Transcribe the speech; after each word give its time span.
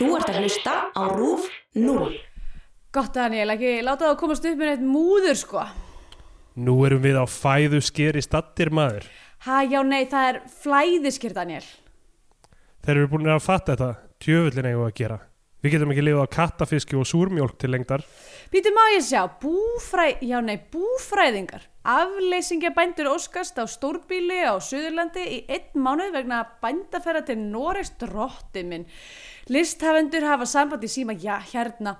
Þú 0.00 0.14
ert 0.16 0.30
að 0.32 0.36
hlusta 0.40 0.74
á 0.96 1.02
RÚF 1.12 1.48
0. 1.76 2.14
Gott 2.88 3.12
Daniel, 3.12 3.50
ekki 3.52 3.72
láta 3.84 4.06
það 4.06 4.12
að 4.14 4.20
komast 4.22 4.46
upp 4.48 4.54
með 4.56 4.70
eitt 4.72 4.84
múður 4.88 5.36
sko. 5.36 5.64
Nú 6.56 6.76
erum 6.88 7.02
við 7.04 7.18
á 7.20 7.28
fæðu 7.28 7.82
skeri 7.84 8.22
stattir 8.24 8.70
maður. 8.72 9.04
Ha, 9.44 9.58
já, 9.68 9.76
nei, 9.84 10.06
það 10.08 10.28
er 10.30 10.38
flæðiskir 10.62 11.36
Daniel. 11.36 11.66
Þeir 12.80 12.94
eru 12.94 13.10
búin 13.12 13.28
að 13.28 13.44
fatta 13.44 13.76
þetta, 13.76 13.90
tjöfullin 14.24 14.70
eigum 14.70 14.86
við 14.86 14.88
að 14.88 14.96
gera. 15.02 15.20
Við 15.60 15.76
getum 15.76 15.92
ekki 15.92 16.06
lifað 16.06 16.24
á 16.24 16.34
kattafiski 16.38 16.96
og 16.96 17.08
súrmjólk 17.12 17.60
til 17.60 17.72
lengdar. 17.74 18.06
Býtu 18.48 18.72
má 18.72 18.86
ég 18.94 19.04
sjá, 19.04 19.26
búfræ, 19.44 20.14
já, 20.24 20.38
nei, 20.40 20.56
búfræðingar. 20.72 21.68
Afleysingja 21.80 22.74
bændur 22.76 23.08
óskast 23.08 23.56
á 23.56 23.64
stórbíli 23.64 24.42
á 24.44 24.52
Suðurlandi 24.60 25.22
í 25.24 25.38
einn 25.48 25.80
mánuð 25.80 26.12
vegna 26.18 26.42
bændaferða 26.60 27.22
til 27.30 27.38
Noregs 27.40 27.94
drotti 28.02 28.64
minn. 28.68 28.84
Listhafendur 29.48 30.26
hafa 30.28 30.44
samband 30.44 30.84
í 30.84 30.90
síma, 30.92 31.16
já, 31.16 31.38
hérna. 31.40 31.96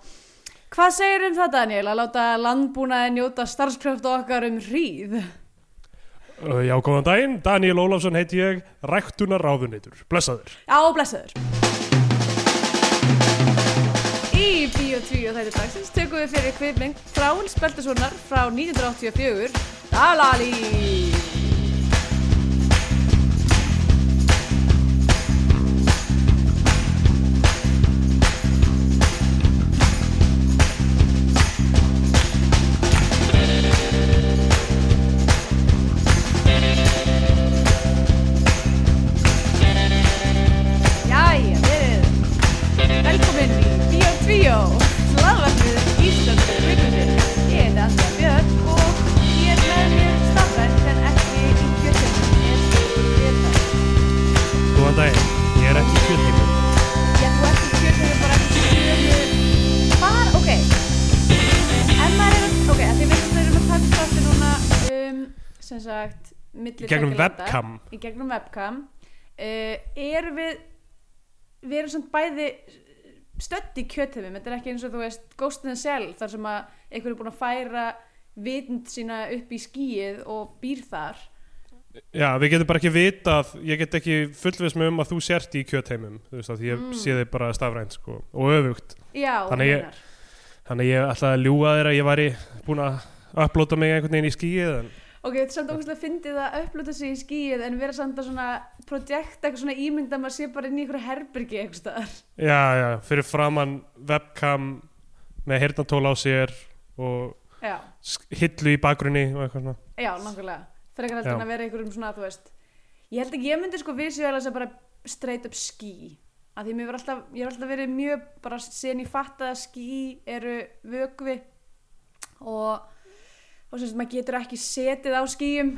Hvað 0.71 0.93
segir 0.99 1.25
um 1.31 1.39
það, 1.39 1.55
Daniel, 1.57 1.89
að 1.89 2.01
láta 2.03 2.27
landbúnaði 2.39 3.17
njóta 3.17 3.49
starfskraftu 3.49 4.13
okkar 4.13 4.47
um 4.51 4.61
hríð? 4.61 5.17
Já, 6.41 6.77
góðan 6.77 7.09
daginn, 7.09 7.41
Daniel 7.45 7.81
Ólafsson 7.81 8.21
heiti 8.21 8.41
ég, 8.41 8.63
ræktunar 8.85 9.41
ráðuneytur. 9.41 10.05
Blessaður. 10.13 10.57
Já, 10.69 10.81
blessaður. 10.93 11.70
Í 15.01 15.03
Bíó 15.03 15.31
2 15.31 15.31
og 15.31 15.37
þetta 15.39 15.53
dagsins 15.57 15.93
tökum 15.95 16.21
við 16.21 16.35
fyrir 16.35 16.57
kvipmynd 16.59 17.01
Þráins 17.15 17.57
Beltasonar 17.57 18.17
frá 18.29 18.43
1984, 18.53 19.49
Dalali. 19.95 21.40
Sagt, 66.53 66.61
milli 66.67 66.91
Gegnum 66.91 67.15
webcam. 67.19 67.81
Í 67.93 67.99
gegnum 68.03 68.31
webcam. 68.35 68.83
Uh, 69.41 69.77
erum 69.97 70.37
við, 70.37 70.59
við 71.63 71.79
erum 71.81 71.93
samt 71.95 72.11
bæði 72.13 72.51
stödd 73.41 73.79
í 73.81 73.87
kjöthefum, 73.89 74.35
þetta 74.37 74.51
er 74.51 74.57
ekki 74.59 74.73
eins 74.75 74.85
og 74.85 74.93
þú 74.93 75.01
veist 75.01 75.37
Ghost 75.41 75.65
in 75.65 75.71
the 75.73 75.77
Shell, 75.81 76.11
þar 76.19 76.29
sem 76.35 76.49
að 76.51 76.65
einhver 76.93 77.15
er 77.15 77.17
búin 77.17 77.31
að 77.31 77.39
færa 77.41 77.85
vitund 78.37 78.89
sína 78.93 79.23
upp 79.33 79.53
í 79.53 79.59
skíið 79.61 80.21
og 80.29 80.57
býr 80.61 80.83
þar 80.91 81.17
Já, 82.15 82.37
við 82.39 82.53
getum 82.53 82.69
bara 82.69 82.79
ekki 82.79 82.91
vitað, 82.95 83.49
ég 83.67 83.81
get 83.81 83.95
ekki 83.99 84.19
fullvis 84.39 84.77
með 84.79 84.93
um 84.93 85.01
að 85.03 85.09
þú 85.11 85.17
sért 85.27 85.57
í 85.59 85.65
kjötheimum, 85.67 86.21
þú 86.29 86.37
veist 86.39 86.53
að 86.53 86.61
ég 86.69 86.79
Mm. 86.79 86.93
sé 86.95 87.17
þig 87.19 87.31
bara 87.33 87.49
stafrænt 87.57 87.97
sko, 87.97 88.21
og 88.33 88.53
öfugt. 88.55 88.95
Já, 89.13 89.49
Þannig 89.51 89.73
ég-. 89.73 89.99
Þannig 90.69 90.87
ég 90.87 91.09
ætla 91.11 91.33
að 91.35 91.43
ljúga 91.49 91.73
þér 91.81 91.89
að 91.91 91.97
ég 91.99 92.07
væri 92.07 92.29
búin 92.69 92.83
að 92.85 93.01
upplóta 93.43 93.77
mig 93.77 93.91
einhvern 93.91 94.13
veginn 94.15 94.31
í 94.31 94.37
skíið, 94.37 94.71
en 94.85 94.91
Ok, 95.21 95.35
þetta 95.37 95.51
er 95.51 95.57
samt 95.59 95.71
ógæslega 95.75 96.01
fyndið 96.01 96.37
að 96.41 96.55
upplota 96.65 96.93
sig 96.97 97.11
í 97.13 97.19
skíið 97.21 97.65
en 97.67 97.75
vera 97.81 97.93
samt 97.93 98.17
að 98.19 98.31
svona 98.31 98.47
projekta 98.89 99.49
eitthvað 99.49 99.61
svona 99.67 99.75
ímynd 99.77 100.15
að 100.17 100.23
maður 100.23 100.37
sé 100.39 100.47
bara 100.55 100.71
inn 100.71 100.79
í 100.79 100.85
einhverju 100.87 101.05
herbergi 101.05 101.59
eitthvað 101.61 101.81
staðar. 101.83 102.15
já, 102.41 102.61
já, 102.81 102.87
fyrir 103.05 103.27
framann 103.29 103.75
webcam 104.09 104.71
með 105.51 105.61
heyrnatól 105.67 106.01
á 106.09 106.13
sér 106.17 106.55
og 106.97 107.37
Já, 107.61 107.77
hillu 108.33 108.73
í 108.73 108.81
bakgrunni 108.81 109.27
og 109.35 109.43
eitthvað 109.45 109.67
svona. 109.67 109.77
já, 110.01 110.13
nákvæmlega. 110.25 110.63
Heldur 111.01 111.29
Já. 111.29 111.35
en 111.35 111.45
að 111.45 111.51
vera 111.53 111.65
einhverjum 111.67 111.93
svona, 111.93 112.13
þú 112.17 112.25
veist. 112.25 112.51
Ég 113.11 113.21
held 113.23 113.35
ekki, 113.37 113.49
ég 113.51 113.61
myndi 113.61 113.79
sko 113.81 113.93
visuála 113.97 114.39
þess 114.39 114.49
að 114.51 114.57
bara 114.57 114.71
straight 115.09 115.47
up 115.49 115.57
skí. 115.57 116.17
Af 116.57 116.65
því 116.67 116.75
mér 116.77 116.89
var 116.91 116.99
alltaf, 116.99 117.21
ég 117.37 117.45
har 117.45 117.53
alltaf 117.53 117.71
verið 117.71 117.93
mjög 117.93 118.25
bara 118.45 118.59
sen 118.65 119.01
ég 119.01 119.09
fatta 119.09 119.51
að 119.53 119.61
skí 119.67 119.87
eru 120.29 120.57
vögvi 120.85 121.37
og 122.41 122.81
og 123.71 123.79
sem 123.79 123.87
sagt 123.89 123.99
maður 124.01 124.17
getur 124.19 124.39
ekki 124.41 124.59
setið 124.61 125.15
á 125.19 125.23
skíum 125.31 125.75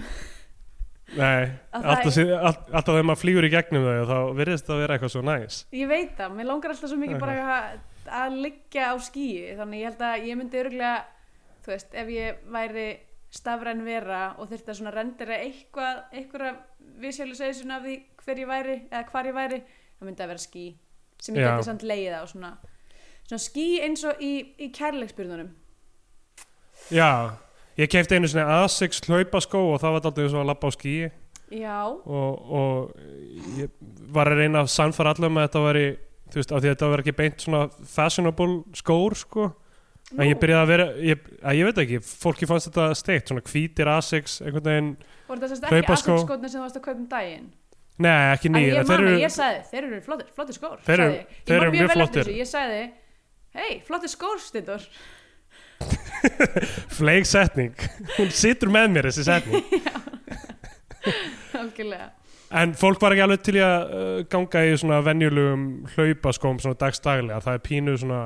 Nei, 1.13 1.45
Að 1.77 1.83
það 1.83 1.91
alltaf, 1.93 2.17
er- 2.23 2.31
all, 2.39 2.57
alltaf 2.73 2.95
þegar 2.95 3.05
maður 3.05 3.21
flýgur 3.21 3.45
í 3.45 3.51
gegnum 3.53 3.83
þau 3.85 4.05
þá 4.09 4.19
virðist 4.39 4.65
það 4.69 4.75
að 4.75 4.81
vera 4.83 4.95
eitthvað 4.97 5.11
svo 5.13 5.23
næs. 5.29 5.57
Ég 5.77 5.89
veit 5.91 6.13
það, 6.17 6.31
mér 6.39 6.47
langar 6.49 6.73
alltaf 6.73 6.89
svo 6.89 6.97
mikið 7.03 7.19
bara 7.21 7.35
að, 7.57 7.83
að 8.23 8.37
liggja 8.47 8.87
á 8.89 8.95
skíi 9.05 9.43
þannig 9.59 9.83
ég 9.83 9.91
held 9.91 10.05
að 10.09 10.25
ég 10.31 10.39
myndi 10.41 10.61
örgulega 10.63 11.03
þú 11.67 11.73
veist, 11.75 11.93
ef 12.01 12.13
ég 12.15 12.41
væri 12.55 12.87
stafræn 13.33 13.85
vera 13.85 14.23
og 14.41 14.49
þurfti 14.49 14.73
að 14.73 14.79
svona 14.81 14.95
rendera 14.97 15.37
eitthvað, 15.45 16.01
einhverja 16.17 16.55
visualization 17.05 17.77
af 17.77 17.85
því 17.85 17.99
hver 18.25 18.41
ég 18.43 18.51
væri 18.55 18.79
eða 18.89 19.05
hvar 19.13 19.29
ég 19.29 19.37
væri, 19.37 19.61
þá 19.99 20.09
myndi 20.09 20.23
það 20.23 20.33
vera 20.33 20.45
skí 20.47 20.65
sem 21.23 21.37
ég 21.39 21.45
geti 21.51 21.69
samt 21.69 21.85
leið 21.93 22.17
á 22.17 22.23
svona, 22.33 22.55
svona 23.29 23.45
skí 23.51 23.69
eins 23.85 24.03
og 24.09 24.21
í, 24.25 24.33
í 24.65 24.73
kærleiksbyrðunum. 24.75 25.53
Já, 26.93 27.11
ég 27.83 27.91
kefti 27.93 28.17
einu 28.19 28.31
svona 28.31 28.61
Asics 28.63 29.03
hlaupaskó 29.09 29.61
og 29.75 29.81
það 29.83 29.95
var 29.97 30.01
alltaf 30.01 30.23
eins 30.25 30.37
og 30.37 30.43
að 30.45 30.51
lappa 30.53 30.71
á 30.71 30.73
skíi 30.77 31.11
Já, 31.53 31.79
og, 31.85 32.53
og 32.57 33.57
ég 33.61 33.69
var 34.15 34.31
að 34.33 34.39
reyna 34.41 34.63
að 34.65 34.71
sannfara 34.73 35.13
allar 35.13 35.29
með 35.33 35.43
að 35.43 35.49
þetta 35.51 35.65
væri, 35.67 35.83
þú 36.33 36.39
veist, 36.41 36.53
af 36.57 36.63
því 36.63 36.69
að 36.71 36.73
þetta 36.77 36.89
var 36.95 37.03
ekki 37.03 37.15
beint 37.19 37.45
svona 37.45 37.61
fashionable 37.93 38.55
skór, 38.79 39.17
sko. 39.21 39.51
En 40.17 40.23
ég 40.31 40.39
byrjaði 40.41 40.63
að 40.65 40.71
vera, 40.73 40.87
ég, 41.05 41.27
að 41.45 41.59
ég 41.61 41.69
veit 41.69 41.81
ekki, 41.85 42.01
fólki 42.25 42.49
fannst 42.49 42.71
þetta 42.71 42.87
steikt, 42.97 43.29
svona 43.29 43.45
hvítir 43.51 43.91
Asics, 43.93 44.39
einhvern 44.45 44.65
veginn, 44.71 44.89
voru 45.29 45.45
það 45.45 45.53
sérst 45.53 45.67
ekki 45.69 45.77
hlaupaskó. 45.77 46.17
aðsakskotni 46.17 46.51
sem 46.53 46.59
þú 46.59 46.65
varst 46.65 46.81
að 46.81 46.85
kaupa 46.89 46.99
um 47.03 47.07
daginn 47.13 47.47
nei, 48.03 48.17
ekki 48.33 48.49
En 48.49 48.57
nýr, 48.57 48.67
ég 48.67 48.75
þeir 48.75 48.89
man 48.89 48.97
að 48.97 49.07
eru, 49.13 49.21
ég 49.23 49.33
sagði, 49.37 49.63
þeir 49.71 49.87
eru 49.91 50.01
flottir, 50.09 50.31
flottir 50.37 50.57
skór 50.57 50.81
Þeir 50.89 51.03
eru- 51.05 51.73
mjög 51.77 51.93
flottir. 51.99 52.31
Ég 52.41 52.49
sagði, 52.49 52.83
hei, 53.61 53.73
flottir 53.87 54.13
skór 54.13 54.41
Steindór 54.41 54.89
fleik 56.99 57.29
setning, 57.29 57.75
hún 58.19 58.33
situr 58.35 58.73
með 58.73 58.89
mér 58.95 59.11
þessi 59.11 59.27
setning. 59.27 59.65
Algjörlega. 61.63 62.11
En 62.53 62.75
fólk 62.77 63.01
var 63.01 63.15
ekki 63.15 63.25
alveg 63.25 63.45
til 63.47 63.59
að 63.65 63.93
uh, 63.97 64.17
ganga 64.33 64.63
í 64.69 64.73
svona 64.77 64.99
venjulegum 65.05 65.67
hlaupaskóm 65.95 66.59
svona 66.61 66.79
dagstaglega, 66.81 67.41
það 67.45 67.59
er 67.59 67.63
pínu 67.65 67.95
svona, 68.01 68.23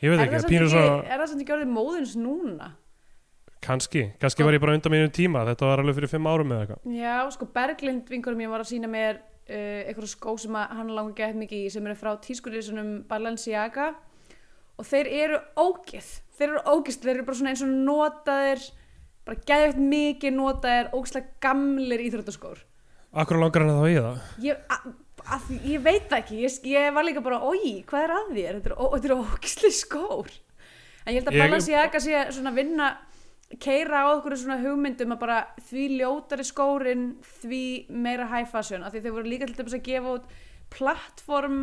ég 0.00 0.14
veit 0.14 0.22
Er 0.22 0.26
ekki, 0.26 0.44
pínu 0.54 0.64
ekki, 0.66 0.74
svona, 0.74 1.00
er 1.04 1.20
það 1.20 1.32
samt 1.34 1.44
ekki 1.44 1.56
orðið 1.58 1.74
móðins 1.74 2.14
núna? 2.20 2.70
kannski, 3.60 4.06
kannski 4.20 4.44
var 4.44 4.56
ég 4.56 4.62
bara 4.62 4.74
undan 4.76 4.92
mínum 4.92 5.10
tíma, 5.12 5.44
þetta 5.50 5.68
var 5.68 5.82
alveg 5.82 5.98
fyrir 5.98 6.12
fimm 6.14 6.28
árum 6.30 6.54
eða 6.54 6.64
eitthvað. 6.64 6.94
Já, 6.96 7.16
sko 7.34 7.48
Berglind 7.54 8.12
vingurum 8.12 8.40
ég 8.40 8.52
var 8.52 8.64
að 8.64 8.70
sína 8.72 8.90
mér 8.90 9.20
uh, 9.20 9.80
eitthvað 9.84 10.12
skó 10.14 10.36
sem 10.40 10.56
hann 10.60 10.94
langar 10.96 11.18
gett 11.20 11.40
mikið 11.40 11.66
í 11.66 11.72
sem 11.74 11.86
eru 11.86 11.98
frá 12.00 12.14
tískurísunum 12.24 12.94
Balenciaga. 13.10 13.92
Og 14.80 14.88
þeir 14.88 15.10
eru 15.12 15.40
ógeð 15.60 16.08
þeir 16.40 16.48
eru 16.54 16.62
ógeð, 16.72 16.98
þeir 17.04 17.12
eru 17.14 17.26
bara 17.28 17.38
svona 17.40 17.52
eins 17.54 17.62
og 17.66 17.74
notaðir 17.90 18.64
bara 19.28 19.44
geðvægt 19.50 19.84
mikið 19.92 20.34
notaðir 20.38 20.90
ógeðslega 20.96 21.36
gamlir 21.44 22.02
íþróttaskór. 22.08 22.64
Akkur 23.20 23.40
langar 23.42 23.64
hann 23.66 23.72
að 23.74 23.80
þá 23.82 23.90
í 23.90 23.96
það? 24.00 24.18
ég, 24.46 24.64
að, 24.74 24.88
að, 25.36 25.48
ég 25.66 25.84
veit 25.84 26.06
það 26.08 26.18
ekki 26.22 26.40
ég, 26.44 26.58
ég 26.72 26.94
var 26.96 27.06
líka 27.06 27.22
bara, 27.24 27.40
oi, 27.44 27.80
hvað 27.90 28.06
er 28.06 28.14
að 28.16 28.32
þér? 28.36 28.58
Þetta 28.60 28.72
eru 28.72 29.00
eru 29.10 29.18
ógeðslega 29.26 29.76
skór. 29.76 30.32
En 31.04 31.14
ég 31.14 31.20
held 31.20 31.30
að 31.30 31.36
Ég- 31.38 31.44
Balenciaga 31.44 32.00
sé 32.02 32.20
svona 32.36 32.52
að 32.52 32.60
vinna 32.60 32.88
keira 33.58 34.04
á 34.06 34.14
okkur 34.14 34.36
svona 34.38 34.60
hugmyndum 34.62 35.14
að 35.16 35.22
bara 35.24 35.38
því 35.66 35.84
ljótari 35.98 36.44
skórin 36.46 37.04
því 37.40 37.62
meira 37.90 38.28
high 38.30 38.46
fashion. 38.46 38.84
Af 38.86 38.94
því 38.94 39.02
þeir 39.04 39.16
voru 39.16 39.32
líka 39.32 39.48
til 39.50 39.56
dæmis 39.58 39.74
að 39.74 39.86
gefa 39.88 40.12
út 40.20 40.34
plattform 40.70 41.56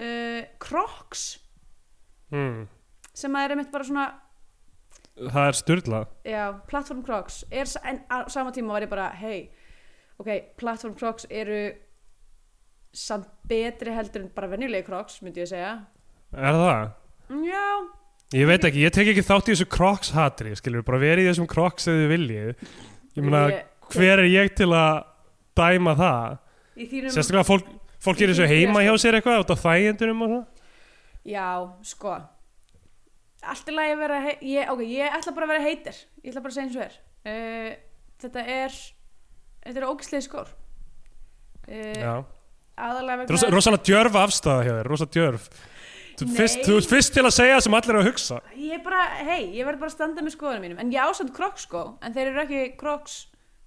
uh, 0.00 0.42
crocs. 0.62 1.26
Hmm. 2.32 2.64
Sem 3.20 3.36
að 3.38 3.46
er 3.48 3.54
einmitt 3.56 3.72
bara 3.74 3.86
svona 3.88 4.08
Það 5.20 5.46
er 5.50 5.56
styrla. 5.58 5.98
já, 6.24 6.44
plattform 6.70 7.02
crocs 7.04 7.42
er, 7.52 7.68
en 7.84 7.98
á 8.08 8.24
sama 8.32 8.52
tíma 8.56 8.72
var 8.72 8.86
ég 8.86 8.90
bara 8.92 9.10
hei, 9.20 9.50
ok, 10.20 10.30
plattform 10.60 10.94
crocs 10.96 11.26
eru 11.28 11.60
samt 12.96 13.28
betri 13.50 13.92
heldur 13.94 14.24
en 14.24 14.30
bara 14.34 14.48
venjulegi 14.50 14.86
crocs 14.88 15.20
myndi 15.22 15.42
ég 15.44 15.50
segja 15.50 15.74
Er 16.32 16.56
það? 16.56 16.92
já, 17.46 17.66
Ég 18.30 18.46
veit 18.46 18.62
ekki, 18.62 18.84
ég 18.86 18.92
tek 18.94 19.08
ekki 19.10 19.24
þátt 19.26 19.48
í 19.50 19.54
þessu 19.56 19.64
Crocs 19.74 20.12
hatri, 20.14 20.52
skilur, 20.54 20.84
bara 20.86 21.00
verið 21.02 21.24
í 21.24 21.30
þessum 21.32 21.48
Crocs 21.50 21.88
eða 21.90 22.04
viljið. 22.12 22.60
Ég 23.18 23.24
meina, 23.26 23.40
hver 23.90 24.20
er 24.22 24.28
ég 24.30 24.52
til 24.54 24.68
að 24.70 25.00
dæma 25.58 25.96
það? 25.98 26.36
Sérstaklega 27.10 27.42
fólk, 27.48 27.66
fólk 27.98 28.20
gerir 28.20 28.36
þessu 28.38 28.46
heima 28.52 28.84
hjá 28.86 28.92
sér 29.02 29.18
eitthvað 29.18 29.42
út 29.42 29.50
á 29.50 29.56
þægjendunum 29.64 30.22
og 30.22 30.30
svona. 30.30 30.70
Já, 31.26 31.48
sko 31.90 32.14
Allt 33.48 33.68
í 33.70 33.74
lagi 33.74 33.94
að 33.94 34.02
vera 34.02 34.18
ég, 34.44 34.68
ok, 34.72 34.80
ég 34.84 35.14
ætla 35.16 35.32
bara 35.36 35.46
að 35.48 35.52
vera 35.54 35.64
heitir 35.64 35.96
Ég 36.20 36.32
ætla 36.32 36.42
bara 36.44 36.52
að 36.52 36.56
segja 36.58 36.66
eins 36.68 36.76
og 36.76 36.84
er. 36.84 36.98
Uh, 37.24 37.70
Þetta 38.20 38.42
er 38.44 38.74
Þetta 39.64 39.80
er 39.80 39.88
ógislega 39.88 40.26
skór 40.26 40.50
uh. 41.68 42.20
Aðalega 42.80 43.24
Þetta 43.24 43.32
er 43.32 43.34
rosa- 43.36 43.50
rosalega 43.54 43.84
djörf 43.88 44.16
afstæða 44.16 44.64
hjá 44.64 44.72
þér, 44.72 44.88
rosa 44.88 45.06
djörf. 45.06 45.48
Þú 46.20 46.26
Nei. 46.28 46.34
fyrst, 46.36 46.62
þú 46.66 46.76
ert 46.76 46.88
fyrst 46.90 47.12
til 47.16 47.24
að 47.24 47.34
segja 47.36 47.60
sem 47.64 47.74
allir 47.76 47.94
eru 47.94 48.00
að 48.02 48.08
hugsa. 48.10 48.38
Ég 48.56 48.72
er 48.76 48.82
bara, 48.84 49.02
hei, 49.24 49.42
ég 49.56 49.64
verð 49.68 49.80
bara 49.80 49.90
að 49.90 49.94
standa 49.94 50.24
með 50.24 50.34
skoðunum 50.36 50.64
mínum. 50.66 50.80
En 50.80 50.92
ég 50.92 51.00
ásand 51.00 51.32
kroks 51.36 51.64
skó 51.68 51.82
En 52.04 52.12
þeir 52.16 52.30
eru 52.32 52.42
ekki 52.44 52.62
kroks, 52.80 53.14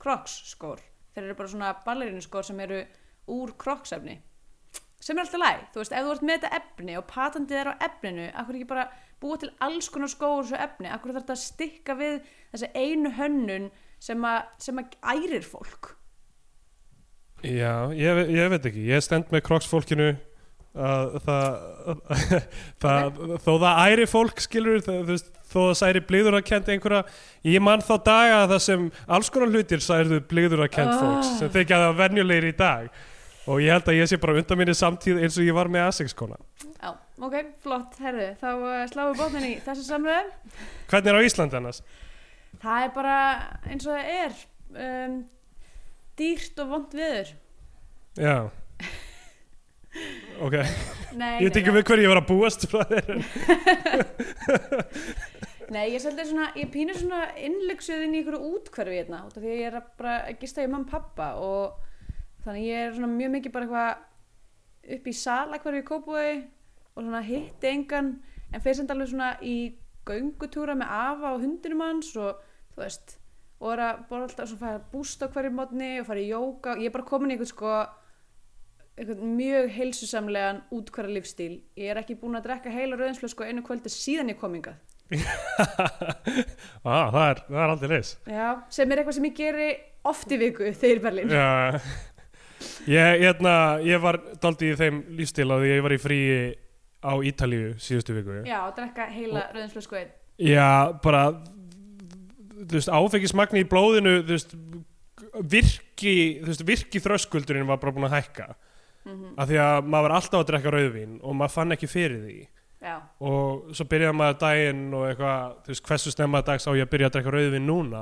kroks 0.01 0.35
skór 0.51 0.81
Þeir 1.13 1.27
eru 1.27 1.37
bara 1.37 1.49
svona 1.53 1.71
ballerinu 1.85 2.21
skór 2.25 2.45
sem 2.45 2.59
eru 2.65 2.83
úr 3.33 3.53
kroksefni 3.57 4.19
Sem 5.03 5.17
er 5.17 5.25
alltaf 5.25 5.41
læg 5.41 5.63
Þú 5.73 5.81
veist, 5.81 5.93
ef 5.93 6.05
þú 6.05 6.13
ert 6.15 6.25
með 6.29 6.39
þetta 6.41 6.59
efni 6.59 6.97
og 6.97 7.05
patentið 7.09 7.59
er 7.61 7.69
á 7.69 7.73
efninu 7.89 8.27
Akkur 8.33 8.57
ekki 8.59 8.69
bara 8.69 8.85
búa 9.23 9.39
til 9.41 9.49
alls 9.63 9.89
konar 9.93 10.11
úr 10.13 10.43
þessu 10.43 10.59
efni? 10.67 10.91
Akkur 10.91 11.13
þarf 11.15 11.23
þetta 11.23 11.37
að 11.37 11.43
stikka 11.47 11.95
við 11.99 12.19
þessi 12.53 12.69
einu 12.75 13.13
hönnun 13.17 13.69
sem 14.03 14.27
að, 14.27 14.41
sem 14.61 14.83
að 14.83 14.97
ærir 15.15 15.47
fólk? 15.47 15.93
Já, 17.43 17.91
ég, 17.91 18.21
ég 18.31 18.51
veit 18.53 18.69
ekki, 18.69 18.85
ég 18.87 19.03
stend 19.03 19.31
með 19.33 19.43
kroksfólkinu 19.49 20.13
að 20.73 21.17
það, 21.25 21.57
það 22.83 23.17
þó 23.43 23.51
það 23.61 23.81
æri 23.83 24.05
fólk 24.09 24.39
skilur 24.41 24.79
það, 24.85 25.01
veist, 25.11 25.27
þó 25.51 25.57
það 25.67 25.75
særi 25.81 26.01
blíður 26.07 26.37
að 26.39 26.45
kenda 26.47 26.73
einhverja, 26.73 27.01
ég 27.45 27.61
man 27.61 27.83
þá 27.85 27.91
daga 28.07 28.39
það 28.53 28.61
sem 28.65 28.87
alls 29.17 29.29
konar 29.35 29.51
hlutir 29.53 29.83
særðu 29.85 30.21
blíður 30.31 30.63
að 30.65 30.71
kenda 30.77 30.95
Ah. 30.95 31.03
fólks 31.03 31.33
sem 31.41 31.51
þykja 31.53 31.81
það 31.83 31.99
venjulegir 31.99 32.47
í 32.49 32.55
dag. 32.63 32.87
Og 33.43 33.59
ég 33.59 33.75
held 33.75 33.91
að 33.91 33.99
ég 33.99 34.07
sé 34.07 34.17
bara 34.23 34.37
undan 34.39 34.57
minni 34.61 34.73
samtíð 34.79 35.19
eins 35.19 35.35
og 35.37 35.43
ég 35.43 35.55
var 35.57 35.67
með 35.67 35.89
Asics-kona. 35.89 36.37
Já, 36.79 36.93
ok, 37.21 37.35
flott, 37.61 37.93
herðu 38.01 38.29
Þá 38.41 38.47
uh, 38.53 38.87
sláum 38.89 39.11
við 39.11 39.19
bótnin 39.21 39.49
í 39.51 39.53
þessu 39.65 39.83
samröðum 39.85 40.29
Hvernig 40.89 41.09
er 41.11 41.17
á 41.19 41.25
Íslandi 41.27 41.55
annars? 41.59 41.79
Það 42.63 42.77
er 42.87 42.91
bara 42.95 43.17
eins 43.69 43.85
og 43.87 43.93
það 43.93 44.03
er 44.17 44.31
um, 44.87 45.13
Dýrt 46.19 46.55
og 46.63 46.67
vond 46.73 46.91
viður 46.97 47.29
Já. 48.17 48.37
Ok, 50.43 50.55
Nei, 51.13 51.35
ég 51.37 51.45
veit 51.45 51.57
ekki 51.59 51.73
við 51.75 51.83
hverju 51.85 52.05
ég 52.07 52.09
var 52.09 52.21
að 52.23 52.31
búast 52.31 52.63
frá 52.71 52.81
þér 52.89 53.07
Nei, 55.73 55.85
ég 55.93 55.99
svolítið 56.01 56.31
svona, 56.31 56.47
ég 56.57 56.67
pínur 56.73 56.97
svona 56.97 57.21
innlegsuð 57.39 58.01
inn 58.07 58.15
í 58.17 58.19
ykkur 58.23 58.37
útkverfi 58.39 58.97
hérna 58.99 59.19
út 59.27 59.35
af 59.37 59.41
því 59.43 59.51
að 59.53 59.61
ég 59.61 59.67
er 59.69 59.75
bara 60.01 60.15
að 60.27 60.39
gista 60.41 60.65
í 60.65 60.69
mamma 60.69 60.85
og 60.85 60.91
pappa 60.91 61.27
og 61.41 61.63
þannig 62.43 62.63
ég 62.67 62.77
er 62.87 62.91
svona 62.97 63.11
mjög 63.13 63.31
mikið 63.37 63.51
bara 63.53 63.65
eitthvað 63.69 63.93
upp 64.97 65.05
í 65.07 65.13
sala 65.15 65.59
hverfi 65.63 65.79
í 65.83 65.87
Kópúi 65.87 66.29
og 66.93 67.03
svona 67.03 67.23
hitti 67.25 67.71
engan 67.71 68.13
en 68.53 68.61
fyrir 68.61 68.79
sem 68.79 68.93
alveg 68.93 69.11
svona 69.11 69.33
í 69.41 69.57
göngutúra 70.07 70.75
með 70.77 70.93
afa 70.93 71.33
og 71.33 71.43
hundinum 71.43 71.83
hans 71.85 72.13
og 72.19 72.39
þú 72.75 72.83
veist 72.83 73.17
og 73.63 73.73
er 73.73 73.83
að 73.85 73.99
bara 74.09 74.27
alltaf 74.27 74.49
svo 74.49 74.59
fæða 74.59 74.79
búst 74.91 75.23
á 75.23 75.27
hverju 75.31 75.53
mótni 75.55 75.91
og 76.01 76.07
fara 76.09 76.23
í 76.23 76.31
jóka 76.31 76.75
og 76.75 76.81
ég 76.83 76.91
er 76.91 76.95
bara 76.95 77.07
komin 77.07 77.31
í 77.31 77.37
eitthvað 77.37 77.53
sko 77.53 77.75
eitthvað 78.93 79.21
mjög 79.25 79.69
heilsusamlegan 79.73 80.59
útkværa 80.73 81.09
lífstíl. 81.09 81.63
Ég 81.79 81.89
er 81.89 81.99
ekki 82.01 82.17
búin 82.19 82.37
að 82.37 82.49
drekka 82.49 82.73
heila 82.73 82.97
rauðinsflösku 82.99 83.41
á 83.41 83.49
einu 83.49 83.63
kvöldi 83.65 83.89
síðan 83.89 84.29
ég 84.33 84.41
kom 84.41 84.57
hingað. 84.57 84.81
Ah, 86.83 87.07
það, 87.11 87.25
er, 87.29 87.39
er 87.51 87.69
aldrei 87.69 87.89
leis 87.91 88.09
Já, 88.27 88.47
sem 88.73 88.91
er 88.91 88.99
eitthvað 88.99 89.15
sem 89.17 89.25
ég 89.27 89.35
geri 89.37 89.67
oft 90.09 90.31
í 90.33 90.37
viku 90.39 90.65
þegar 90.71 90.89
ég 90.89 90.95
er 90.97 91.01
Berlín. 91.03 91.31
Já, 91.31 91.47
ég, 92.91 93.21
hérna, 93.23 93.53
ég 93.83 94.01
var 94.03 94.19
daldi 94.43 94.71
í 94.71 94.77
þeim 94.79 95.01
lífstil 95.19 95.47
að 95.53 95.67
ég 95.69 95.83
var 95.85 95.95
í 95.95 95.99
fríi 96.01 96.37
á 97.03 97.13
Ítalíu 97.19 97.73
síðustu 97.83 98.15
viku 98.15 98.41
Já, 98.47 98.59
að 98.63 98.75
drekka 98.79 99.09
heila 99.11 99.47
rauðinsflösku 99.51 99.99
einn. 99.99 100.13
Já, 100.41 100.93
bara 101.03 101.25
þú 102.63 102.77
veist, 102.77 102.91
áfengismagni 102.91 103.63
í 103.63 103.69
blóðinu 103.69 104.21
þú 104.23 104.33
veist, 104.33 104.55
virki 105.33 106.15
þú 106.41 106.51
veist, 106.51 106.65
virki 106.67 107.01
þröskuldurinn 107.03 107.67
var 107.69 107.81
bara 107.81 107.95
búin 107.95 108.09
að 108.09 108.17
hækka. 108.21 108.53
Mm 109.03 109.33
af 109.35 109.49
því 109.49 109.57
að 109.59 109.87
maður 109.91 110.05
var 110.07 110.15
alltaf 110.17 110.39
að 110.39 110.49
drekka 110.49 110.71
rauðvín 110.71 111.15
og 111.21 111.35
maður 111.35 111.53
fann 111.57 111.75
ekki 111.75 111.89
fyrir 111.91 112.21
því. 112.23 112.39
Já, 112.83 112.95
og 113.23 113.75
svo 113.75 113.85
byrjaði 113.87 114.15
maður 114.19 114.39
daginn 114.41 114.81
og 114.95 115.05
eitthvað, 115.07 115.53
þú 115.63 115.71
veist, 115.71 115.83
hversu 115.87 116.11
snemma 116.11 116.41
dags 116.43 116.67
á 116.67 116.71
ég 116.75 116.87
að 116.87 116.91
byrja 116.91 117.09
að 117.09 117.13
drekka 117.17 117.33
rauðvín 117.35 117.67
núna. 117.67 118.01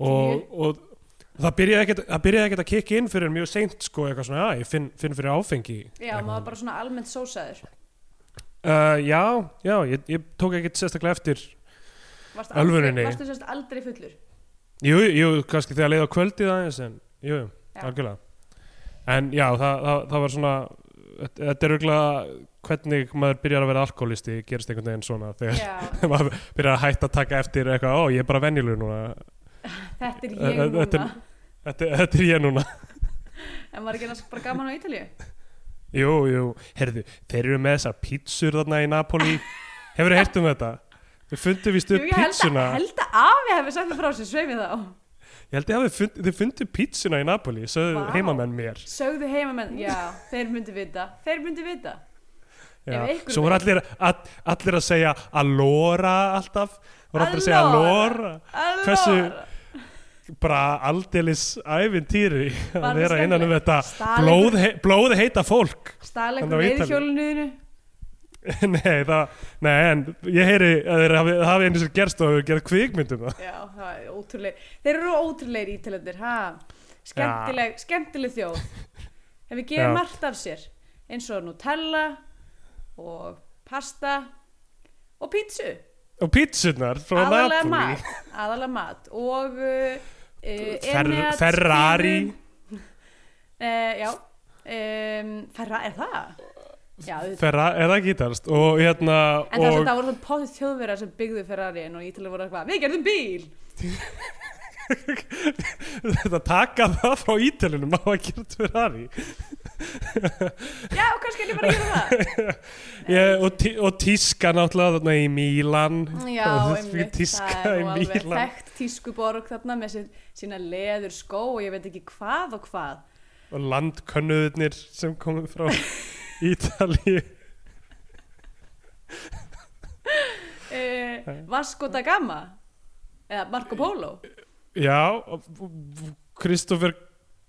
Og, 0.00 0.44
og 0.52 0.78
það 1.40 1.56
byrjaði 1.58 2.44
ekkert 2.46 2.62
að 2.64 2.70
kikka 2.70 2.96
inn 2.96 3.10
fyrir 3.12 3.32
mjög 3.32 3.50
seint 3.50 3.76
sko, 3.84 4.06
eitthvað 4.08 4.30
svona, 4.30 4.46
já, 4.46 4.62
ég 4.62 4.70
finn, 4.70 4.88
finn 5.00 5.16
fyrir 5.16 5.34
áfengi. 5.34 5.78
Já, 6.00 6.14
maður 6.20 6.32
var 6.32 6.46
bara 6.48 6.60
svona 6.62 6.78
almennt 6.80 7.12
sósaður. 7.12 7.60
Uh, 8.64 8.98
Já, 9.04 9.22
já, 9.64 9.76
ég, 9.90 10.02
ég 10.10 10.24
tók 10.40 10.54
ekkert 10.58 10.76
sérstaklega 10.80 11.16
eftir 11.18 11.40
Varst 12.36 12.52
Ölvuninni. 12.56 13.04
Varstu 13.04 13.26
sérst 13.26 13.42
aldrei 13.50 13.82
fullur? 13.84 14.12
Jú, 14.86 14.98
jú, 15.12 15.30
kannski 15.50 15.74
þegar 15.76 15.90
leið 15.92 16.04
á 16.06 16.14
kvöldið 16.14 16.50
aðeins 16.54 16.78
en, 16.86 16.94
jú, 17.26 17.40
jú, 17.42 17.48
Já. 17.76 17.82
algjörlega 17.88 18.16
En 19.10 19.32
já, 19.34 19.46
það, 19.58 19.82
það, 19.84 19.98
það 20.12 20.22
var 20.24 20.32
svona 20.36 20.52
þetta 21.20 21.66
er 21.66 21.74
auðvitað 21.74 22.30
hvernig 22.68 23.12
maður 23.16 23.38
byrjar 23.42 23.64
að 23.64 23.70
vera 23.72 23.82
alkoholisti 23.86 24.36
gerist 24.48 24.70
einhvern 24.72 24.88
veginn 24.90 25.04
svona 25.04 25.32
þegar 25.40 25.58
maður 26.12 26.38
byrjar 26.56 26.76
að 26.76 26.82
hætta 26.84 27.08
að 27.10 27.14
taka 27.18 27.40
eftir 27.42 27.70
eitthvað, 27.74 27.96
ó, 27.98 28.02
ég 28.14 28.22
er 28.22 28.28
bara 28.30 28.42
venjulegur 28.46 28.80
núna 28.80 29.00
þetta 30.00 30.28
er 30.28 30.30
Eh, 30.30 30.38
ég 30.40 30.54
eh, 30.54 30.62
núna. 30.70 30.84
þetta 30.84 31.02
þetta, 31.66 31.90
þetta 32.00 32.20
er 32.22 32.26
ég 32.30 32.40
núna 32.46 32.64
En 33.70 33.84
var 33.86 33.96
ekki 33.98 34.06
annars 34.08 34.22
bara 34.32 34.42
gaman 34.46 34.70
á 34.70 34.76
Ítalíu? 34.78 35.04
Jú, 35.90 36.12
jú, 36.30 36.44
heyrðu, 36.78 37.02
þeir 37.30 37.42
eru 37.48 37.58
með 37.58 37.76
þessar 37.78 37.98
pítsur 38.04 38.56
þarna 38.60 38.78
í 38.84 38.88
Napoli 38.90 39.36
Hefur 39.96 40.14
þið 40.14 40.20
heyrt 40.20 40.38
um 40.38 40.46
þetta? 40.46 40.70
Þau 41.30 41.38
fundu 41.44 41.72
víst 41.74 41.90
Jú, 41.90 41.98
upp 41.98 42.06
ég 42.06 42.16
held 42.16 42.26
að, 42.26 42.36
pítsuna 42.36 42.64
afi 43.24 43.54
hefði 43.56 43.74
sagt 43.74 43.90
mér 43.90 43.98
frá 44.00 44.10
sér 44.18 44.28
sveimið 44.30 44.62
þá. 44.62 44.70
Ég 45.50 45.56
held 45.58 45.72
að 45.74 45.88
fund, 45.94 46.20
þið 46.26 46.38
fundu 46.38 46.66
pítsuna 46.78 47.20
í 47.22 47.26
Napoli 47.26 47.66
Sögðu 47.70 47.98
Vá. 47.98 48.12
heimamenn 48.14 48.54
mér 48.54 48.78
Sögðu 48.86 49.30
heimamenn, 49.30 49.76
já, 49.78 49.94
þeir 50.30 50.54
myndi 50.54 50.74
vita. 50.74 51.06
Þeir 51.26 51.42
myndi 51.44 51.66
vita. 51.66 51.96
Já. 52.88 53.02
Svo 53.28 53.44
voru 53.44 53.58
allir, 53.58 53.82
all, 54.00 54.16
allir 54.48 54.78
að 54.78 54.86
segja 54.86 55.10
Allora 55.36 56.14
alltaf 56.38 56.78
voru 57.10 57.26
allir 57.26 57.42
að 57.42 57.46
segja 57.46 57.60
Allora. 57.66 58.32
Allora. 58.54 59.46
Bara 60.40 60.78
aldeilis 60.90 61.44
ævintýri 61.64 62.50
Var 62.74 62.84
að 62.92 63.00
vera 63.02 63.18
innan 63.24 63.46
um 63.46 63.54
þetta 63.56 63.78
Stal 63.88 64.20
blóð, 64.20 64.58
fólk 65.48 65.94
Ítalíu. 66.60 66.60
veiðhjólunuðinu. 66.60 67.48
Nei, 68.72 69.02
það, 69.04 69.40
nei, 69.60 69.74
en 69.90 70.02
ég 70.32 70.46
heyri 70.48 70.68
að 70.88 71.02
þeir 71.02 71.14
hafi, 71.18 71.32
hafi 71.44 71.66
einu 71.66 71.80
sér 71.82 71.90
gerst 71.98 72.22
og 72.24 72.30
hefur 72.30 72.46
gerð 72.48 72.62
kvikmyndum 72.70 73.24
það 73.26 73.42
Já, 73.44 73.56
það 73.74 73.90
er 73.90 74.06
ótrúlega. 74.14 74.68
Þeir 74.80 74.94
eru 74.94 75.16
ótrúlegir 75.18 75.72
ítalendur, 75.74 76.20
ha? 76.22 76.36
Skemmtileg, 77.10 77.74
skemmtileg 77.82 78.32
þjóð. 78.38 78.62
Hefur 79.50 79.66
gefið 79.72 79.84
Já. 79.84 79.92
margt 79.96 80.24
af 80.24 80.38
sér. 80.40 80.64
Eins 81.10 81.28
og 81.34 81.44
Nutella 81.44 82.04
og 83.00 83.40
pasta 83.68 84.16
og 85.20 85.32
pítsu. 85.34 85.74
Og 86.20 86.32
pítsunar 86.32 87.00
frá 87.02 87.26
Napoli. 87.26 87.60
Aðalega 88.32 88.72
mat. 88.72 89.12
Og 89.16 89.60
uh, 89.60 90.10
Fer, 90.40 91.04
Enea 91.04 91.32
Ferrari. 91.36 92.16
Uh, 92.70 93.92
já. 94.02 94.10
Um, 94.60 95.34
Ferrari, 95.56 95.90
er 95.90 95.96
það? 95.98 96.48
Já. 97.06 97.16
Ferra, 97.40 97.70
er 97.80 97.88
það 97.88 98.02
gítarst 98.10 98.48
og 98.52 98.80
hérna 98.80 99.16
En 99.48 99.62
það, 99.62 99.70
og, 99.70 99.86
það 99.86 99.94
voru 99.96 100.10
svona 100.10 100.24
potið 100.26 100.50
þjóðverðar 100.58 101.00
sem 101.00 101.12
byggðu 101.16 101.44
Ferrari 101.48 101.84
en 101.86 101.96
og 101.96 102.04
ítalið 102.04 102.34
voru 102.34 102.44
eitthvað, 102.44 102.68
við 102.68 102.82
gerðum 102.84 103.06
bíl 103.06 103.46
þetta 104.90 106.40
taka 106.46 106.86
það 106.96 107.14
frá 107.20 107.34
ítalunum 107.46 107.94
á 107.96 108.02
að 108.02 108.18
gera 108.26 108.44
Ferrari 108.56 109.04
Já, 109.80 111.06
kannski 111.22 111.44
ekki 111.46 111.56
bara 111.56 111.70
gera 111.72 111.86
það. 111.90 112.48
Ég, 113.14 113.30
og, 113.40 113.54
tí, 113.60 113.72
og 113.80 113.96
tíska 114.02 114.52
náttúrulega 114.56 114.98
þarna 114.98 115.14
í 115.16 115.28
Mílan 115.32 116.00
Já, 116.28 116.46
Og 116.50 116.74
einmitt, 116.76 117.16
það 117.32 117.70
er 117.70 117.92
alveg 117.94 118.26
þekkt 118.28 118.72
tískuborg 118.80 119.48
þarna 119.50 119.78
með 119.80 119.94
sín, 119.94 120.06
sína 120.36 120.60
leður 120.60 121.14
skó 121.14 121.42
og 121.54 121.62
ég 121.64 121.72
veit 121.74 121.88
ekki 121.90 122.02
hvað 122.12 122.58
og 122.58 122.68
hvað. 122.68 123.00
Og 123.50 123.66
landkönnuðurnir 123.72 124.76
sem 124.76 125.16
komið 125.20 125.48
frá 125.54 125.70
Ítalíu. 126.50 127.20
Uh, 130.70 131.46
Vasco 131.50 131.88
da 131.90 132.02
Gama? 132.06 132.40
Eða 133.30 133.48
Marco 133.50 133.76
Polo 133.78 134.14
já, 134.74 135.22
Kristoffer 136.40 136.94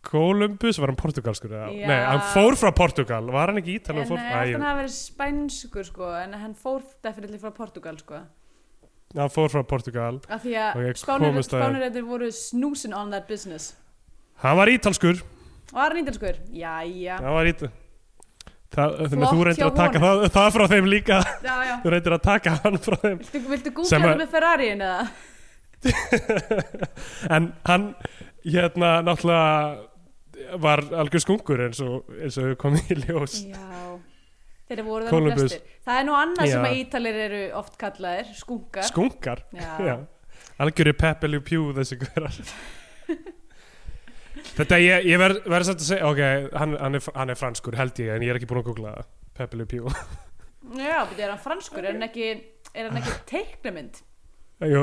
Columbus, 0.01 0.79
var 0.81 0.89
hann 0.89 0.97
portugalskur? 0.97 1.51
Já. 1.53 1.67
Nei, 1.87 1.97
hann 2.09 2.21
fór 2.33 2.55
frá 2.57 2.71
Portugal, 2.73 3.27
var 3.31 3.51
hann 3.51 3.59
ekki 3.61 3.75
Ítalíu? 3.77 4.01
en 4.01 4.09
Fór, 4.09 4.17
hann 4.17 4.63
hafa 4.65 4.79
verið 4.81 4.95
spænskur 4.97 5.85
sko, 5.85 6.07
en 6.23 6.33
hann 6.41 6.55
fór 6.57 6.81
definitely 7.05 7.37
frá 7.37 7.51
Portugal 7.53 7.99
sko. 8.01 8.23
hann 9.15 9.29
fór 9.29 9.51
frá 9.53 9.61
Portugal 9.67 10.17
af 10.31 10.41
því 10.45 10.55
að 10.57 10.95
spánirreitir 10.97 12.05
voru 12.07 12.31
snoosin' 12.31 12.95
on 12.97 13.11
that 13.11 13.27
business 13.27 13.75
hann 14.41 14.57
var 14.57 14.67
ítalskur 14.71 15.21
Var 15.71 15.93
hann 15.93 16.01
ítalskur? 16.05 16.35
Jæja. 16.51 17.17
hann 17.21 17.33
var 17.37 17.45
ítal 17.51 17.69
það, 18.71 18.95
þannig 19.11 19.25
að 19.27 19.33
þú 19.35 19.43
reyndir 19.49 19.67
að 19.67 19.75
taka 19.77 19.99
það, 19.99 20.23
það 20.33 20.49
frá 20.55 20.65
þeim 20.73 20.87
líka 20.89 21.17
Já, 21.43 21.55
já. 21.67 21.75
þú 21.83 21.91
reyndir 21.93 22.15
að 22.17 22.23
taka 22.25 22.55
hann 22.63 22.77
frá 22.81 22.95
þeim 23.03 23.17
Viltu, 23.21 23.41
viltu 23.51 23.71
googla 23.75 23.89
Sem 23.91 24.01
að- 24.01 24.07
þetta 24.15 24.23
með 24.23 24.31
Ferrariin 24.33 24.81
eða? 24.87 25.11
en 27.35 27.51
hann 27.67 27.87
hérna 28.45 29.01
náttúrulega 29.05 30.57
var 30.61 30.83
algjör 31.03 31.23
skungur 31.23 31.61
eins 31.67 31.81
og, 31.85 32.07
eins 32.17 32.37
og 32.41 32.55
komið 32.61 32.93
í 32.95 32.97
ljós 33.03 33.37
Já. 33.49 33.99
Þeir 34.71 34.81
voru 34.87 35.03
það 35.03 35.11
nú 35.11 35.11
Columbus. 35.11 35.41
flestir. 35.41 35.79
Það 35.83 35.97
er 35.99 36.05
nú 36.07 36.13
annað 36.15 36.47
sem 36.47 36.61
Já. 36.63 36.69
að 36.69 36.77
ítalir 36.79 37.17
eru 37.25 37.39
oft 37.59 37.73
kallaðir, 37.81 38.29
skunkar. 38.39 38.87
skunkar 38.87 39.43
Já. 39.57 39.95
Algjör 40.61 40.91
er 40.91 40.97
Pepe 41.01 41.29
Le 41.29 41.41
Pew 41.43 41.71
þessi 41.75 41.97
hverjar 42.01 42.37
þetta 44.55 44.79
ég, 44.81 45.07
ég 45.11 45.19
verð 45.21 45.41
ver 45.51 45.65
samt 45.67 45.83
að 45.83 45.89
segja 45.89 46.07
ok, 46.07 46.21
hann, 46.55 46.75
hann, 46.79 46.97
er, 46.97 47.09
hann 47.17 47.33
er 47.33 47.39
franskur 47.39 47.77
held 47.79 47.99
ég 48.01 48.13
en 48.15 48.25
ég 48.25 48.33
er 48.33 48.39
ekki 48.39 48.49
búin 48.49 48.61
að 48.63 48.69
googla 48.71 48.95
Le 49.57 49.67
Pew 49.69 49.89
Já, 50.77 51.03
betur 51.09 51.25
er 51.25 51.33
hann 51.33 51.41
franskur, 51.41 51.83
er 51.83 51.97
hann 51.97 52.05
ekki, 52.07 52.29
ekki 52.71 53.15
teiknumynd? 53.31 54.01
Jú, 54.61 54.81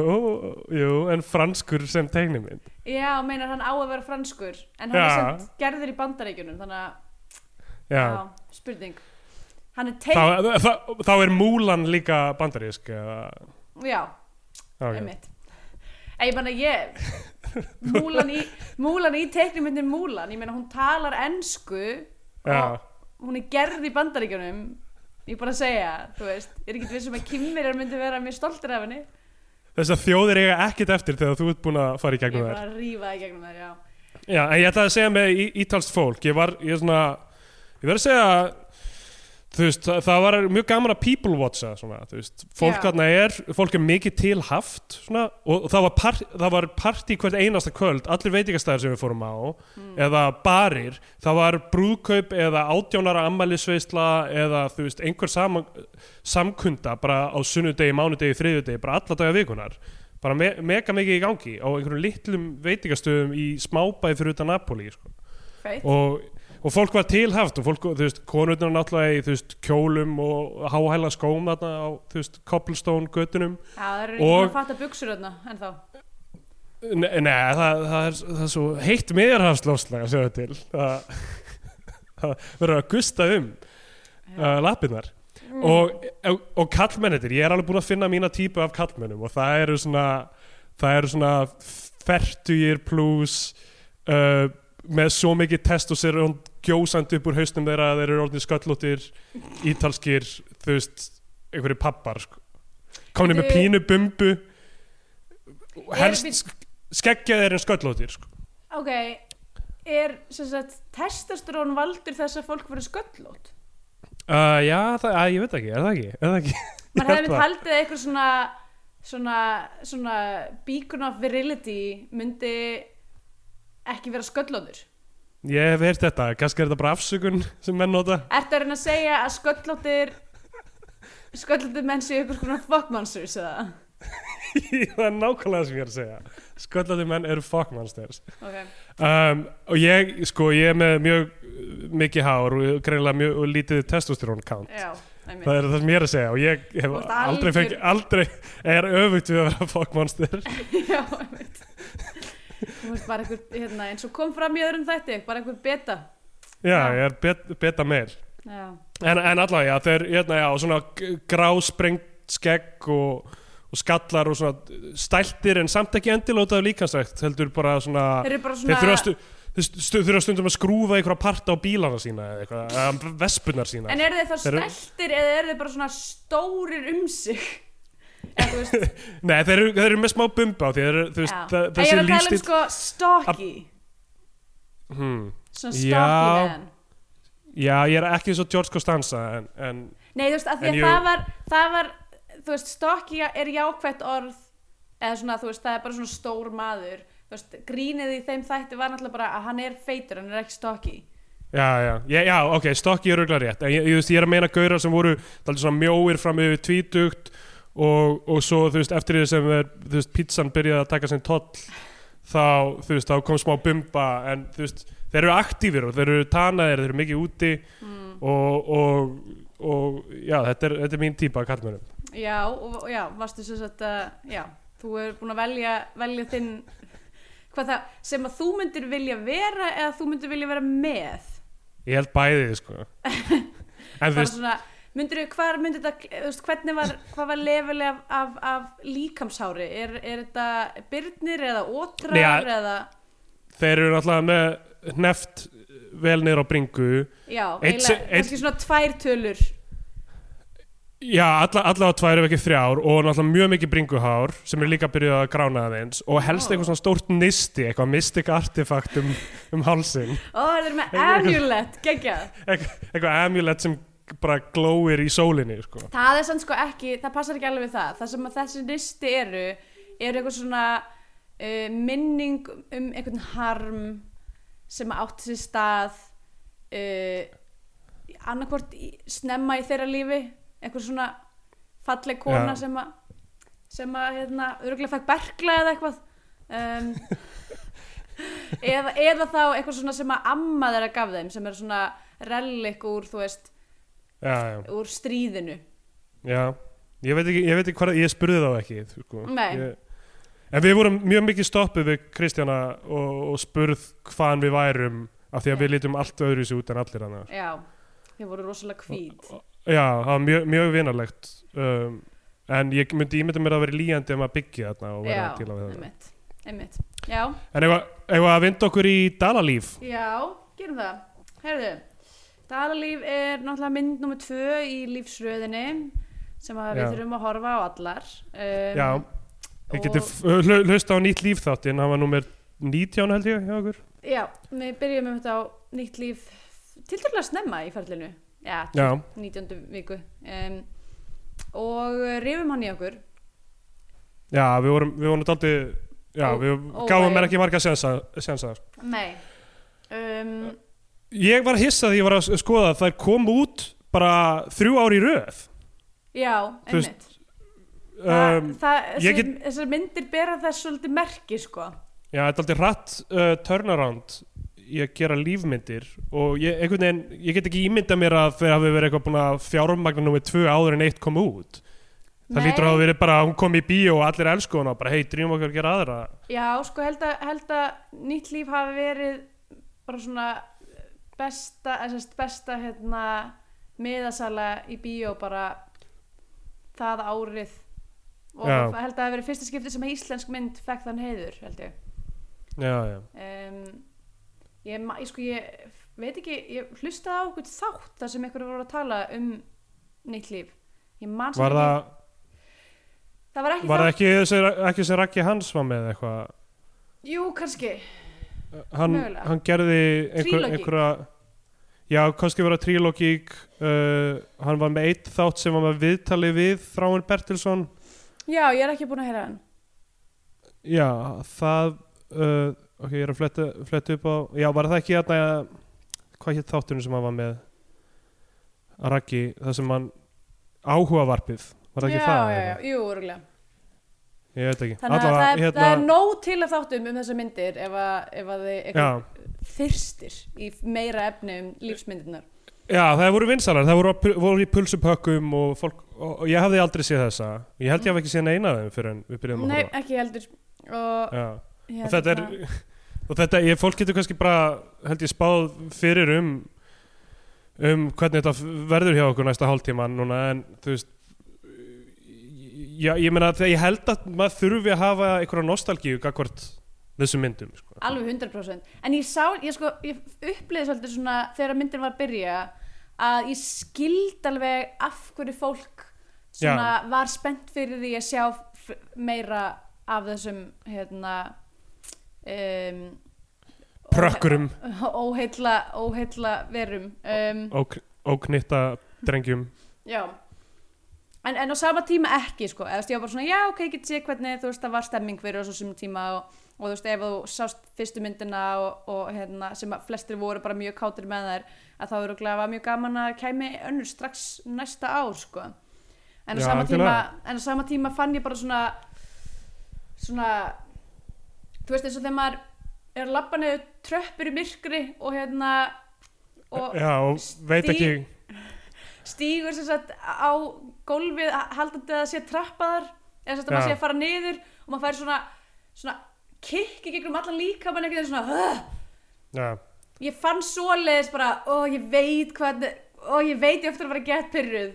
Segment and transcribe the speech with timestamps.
[0.74, 5.04] jú, en franskur sem tegnimynd Já, meinar hann á að vera franskur, en hann er
[5.04, 5.16] Já.
[5.20, 6.92] samt gerður í bandaríkjunum, þannig að,
[7.92, 8.22] já, já,
[8.58, 8.94] spurning.
[9.78, 10.70] Hann er teik, Þá, þá,
[11.06, 13.18] þá er Múlan líka bandarísk eða,
[13.86, 14.00] já,
[14.80, 15.28] ok, einmitt.
[16.18, 16.98] Ég meina, ég,
[17.94, 18.40] Múlan í,
[18.82, 23.92] Múlan í teiknumyndin Múlan, ég meina, hún talar ensku já, og hún er gerð í
[23.94, 24.64] bandaríkjunum,
[25.28, 28.18] ég er bara að segja, þú veist, ég er ekki vissum að Kimmerir myndi vera
[28.24, 29.04] mjög stoltir af henni.
[29.78, 32.46] Þess að þjóðir eiga ekkert eftir þegar þú ert búin að fara í Ég gegnum
[32.48, 33.70] þær bara að rífa í gegnum þær, já.
[34.28, 37.00] Já, en ég ætlaði að segja með í- ítalskt fólk ég var, ég er svona
[37.78, 38.26] ég verð að segja
[39.56, 43.06] þú veist, það, það var mjög gaman að people watcha svona, þú veist, fólk þarna
[43.16, 47.38] er fólk er mikið til haft svona, og, það var, par, það var partí hvert
[47.38, 49.34] einasta kvöld allir veitingastæðir sem við fórum á
[50.08, 54.08] eða barir, það var brúðkaup eða átjónara ammælisveisla
[54.44, 55.62] eða þú veist, einhver sam,
[56.22, 59.78] samkunda bara á sunnudegi, mánudegi, þriðjudegi, bara alla daga vikunar
[60.22, 64.88] bara me mega mikið í gangi á einhverjum litlum veitingastöðum í smábæði fyrir utan Napoli
[64.90, 65.12] sko.
[65.86, 66.18] Og,
[66.58, 70.64] og fólk var tilhaft og fólk, þú veist, konurnar náttúrulega í þú veist, kjólum og
[70.74, 75.12] háhæla skóm þarna á, þú veist, cobblestone göttunum Já, það eru ekki að fatta buksur
[75.14, 75.68] þarna, en þá.
[76.88, 81.22] Nei, nei það, það, er, það er svo heitt miðjarhafslófslag að segja til það,
[82.22, 83.48] það verður að gusta um
[84.38, 85.14] uh, lappirnar
[85.48, 85.62] Mm.
[85.64, 89.30] og, og, og kallmennetir, ég er alveg búin að finna mína típu af kallmennum og
[89.32, 90.04] það eru svona
[90.78, 91.30] það eru svona
[92.04, 93.54] fertugir pluss
[94.12, 94.50] uh,
[94.88, 99.06] með svo mikið testosterón gjósandi upp úr haustum þeirra að þeir eru orðin sköllóttir
[99.68, 100.26] ítalskir,
[100.64, 101.08] þú veist
[101.52, 102.40] einhverju pappar sko.
[103.16, 104.30] komni með pínu bumbu
[105.98, 106.54] helst
[106.94, 108.30] skeggja þeir en sköllóttir sko.
[108.78, 108.90] Ok,
[109.88, 113.52] er sagt testosterón valdur þess að fólk verður sköllótt?
[114.28, 116.56] uh, já, það, að, ég veit ekki, er það ekki, er það ekki?
[116.98, 117.42] Man Ég held hefði það.
[117.44, 118.28] haldið að eitthvað svona
[119.08, 120.14] svona, svona
[120.66, 121.80] beacon of virility
[122.12, 122.54] myndi
[123.94, 124.80] ekki vera sköllóttur.
[125.48, 128.22] ég hef heyrt þetta, kannski er þetta bara afsökun sem menn nota.
[128.34, 130.14] Ertu að reyna að segja að sköllóttir
[131.36, 133.68] sköllóttir menn séu eitthvað svona fuck monsters eða?
[134.94, 136.18] það er nákvæmlega sem ég er að segja.
[136.62, 138.56] Sköllandi menn eru fuck monsters Ok,
[139.02, 141.28] um, og ég, sko, ég er með mjög
[142.02, 144.70] mikið hár og greinilega mjög og lítið testosterone count.
[144.72, 144.92] Já,
[145.26, 148.24] það er það sem ég er að segja og ég hef aldrei fengið, aldrei
[148.76, 150.40] er öfugt við að vera fuck monster
[150.92, 151.64] Já, einmitt.
[152.58, 155.98] Þú veist bara einhver, hérna, eins og kom fram í öðrum þætti, bara einhver beta.
[156.64, 158.10] já, ég er bet, beta meil
[158.48, 160.80] en, en allavega, já, þeir, hérna, já, svona
[161.30, 163.28] grásprengt skegg og,
[163.68, 168.56] og skallar og svona stæltir en samt ekki endilótað líkansrækt heldur bara svona þeir bara
[168.56, 168.80] þeir svona...
[168.82, 169.14] þurfa, stu,
[169.54, 174.04] þeir stu, þurfa stundum að skrúfa einhverja parta á bílana sína eða vespunar sína En
[174.04, 177.48] eru þeir þá Þeir stæltir eða eru þeir bara svona stórir um sig?
[179.28, 181.44] Nei, þeir eru, þeir eru með smá bumba á því þeir eru, þú veist, já.
[181.52, 183.52] það, En ég þessi er að tala um lífstíl sko stocky,
[184.94, 185.22] hmm.
[185.52, 186.66] svona stocky man.
[187.58, 189.86] Já, ég er ekki svo George Costanza en, en
[190.18, 191.90] Nei, þú veist, af því að það var, það var,
[192.38, 194.40] þú veist, stocky er jákvætt orð,
[194.98, 197.04] eða svona, þú veist, það er bara svona stór maður.
[197.28, 200.42] Þú veist, grínið í þeim þætti var náttúrulega bara að hann er feitur, hann er
[200.42, 200.96] ekki stocky.
[201.52, 204.26] já, já, já, já, ok, stokki er auðvitað rétt en ég, ég, veist, ég er
[204.26, 205.14] að meina gaurar sem voru
[205.72, 207.30] mjóir fram yfir tvítugt
[207.78, 211.10] og, og svo, þú veist, eftir því sem er, þú veist, pizzan byrjaði að taka
[211.12, 211.44] sinn toll
[212.28, 212.44] þá,
[212.84, 214.82] þú veist, þá kom smá bumba en, þú veist,
[215.12, 218.16] þeir eru aktífir og þeir eru tanaðir, þeir eru mikið úti Mm.
[218.26, 219.10] og, og,
[219.62, 221.84] og já, þetta er, þetta er mín típa af kallmennum
[222.18, 224.42] Já, og, já, varstu svo að, já,
[224.82, 226.48] þú er búin að velja, velja þinn,
[227.54, 231.28] hvað það, sem að þú myndir vilja vera eða þú myndir vilja vera með.
[231.88, 232.78] Ég held bæðið, sko
[234.02, 234.56] En þú veist, svona,
[234.98, 239.68] myndir þú, hvað myndir þetta, hvernig var, hvað var level af, af, af líkamshári?
[239.82, 242.78] Er, er þetta byrnir eða ótrar Nei, eða,
[243.58, 245.46] þeir eru náttúrulega með hneft
[245.98, 246.90] vel niður á bringu.
[247.30, 249.40] Já, kannski svona tvær tölur.
[250.98, 254.88] Já, alla, allavega tvær ef ekki þrjár og náttúrulega mjög mikið bringuhár sem er líka
[254.90, 256.00] byrjuð að grána aðeins.
[256.10, 259.12] Og helst eitthvað svona stórt nisti, eitthvað mystic artefakt um,
[259.54, 262.24] um hálsin Ó, það er með amulet, geggjað.
[262.48, 263.78] Eitthvað amulet sem
[264.22, 265.82] bara glóir í sólinni sko.
[265.92, 269.12] Það er sann sko ekki, það passar ekki alveg við það Það sem þessi listi
[269.22, 269.44] eru
[269.98, 273.82] eru eitthvað svona uh, minning um einhvern harm
[274.68, 276.02] sem átt sér stað
[276.76, 277.22] uh,
[278.28, 278.74] annarkvort
[279.08, 280.20] snemma í þeirra lífi
[280.60, 281.08] eitthvað svona
[281.86, 282.62] falleg kona Já.
[282.64, 282.94] sem að
[283.68, 285.96] sem að hérna, örgulega fæk berkla eða eitthvað
[286.56, 286.86] um,
[288.72, 291.80] eða, eða þá eitthvað svona sem að amma þeirra gaf þeim sem er svona
[292.28, 293.52] relic úr, þú veist,
[294.18, 295.58] Já, já, úr stríðinu.
[296.26, 296.42] Já.
[297.06, 299.22] Ég veit ekki, ég veit ekki hvað, ég spurði þá ekki sko.
[299.30, 299.52] Nei.
[299.54, 299.76] ég,
[300.48, 302.56] En við vorum mjög mikið stoppuð við Kristjana
[302.88, 306.70] og, og spurð hvaðan við værum af því að við lítum allt öðru sér út
[306.72, 307.48] en allir annar Já,
[308.16, 309.26] þið voru rosalega hvít.
[309.68, 311.98] Já, það var mjög, mjög vinarlegt um,
[312.48, 315.26] en ég myndi ímynda mér að vera líjandi um að byggja þarna og vera Já,
[315.26, 315.76] að díla við þetta.
[315.76, 316.08] einmitt,
[316.48, 316.80] einmitt.
[317.08, 317.20] Já,
[317.52, 319.70] En ef að vinda okkur í Dalalíf?
[319.84, 320.08] Já,
[320.56, 321.04] gerum það.
[321.44, 321.72] Herðu,
[322.48, 325.64] Dalalíf er náttúrulega mynd nummer tvö í lífsröðinni
[326.40, 328.06] sem við þurfum að horfa á allar.
[328.32, 328.88] Um, Já,
[329.74, 330.06] getur
[330.38, 332.24] hl hlusta á nýtt líf þáttinn hann var nummer
[332.64, 333.80] 19 held ég hjá okkur.
[334.06, 334.22] Já,
[334.54, 335.40] við byrjum um þetta á
[335.76, 336.24] nýtt líf
[336.88, 338.08] tilturlega snemma í ferlinu.
[338.46, 338.88] Já, Já,
[339.18, 339.66] 19.
[339.74, 339.98] viku.
[340.24, 340.62] Um,
[341.58, 342.96] og rifum hann í okkur.
[344.32, 345.52] Já við vorum, við vorum daldi
[346.18, 346.88] Já, Ó- við óvægin.
[346.88, 349.12] gáum mér ekki marga sensa, sensa Nei.
[349.92, 350.50] Um,
[351.14, 354.14] Ég var hissað því ég var að skoða að þær kom út bara
[354.52, 355.44] þrjú ár í röð.
[356.18, 356.34] Já,
[356.68, 357.06] einmitt.
[357.98, 361.70] Það, um, það, þessar, myndir bera þess svolítið merki sko.
[362.12, 364.18] Já, þetta er aldrei hratt uh, turnaround.
[364.68, 368.72] Í að gera lífmyndir og ég, veginn, ég get ekki ímyndað mér að þeir hafi
[368.74, 371.62] verið eitthvað búin að fjármagna nummer tvö áður en eitt kom út.
[372.28, 374.82] Það lítur að hafa verið bara hún kom í bíó og allir elsku hana og
[374.82, 375.96] bara hei, drýmum okkur að gera aðra.
[376.28, 379.14] Já, sko held að, held að nýtt líf hafi verið
[379.88, 380.26] bara svona
[381.18, 383.04] besta, sérst besta hérna
[383.82, 385.50] miðasala í bíó bara
[386.78, 387.56] það árið.
[388.38, 388.54] Og Já.
[388.54, 391.76] held að það hafi verið fyrsta skipti sem íslensk mynd fekk þann heiður held ég.
[392.58, 393.58] Já, já, um,
[394.66, 398.72] ég, sko ég veit ekki, ég hlustaði á okkur þátt þar sem einhverju voru að
[398.72, 399.28] tala um
[400.10, 400.50] nýtt líf.
[400.98, 401.76] Var það
[403.34, 404.10] það var ekki var það ekki,
[404.82, 406.32] þessi, Raggi Hans var með eitthvað?
[407.06, 407.72] Jú, kannski,
[408.72, 409.80] hann, hann gerði
[410.16, 410.88] einhver, einhverja
[411.92, 416.64] já, kannski vera trílógík uh, hann var með eitt þátt sem var með viðtali við
[416.74, 417.66] Þráin Bertilsson.
[418.28, 419.36] Já, ég er ekki búin að heyra hann.
[420.68, 420.88] Já,
[421.38, 421.76] það
[422.12, 422.50] uh,
[422.82, 425.20] ok, ég er að fletta, fletta upp á já, var það ekki hérna
[426.18, 427.38] hvað hétt þátturinn sem hann var með?
[428.78, 429.88] Að Raggi, það sem hann
[430.68, 432.30] áhugavarpið, var það ekki já, það?
[432.30, 432.46] já, eða?
[432.52, 433.20] já, jú, örgulega
[434.38, 434.78] Ég veit ekki.
[434.78, 437.56] Þannig að Allavega, það, er, hérna, það er nóg til að þáttum um þessar myndir
[437.64, 438.82] ef að, ef að þið
[439.56, 442.26] þyrstir í meira efni um lífsmyndirnar.
[442.68, 443.66] Já, það voru vinsalar.
[443.66, 447.30] Það voru, voru í pulsupökkum og, fólk, og, ég hafði aldrei séð þessa.
[447.64, 449.80] Ég held ég haf ekki séð neina þeim fyrir en við byrjuðum að nei, horfa
[449.80, 450.28] ekki heldur.
[450.68, 452.22] Og, hérna, og þetta er
[453.08, 454.38] og þetta, ég, fólk getur kannski bara
[454.86, 456.30] held ég spáð fyrir um
[457.58, 460.90] um hvernig þetta verður hjá okkur næsta hálftíman núna en þú veist
[462.78, 466.44] já, ég meina þegar ég held að maður þurfi að hafa einhverja nostalgíu gagvart
[466.98, 467.76] þessum myndum sko.
[467.86, 472.00] alveg 100% en ég sá, ég sko, ég upplýði svolítið svona þegar myndin var að
[472.02, 472.38] byrja
[473.08, 475.86] að ég skild alveg af hverju fólk
[476.34, 478.24] svona var spennt fyrir því að sjá
[478.98, 479.42] meira
[479.88, 481.14] af þessum hérna
[482.28, 482.82] um,
[483.88, 484.50] prökkurum.
[484.84, 486.90] óheilla, óheilla verum.
[487.00, 488.60] Um, og, og knitta
[489.08, 489.46] drengjum.
[489.88, 490.02] Já
[491.28, 492.66] en, en á sama tíma ekki sko.
[492.66, 494.64] Eða þú veist, ég var bara svona, já ok, ég get séð hvernig þú veist,
[494.64, 498.02] það var stemming fyrir þessu sem tíma og, og þú veist, ef þú sást fyrstu
[498.04, 501.96] myndina og, og hérna, sem að flestir voru bara mjög kátir með þær að þá
[502.00, 505.48] eru glæða mjög gaman að kæmi önnur strax næsta ár sko.
[506.28, 508.62] En á, Já, sama tíma, en á sama tíma fann ég bara svona
[509.98, 510.30] svona
[511.66, 512.38] þú veist eins og þegar maður
[512.98, 515.50] er að labba niður tröppur í myrkri og hérna
[516.54, 517.90] og já, og veit ekki
[519.08, 520.30] stígur sem sagt á
[520.88, 522.88] gólfið haldandi að það sé trappaðar
[523.24, 523.58] eða sem sagt að Já.
[523.58, 525.18] maður sé að fara niður og maður fær svona,
[525.78, 525.96] svona
[526.44, 529.56] kikki gegnum allan líka mann einhvern veginn svona uh,
[530.02, 532.68] ég fann svoleiðis bara ó ég veit hvað
[533.08, 534.70] ó ég veit ég eftir að fara að geta pyrruð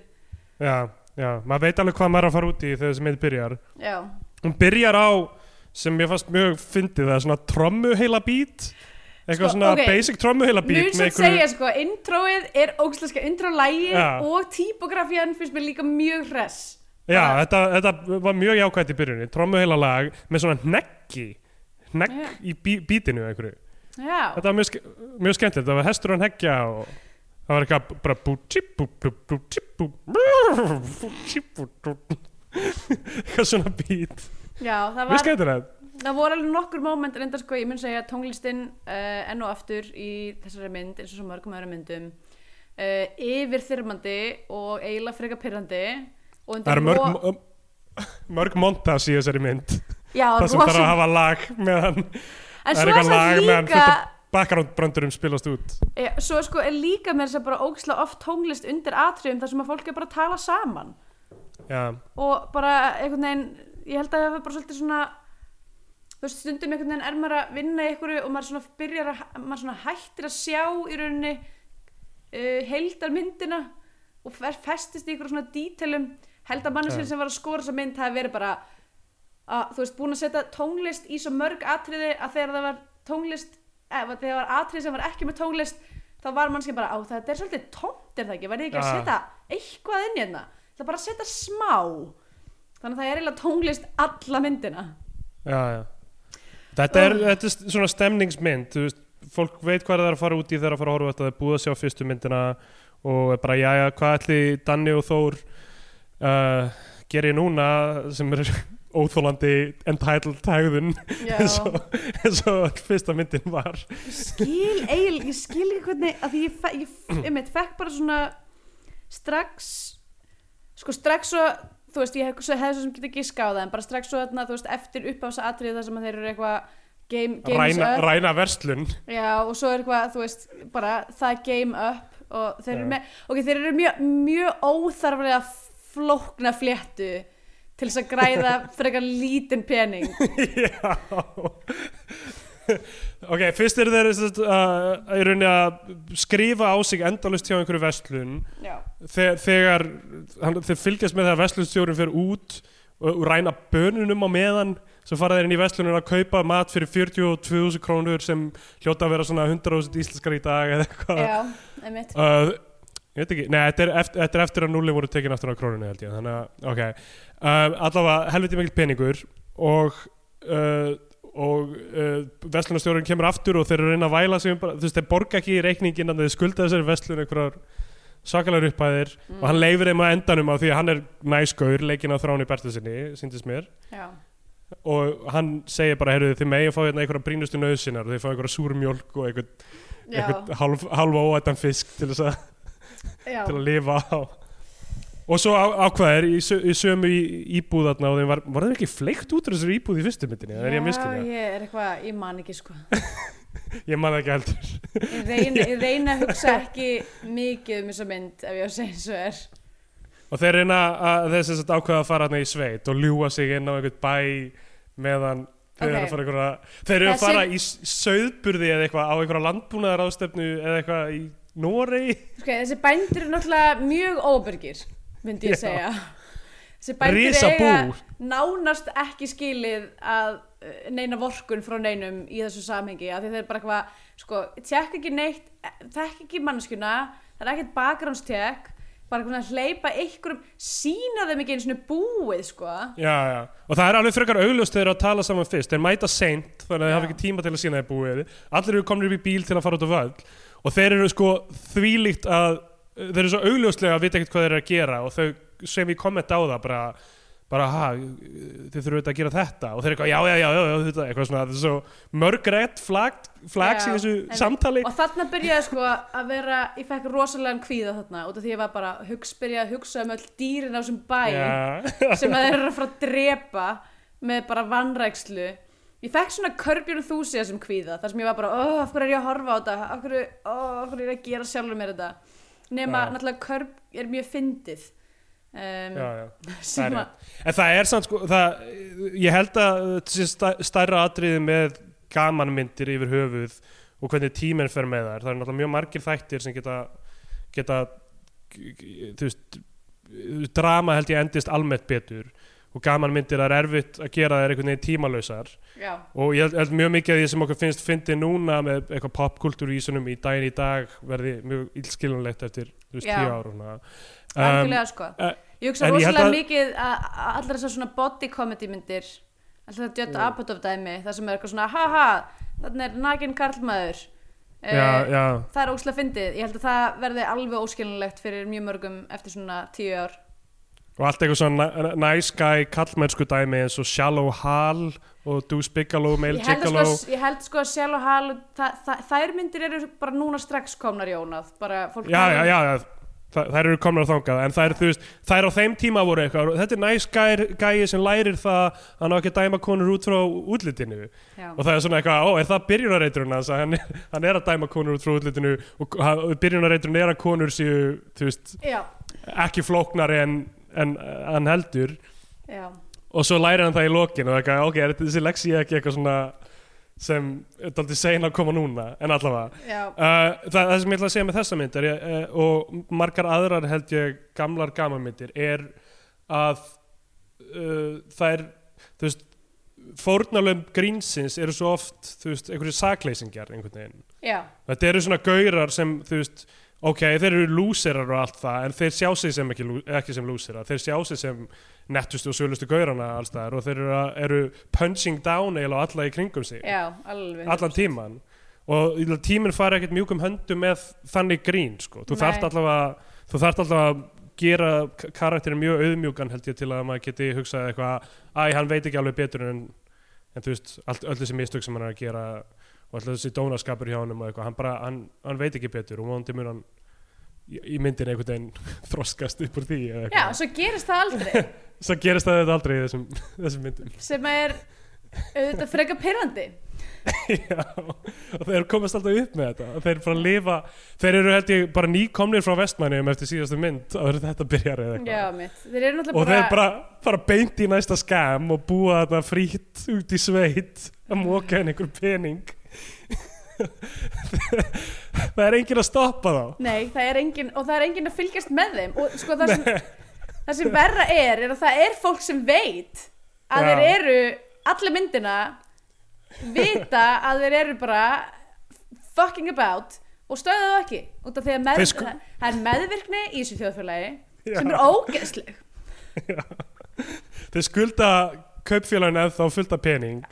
[0.63, 0.75] já,
[1.19, 3.55] já, maður veit alveg hvað maður er að fara út í þegar þessi mynd byrjar.
[3.81, 3.95] Já,
[4.43, 5.09] hún byrjar á
[5.73, 8.69] sem ég fannst mjög fyndið það er svona trommu heila bít
[9.27, 9.85] eitthvað Sko, svona ok.
[9.87, 14.07] basic trommuhila Mjög beat svo að segja sko, introið er ógæslega intro-lægið Já.
[14.27, 16.57] og típografían finnst mér líka mjög hress.
[17.07, 21.27] Já, Bara- þetta, þetta var mjög jákvæmt í byrjunni trommuhila lag með svona hneggi
[21.93, 22.29] hnegg Já.
[22.43, 23.55] í bí, bítinu einhverju.
[23.93, 24.77] Þetta var mjög,
[25.21, 26.87] mjög skemmtilegt, það var hestur að hneggja og
[27.43, 31.11] það var eitthvað bara bú tip bú bú tip bú bú
[32.53, 34.25] eitthvað svona bít
[34.61, 38.01] já það mjög var skemmtilegt það voru alveg nokkur moment reyndar sko, ég mun segja
[38.01, 40.11] að tónlistin uh, enn og aftur í
[40.43, 44.19] þessari mynd eins og svo mörgum öðrum myndum uh, yfirþyrmandi
[44.53, 45.37] og eiginlega freka
[46.47, 47.43] undir það eru mörg, mörg,
[48.27, 49.77] mörg montas í þessari mynd.
[50.13, 52.09] Já, það sem þarf að hafa lag meðan en
[52.73, 55.75] það er eitthvað lag meðan líka fullt af background brandurum spilast út.
[55.99, 59.51] Ja, svo sko er líka með þess að bara ógislega oft tónlist undir atriðum þar
[59.51, 60.95] sem að fólk er bara að tala saman.
[61.69, 61.83] Já,
[62.17, 63.43] og bara einhvern veginn
[63.85, 65.01] ég held að það var bara svolítið svona
[66.23, 69.09] þú veist stundum einhvern veginn er maður að vinna í einhverju og maður svona byrjar
[69.11, 73.57] að maður svona hættir að sjá í rauninni uh, heildarmyndina
[74.23, 76.05] og fer, festist í einhverju svona dítelum.
[76.47, 79.97] Held að manneskinn sem var að skora þessa mynd hafi verið bara að, þú veist,
[79.97, 83.57] búin að setja tónlist í svo mörg atriði að þegar það var tónlist
[83.91, 85.87] eða þegar það var atriði sem var ekki með tónlist
[86.23, 88.93] þá var mannskinn bara á þetta er svolítið tómt er það ekki, ég ekki að
[88.93, 89.17] setja
[89.51, 90.45] eitthvað inn í hérna?
[90.77, 91.73] Það bara að setja smá.
[92.79, 94.85] Þannig að það er eiginlega tónlist alla myndina.
[95.43, 95.83] Já, já
[96.77, 98.99] þetta er, þetta er svona stemningsmynd veist,
[99.33, 101.23] fólk veit hvað það er að fara út í þegar að fara að horfa þetta,
[101.23, 102.41] það er búið að sjá fyrstu myndina
[103.03, 105.37] og er bara, já, já, hvað ætli Danni og Þór
[106.23, 107.67] uh, gerir núna
[108.15, 108.43] sem er
[109.03, 109.53] óþólandi
[109.89, 110.91] entitled tægðun
[111.39, 111.79] eins og,
[112.51, 113.79] og fyrsta myndin var.
[114.05, 118.19] Ég skil eiginlega, ég skil ekki hvernig að ég, ég f- einmitt, fekk bara svona
[119.13, 119.71] strax
[120.77, 121.43] sko strax svo
[121.93, 124.47] þú veist, ég hef, svo sem geta giska á það en bara strax svo þarna,
[124.47, 126.71] þú veist, eftir uppáðsa atriði þar sem þeir eru eitthvað
[127.13, 128.05] game, games ræna, up.
[128.07, 128.87] ræna verslun.
[129.11, 133.11] Já, og svo er eitthvað, þú veist, bara það game up og þeir eru með
[133.29, 135.41] ok, þeir eru mjög, mjög óþarflega
[135.93, 137.11] flókna fléttu
[137.77, 140.09] til þess að græða frekar lítinn pening.
[140.57, 140.97] Já
[143.33, 148.39] ok, fyrst eru þeir uh, í rauninni að skrifa á sig endalust hjá einhverju verslun.
[148.63, 149.85] Já, þegar, þegar
[150.43, 152.59] hann, þeir fylgjast með þegar verslunstjórin fer út
[153.03, 156.71] og, og ræna bönunum á meðan svo fara þeir inn í verslunum að kaupa mat
[156.71, 158.45] fyrir 42.000 krónur sem
[158.83, 161.23] hljóta að vera svona 100.000 íslenskar í dag eða eitthvað.
[162.15, 162.53] Uh,
[163.13, 165.51] ég veit ekki, nei, þetta er eftir, þetta er eftir að núli voru tekin aftur
[165.51, 167.09] á krónunni held ég þannig að, ok.
[167.43, 169.23] Um, allavega helviti mikil peningur
[169.59, 169.99] og
[170.47, 170.93] uh,
[171.33, 172.19] og uh,
[172.53, 174.99] verslunarstjórun kemur aftur og þeir eru að reyna að væla sig um bara, þú veist,
[174.99, 177.57] þeir borga ekki í reikningin en þeir skulda þessari verslun einhverjar
[178.23, 181.01] sakalega upphæðir og hann leifir þeim að endanum á því að hann er
[181.33, 183.65] næskaur leikinn á þráni Bertelsinni, síndist mér.
[183.91, 184.05] Já,
[184.89, 188.29] og hann segir bara, heyrðu þið megin fá hérna einhverja brínustu nöðsinar og þið fá
[188.31, 189.51] einhverja súrmjólk og einhvern,
[190.13, 192.39] einhvern halv, halva óættan fisk til þess að
[193.23, 194.19] til að lifa á
[195.27, 197.09] og svo ákvaðir í, sö- í sömu
[197.61, 200.27] íbúð þarna og þeim var, var þeim ekki fleikt út úr þessari íbúð í fyrstu
[200.31, 202.75] myndinni, það er ég að miskilja Já, ég er eitthvað, ég man ekki sko.
[203.89, 204.65] Ég man það ekki heldur.
[205.01, 206.87] Ég reyna, ég reyna að hugsa ekki
[207.25, 209.39] mikið um þessa mynd ef ég á að segja eins og er.
[210.33, 210.77] Og þeir reyna
[211.09, 213.97] að sem sagt ákvaða að fara þarna í sveit og ljúa sig inn á einhvern
[214.03, 214.13] bæ
[215.05, 215.43] meðan
[215.81, 215.93] þeir Ok.
[215.93, 216.49] eru að fara einhverja
[216.89, 221.13] þeir eru að fara í s- sauðburði eða eitthvað á einhverja landbúnaðar ástefnu eða eitthvað
[221.17, 221.21] í
[221.65, 222.17] Noregi.
[222.43, 224.83] Sko, Þessi bændur er náttúrulega mjög óbyrgir
[225.23, 225.93] myndi ég segja.
[226.83, 227.73] Þessi bændur Risa eiga
[228.19, 233.47] nánast ekki skilið að uh, neina vorkun frá neinum í þessu samhengi af því þeir
[233.47, 235.49] bara eitthvað, sko, tjekk ekki neitt
[235.95, 236.93] þekk ekki mannskjuna
[237.37, 238.69] það er ekkert bakgránstjekk
[239.13, 242.75] bara eitthvað að hleypa einhverjum sína þeim ekki einu svona búið, sko.
[242.97, 243.39] Já, já.
[243.67, 245.73] og það er alveg frekar augljóst þeir eru að tala saman fyrst.
[245.73, 248.21] Þeir mæta seint þannig að þeir hafa ekki tíma til að sína þeir búið.
[248.57, 250.25] Allir eru komnir upp í bíl til að fara út á völl.
[250.63, 251.29] Og þeir eru sko
[251.75, 252.57] þvílíkt að
[252.97, 255.27] þeir eru svo augljóslega að vita ekkert hvað þeir eru að gera og þau
[255.73, 256.79] sem ég kommenta á það bara,
[257.53, 259.71] bara ha, þið þurfum auðvitað að gera þetta.
[259.73, 262.49] Og þeir eru eitthvað, já, já, já, já, þetta, eitthvað svona, þetta er svo mörg
[262.55, 264.37] rétt flags, flags í þessu einmitt.
[264.41, 264.85] samtali.
[264.89, 268.61] Og þarna byrjaði sko að vera ég fekk rosalega kvíða þarna út af því ég
[268.63, 271.51] var bara hugs, byrjaði að hugsa um öll dýrin á þessum bæ Já.
[272.21, 273.67] sem að þeir eru að fara að drepa
[274.23, 275.49] með bara vannrækslu
[276.03, 279.07] ég fekk svona körbjörn þúsið sem kvíða þar sem ég var bara, oh, af hverju
[279.07, 279.75] er ég að horfa á þetta?
[279.87, 282.09] Af hverju, oh, af hverju er ég að gera sjálfur mér þetta
[282.75, 283.13] nema Já.
[283.13, 284.85] náttúrulega körb er mjög fyndið.
[285.53, 285.97] Um,
[286.73, 286.95] Það
[287.45, 288.61] En það er samt sko, það,
[289.21, 291.77] ég held að stærra atriði með
[292.13, 293.59] gamanmyndir yfir höfuð
[294.03, 296.79] og hvernig tíminn fer með þær, það er náttúrulega mjög margir þættir sem geta,
[297.55, 297.77] geta
[298.53, 299.59] þú veist,
[300.57, 302.27] drama held ég endist almennt betur
[302.73, 305.49] og gaman myndir það er erfitt að gera þær einhvern veginn tímalausar.
[305.77, 308.79] Já, og ég held, held mjög mikið að því sem okkur finnst fyndi núna með
[308.89, 313.29] eitthvað popkultúr í Ísunum í daginn í dag verði mjög illskilunlegt eftir þú veist, tíu
[313.29, 313.75] ár og svona.
[314.35, 315.09] um, sko.
[315.19, 319.05] eh, ég hugsa rosalega að- mikið að að allar þessar svona body comedy myndir
[319.67, 320.23] alltaf það Judd Já.
[320.27, 322.07] Apatow dæmi það sem er eitthvað svona haha
[322.63, 324.01] þannig er nakin karlmaður.
[324.63, 324.69] Já,
[325.03, 328.63] Eh, já, það er óslega fyndið, ég held að það verði alveg óskilinlegt fyrir mjög
[328.63, 330.13] mörgum eftir svona tíu ár
[330.99, 334.93] og allt eitthvað svona na- nice guy kallmennsku dæmi eins og Shallow Hal
[335.25, 336.83] og Deuce Bigelow, Male ég held, Gigolo.
[336.85, 340.39] sko, ég held sko að sjálf og hal það, það, þær myndir eru bara núna
[340.41, 341.53] strax komnar Jónað.
[341.59, 342.83] Bara fólk já, já, já,
[343.33, 346.51] Þa, þær eru komnar á þangað en þær, veist, þær á þeim tíma voru eitthvað
[346.59, 350.19] þetta er nice guy, gæi sem lærir það hann á ekki dæma konur út frá
[350.21, 351.07] útlitinu.
[351.57, 352.67] Og það er svona eitthvað, ó, er það
[353.33, 353.77] að hann,
[354.13, 355.97] hann er að dæma konur út frá útlitinu og
[356.43, 357.79] byrjunarreiturinn er að konur séu,
[358.13, 358.53] þú veist,
[359.47, 360.37] ekki flóknari en,
[360.79, 361.95] en hann heldur.
[362.49, 362.67] Já,
[363.13, 365.97] og svo lærir hann það í lokin og eitthvað, ok, er þessi leksi ekki eitthvað
[365.99, 366.17] svona
[367.03, 369.49] sem er aldrei sein að koma núna en allavega.
[369.65, 373.29] Uh, það, það sem ég ætla að segja með þessa mynd er, uh, og margar
[373.33, 375.65] aðrar held ég gamlar gamanmyndir er
[376.31, 376.63] að
[377.49, 378.45] uh, það er
[378.93, 379.23] þú veist
[379.99, 384.03] fórnalöfum grínsins eru svo oft þú veist, einhverju sakleysingjar einhvern veginn.
[384.23, 386.45] Já, þetta eru svona gaurar sem þú veist
[386.83, 389.67] ok, þeir eru lúsirar og allt það en þeir sjá sig sem ekki,
[389.99, 391.45] ekki sem lúsirar þeir sjá sig sem
[391.93, 394.41] nettustu og sölustu gaurana alls það og þeir eru, eru
[394.75, 396.63] punching down á alla í kringum sig.
[396.63, 398.19] Já, allan tíman
[398.71, 402.05] og tíminn fari ekkert mjúkum höndum með þannig grín sko.
[402.07, 402.95] þú þarft allavega
[403.31, 404.03] þú þarft allavega
[404.39, 404.69] gera
[405.13, 408.99] karakterin mjög auðmjúkan held ég til að maður geti hugsað eitthvað æ, hann veit ekki
[408.99, 409.59] alveg betur en,
[410.33, 413.33] en þú veist, allt, öll þessi mistök sem hann er að gera og alltaf þessi
[413.35, 416.63] dónaskapur hjá hann hann, hann veit ekki betur og vonandi mun hann
[417.49, 418.49] í, í myndin einhvern veginn
[418.91, 419.81] þroskast upp úr því
[420.13, 421.43] já, svo gerist það aldrei.
[421.83, 423.01] Svo gerist það þetta aldrei í þessum,
[423.43, 423.95] þessum myndum.
[423.99, 424.53] Sem er
[425.33, 426.45] auðvitað freka pyrrandi
[427.27, 429.81] Já, og þeir komast alltaf upp með þetta.
[429.83, 430.55] Þeir bara lifa,
[431.03, 434.95] þeir eru held ég bara nýkomnir frá vestmænum eftir síðastu mynd að þetta byrjar eða
[434.97, 435.59] eitthvað.
[435.65, 436.67] Þeir eru og náttúrulega þeir bara,
[437.03, 441.75] bara beint í næsta skam og búa þarna frýtt út í sveit að móka henni
[441.75, 442.55] einhver pening
[445.35, 446.43] það er enginn að stoppa þá.
[446.65, 448.93] Nei, það er engin, og það er engin að fylgjast með þeim.
[449.03, 449.65] Og sko það sem,
[450.47, 453.03] það sem verra er, er að það er fólk sem veit
[453.53, 453.69] að Já.
[453.69, 454.17] þeir eru
[454.73, 455.35] allir myndina
[456.55, 458.03] vita að þeir eru bara
[459.13, 459.99] fucking about
[460.31, 461.01] og stöðu það ekki.
[461.27, 464.13] Út af því að með, Þeir sko- það er meðvirkni í þessu þjóðfélagi
[464.57, 465.51] sem er ógeðsleg.
[467.53, 468.07] Þeir skulda
[468.67, 470.23] kaupfélagin eða fullt af pening.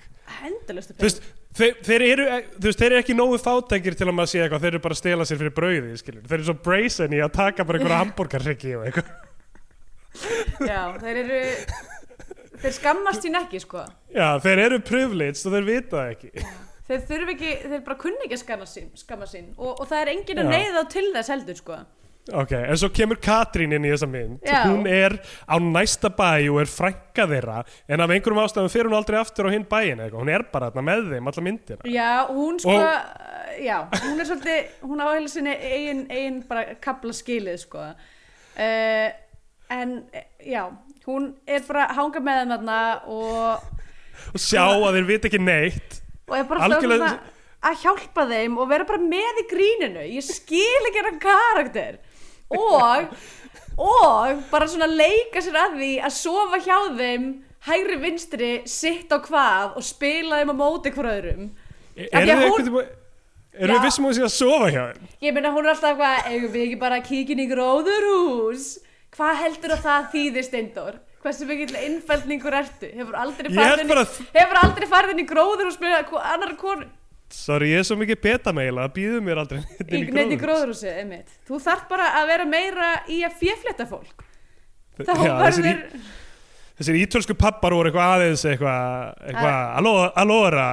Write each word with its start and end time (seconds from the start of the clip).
Hendalust 0.41 0.93
þú 0.95 1.03
veist, 1.05 1.21
þeir, 1.57 1.75
þeir, 1.85 2.05
eru, 2.07 2.25
þú 2.55 2.67
veist, 2.69 2.81
þeir 2.81 2.89
eru 2.91 3.01
ekki 3.01 3.17
nógu 3.17 3.39
fátækir 3.41 3.97
til 3.99 4.07
að 4.07 4.15
maður 4.17 4.31
sé 4.31 4.41
eitthvað, 4.43 4.65
þeir 4.65 4.71
eru 4.73 4.83
bara 4.85 4.97
að 4.97 5.01
stela 5.01 5.27
sér 5.27 5.41
fyrir 5.41 5.55
brauði 5.57 5.99
skilur. 5.99 6.25
þeir 6.27 6.37
eru 6.39 6.47
svo 6.49 6.57
brazen 6.67 7.15
í 7.15 7.21
að 7.21 7.31
taka 7.37 7.67
bara 7.67 7.79
einhverja 7.79 8.01
hambúrgarryggi 8.03 8.75
og 8.79 8.89
eitthvað. 8.89 9.13
Já, 10.71 10.81
þeir 11.01 11.21
eru 11.23 11.39
þeir 12.61 12.75
skammast 12.77 13.25
sín 13.25 13.39
ekki 13.39 13.63
sko. 13.63 13.85
Já, 14.13 14.27
þeir 14.43 14.65
eru 14.67 14.81
privileged 14.85 15.47
og 15.47 15.55
þeir 15.57 15.69
vita 15.69 16.05
ekki. 16.11 16.31
Þeir 16.91 17.03
þurfi 17.07 17.33
ekki, 17.37 17.55
þeir 17.71 17.83
bara 17.87 17.97
kunni 18.01 18.25
ekki 18.25 18.35
að 18.35 18.43
skamma 18.43 18.67
sín, 18.67 18.91
skamma 18.99 19.27
sín. 19.29 19.51
Og, 19.55 19.73
og 19.79 19.87
það 19.87 20.01
er 20.01 20.13
engin 20.15 20.41
að 20.43 20.49
neyða 20.51 20.85
til 20.91 21.07
þess 21.15 21.31
heldur 21.31 21.59
sko 21.59 21.77
Ok, 22.29 22.51
en 22.53 22.77
svo 22.77 22.91
kemur 22.93 23.17
Katrín 23.17 23.73
inn 23.73 23.85
í 23.87 23.89
þessa 23.89 24.07
mynd. 24.07 24.43
Já. 24.45 24.59
Hún 24.69 24.85
er 24.87 25.15
á 25.49 25.57
næsta 25.57 26.11
bæ 26.13 26.45
og 26.53 26.59
er 26.61 26.69
frænka 26.69 27.25
þeirra 27.27 27.63
En 27.89 27.99
af 28.05 28.13
einhverjum 28.13 28.43
ástæðum 28.43 28.69
fyrir 28.69 28.89
hún 28.91 28.97
aldrei 28.99 29.17
aftur 29.17 29.49
á 29.49 29.53
hinn 29.55 29.65
bæin 29.65 29.97
eitthvað. 30.03 30.19
Hún 30.21 30.29
er 30.29 30.43
bara 30.53 30.69
þarna 30.69 30.83
með 30.85 31.09
þeim, 31.15 31.31
alla 31.31 31.43
myndina. 31.47 31.89
Já, 31.89 32.11
hún 32.29 32.59
sko 32.61 32.75
Og- 32.77 33.57
já, 33.65 33.77
hún 34.05 34.19
er 34.21 34.29
svolítið, 34.29 34.69
hún 34.85 35.01
á 35.01 35.07
heila 35.09 35.27
sinni 35.33 35.55
eigin, 35.57 36.03
eigin 36.13 36.37
bara 36.47 36.75
kapla 36.79 37.11
skilið 37.11 37.57
sko. 37.65 37.87
Uh, 38.51 39.09
en 39.71 39.97
eh, 40.13 40.25
já, 40.45 40.67
hún 41.07 41.33
er 41.47 41.65
bara 41.67 41.87
hanga 41.97 42.19
með 42.21 42.41
þeim 42.43 42.53
þarna 42.53 42.79
og, 43.07 43.67
Og 44.35 44.39
sjá 44.39 44.61
að 44.69 44.93
þeir 44.99 45.07
vita 45.09 45.27
ekki 45.31 45.41
neitt. 45.41 46.01
Og 46.29 46.37
er 46.37 46.43
bara 46.45 46.67
Algjörlega- 46.69 47.17
að 47.61 47.81
hjálpa 47.81 48.27
þeim 48.29 48.55
og 48.61 48.69
vera 48.69 48.85
bara 48.85 49.01
með 49.01 49.41
í 49.41 49.47
gríninu. 49.49 50.05
Ég 50.13 50.23
skil 50.23 50.87
ekki 50.91 51.03
hann 51.09 51.19
karakter 51.19 51.97
og 52.57 53.15
og 53.81 54.41
bara 54.51 54.67
svona 54.67 54.87
leika 54.91 55.41
sér 55.41 55.55
að 55.57 55.77
því 55.79 55.91
að 56.05 56.11
sofa 56.17 56.57
hjá 56.61 56.77
þeim 56.97 57.27
hægri 57.67 57.97
vinstri, 58.01 58.51
sitt 58.65 59.09
á 59.13 59.17
hvað 59.21 59.77
og 59.77 59.83
spila 59.85 60.39
þeim 60.41 60.51
á 60.53 60.55
móti 60.57 60.91
hver 60.93 61.11
öðrum 61.15 61.49
Er, 61.95 62.07
Af 62.13 62.21
því 62.23 62.31
Eru 62.31 62.31
að 62.31 62.41
við 62.41 62.49
hún- 62.49 62.59
einhvern 62.59 62.75
veginn 62.75 62.97
Erum 63.61 63.75
við 63.75 63.83
vissum 63.83 64.05
að 64.05 64.09
hún 64.11 64.15
sé 64.15 64.23
að 64.23 64.31
sofa 64.37 64.67
hjá 64.71 64.83
þeim? 64.93 65.07
Ég 65.21 65.33
meina 65.35 65.49
hún 65.51 65.65
er 65.65 65.71
alltaf 65.73 65.89
eitthvað, 65.91 66.27
eigum 66.31 66.51
við 66.53 66.61
ekki 66.67 66.79
bara 66.79 66.99
inn 67.35 67.41
í 67.43 67.47
gróðurhús? 67.51 68.67
Hvað 69.11 69.41
heldur 69.41 69.73
að 69.75 69.81
það 69.83 70.05
þýðir 70.13 70.45
Steindór? 70.47 70.95
Hversu 71.21 71.45
mikill 71.49 71.75
innfældningur 71.75 72.55
ertu? 72.61 72.87
Hefur 72.95 73.15
aldrei 73.19 73.51
farið 73.51 73.83
inn, 73.83 75.19
í- 75.19 75.27
gróðurhús 75.27 75.77
með 75.83 75.97
annar 76.23 76.55
konu? 76.55 76.87
Sorry, 77.35 77.71
ég 77.71 77.81
er 77.81 77.87
svo 77.87 77.97
mikið 77.99 78.19
betameila 78.23 78.85
að 78.87 78.95
býðu 78.97 79.21
mér 79.23 79.41
aldrei 79.43 79.61
neitt 79.61 79.93
Í, 79.93 80.01
einmitt. 80.91 81.31
Þú 81.47 81.59
þarft 81.63 81.87
bara 81.91 82.09
að 82.19 82.27
vera 82.33 82.47
meira 82.49 82.89
í 83.11 83.21
að 83.27 83.37
fjefleta 83.39 83.87
fólk. 83.89 84.25
Já, 85.01 85.13
þessir, 85.15 85.67
í, 85.69 86.01
þessir 86.79 86.99
ítölsku 87.01 87.35
pappar 87.39 87.73
voru 87.73 87.89
eitthvað 87.89 88.15
aðeins 88.17 88.43
eitthvað, 88.45 89.13
eitthvað, 89.29 89.59
allo- 89.79 90.11
allora 90.19 90.65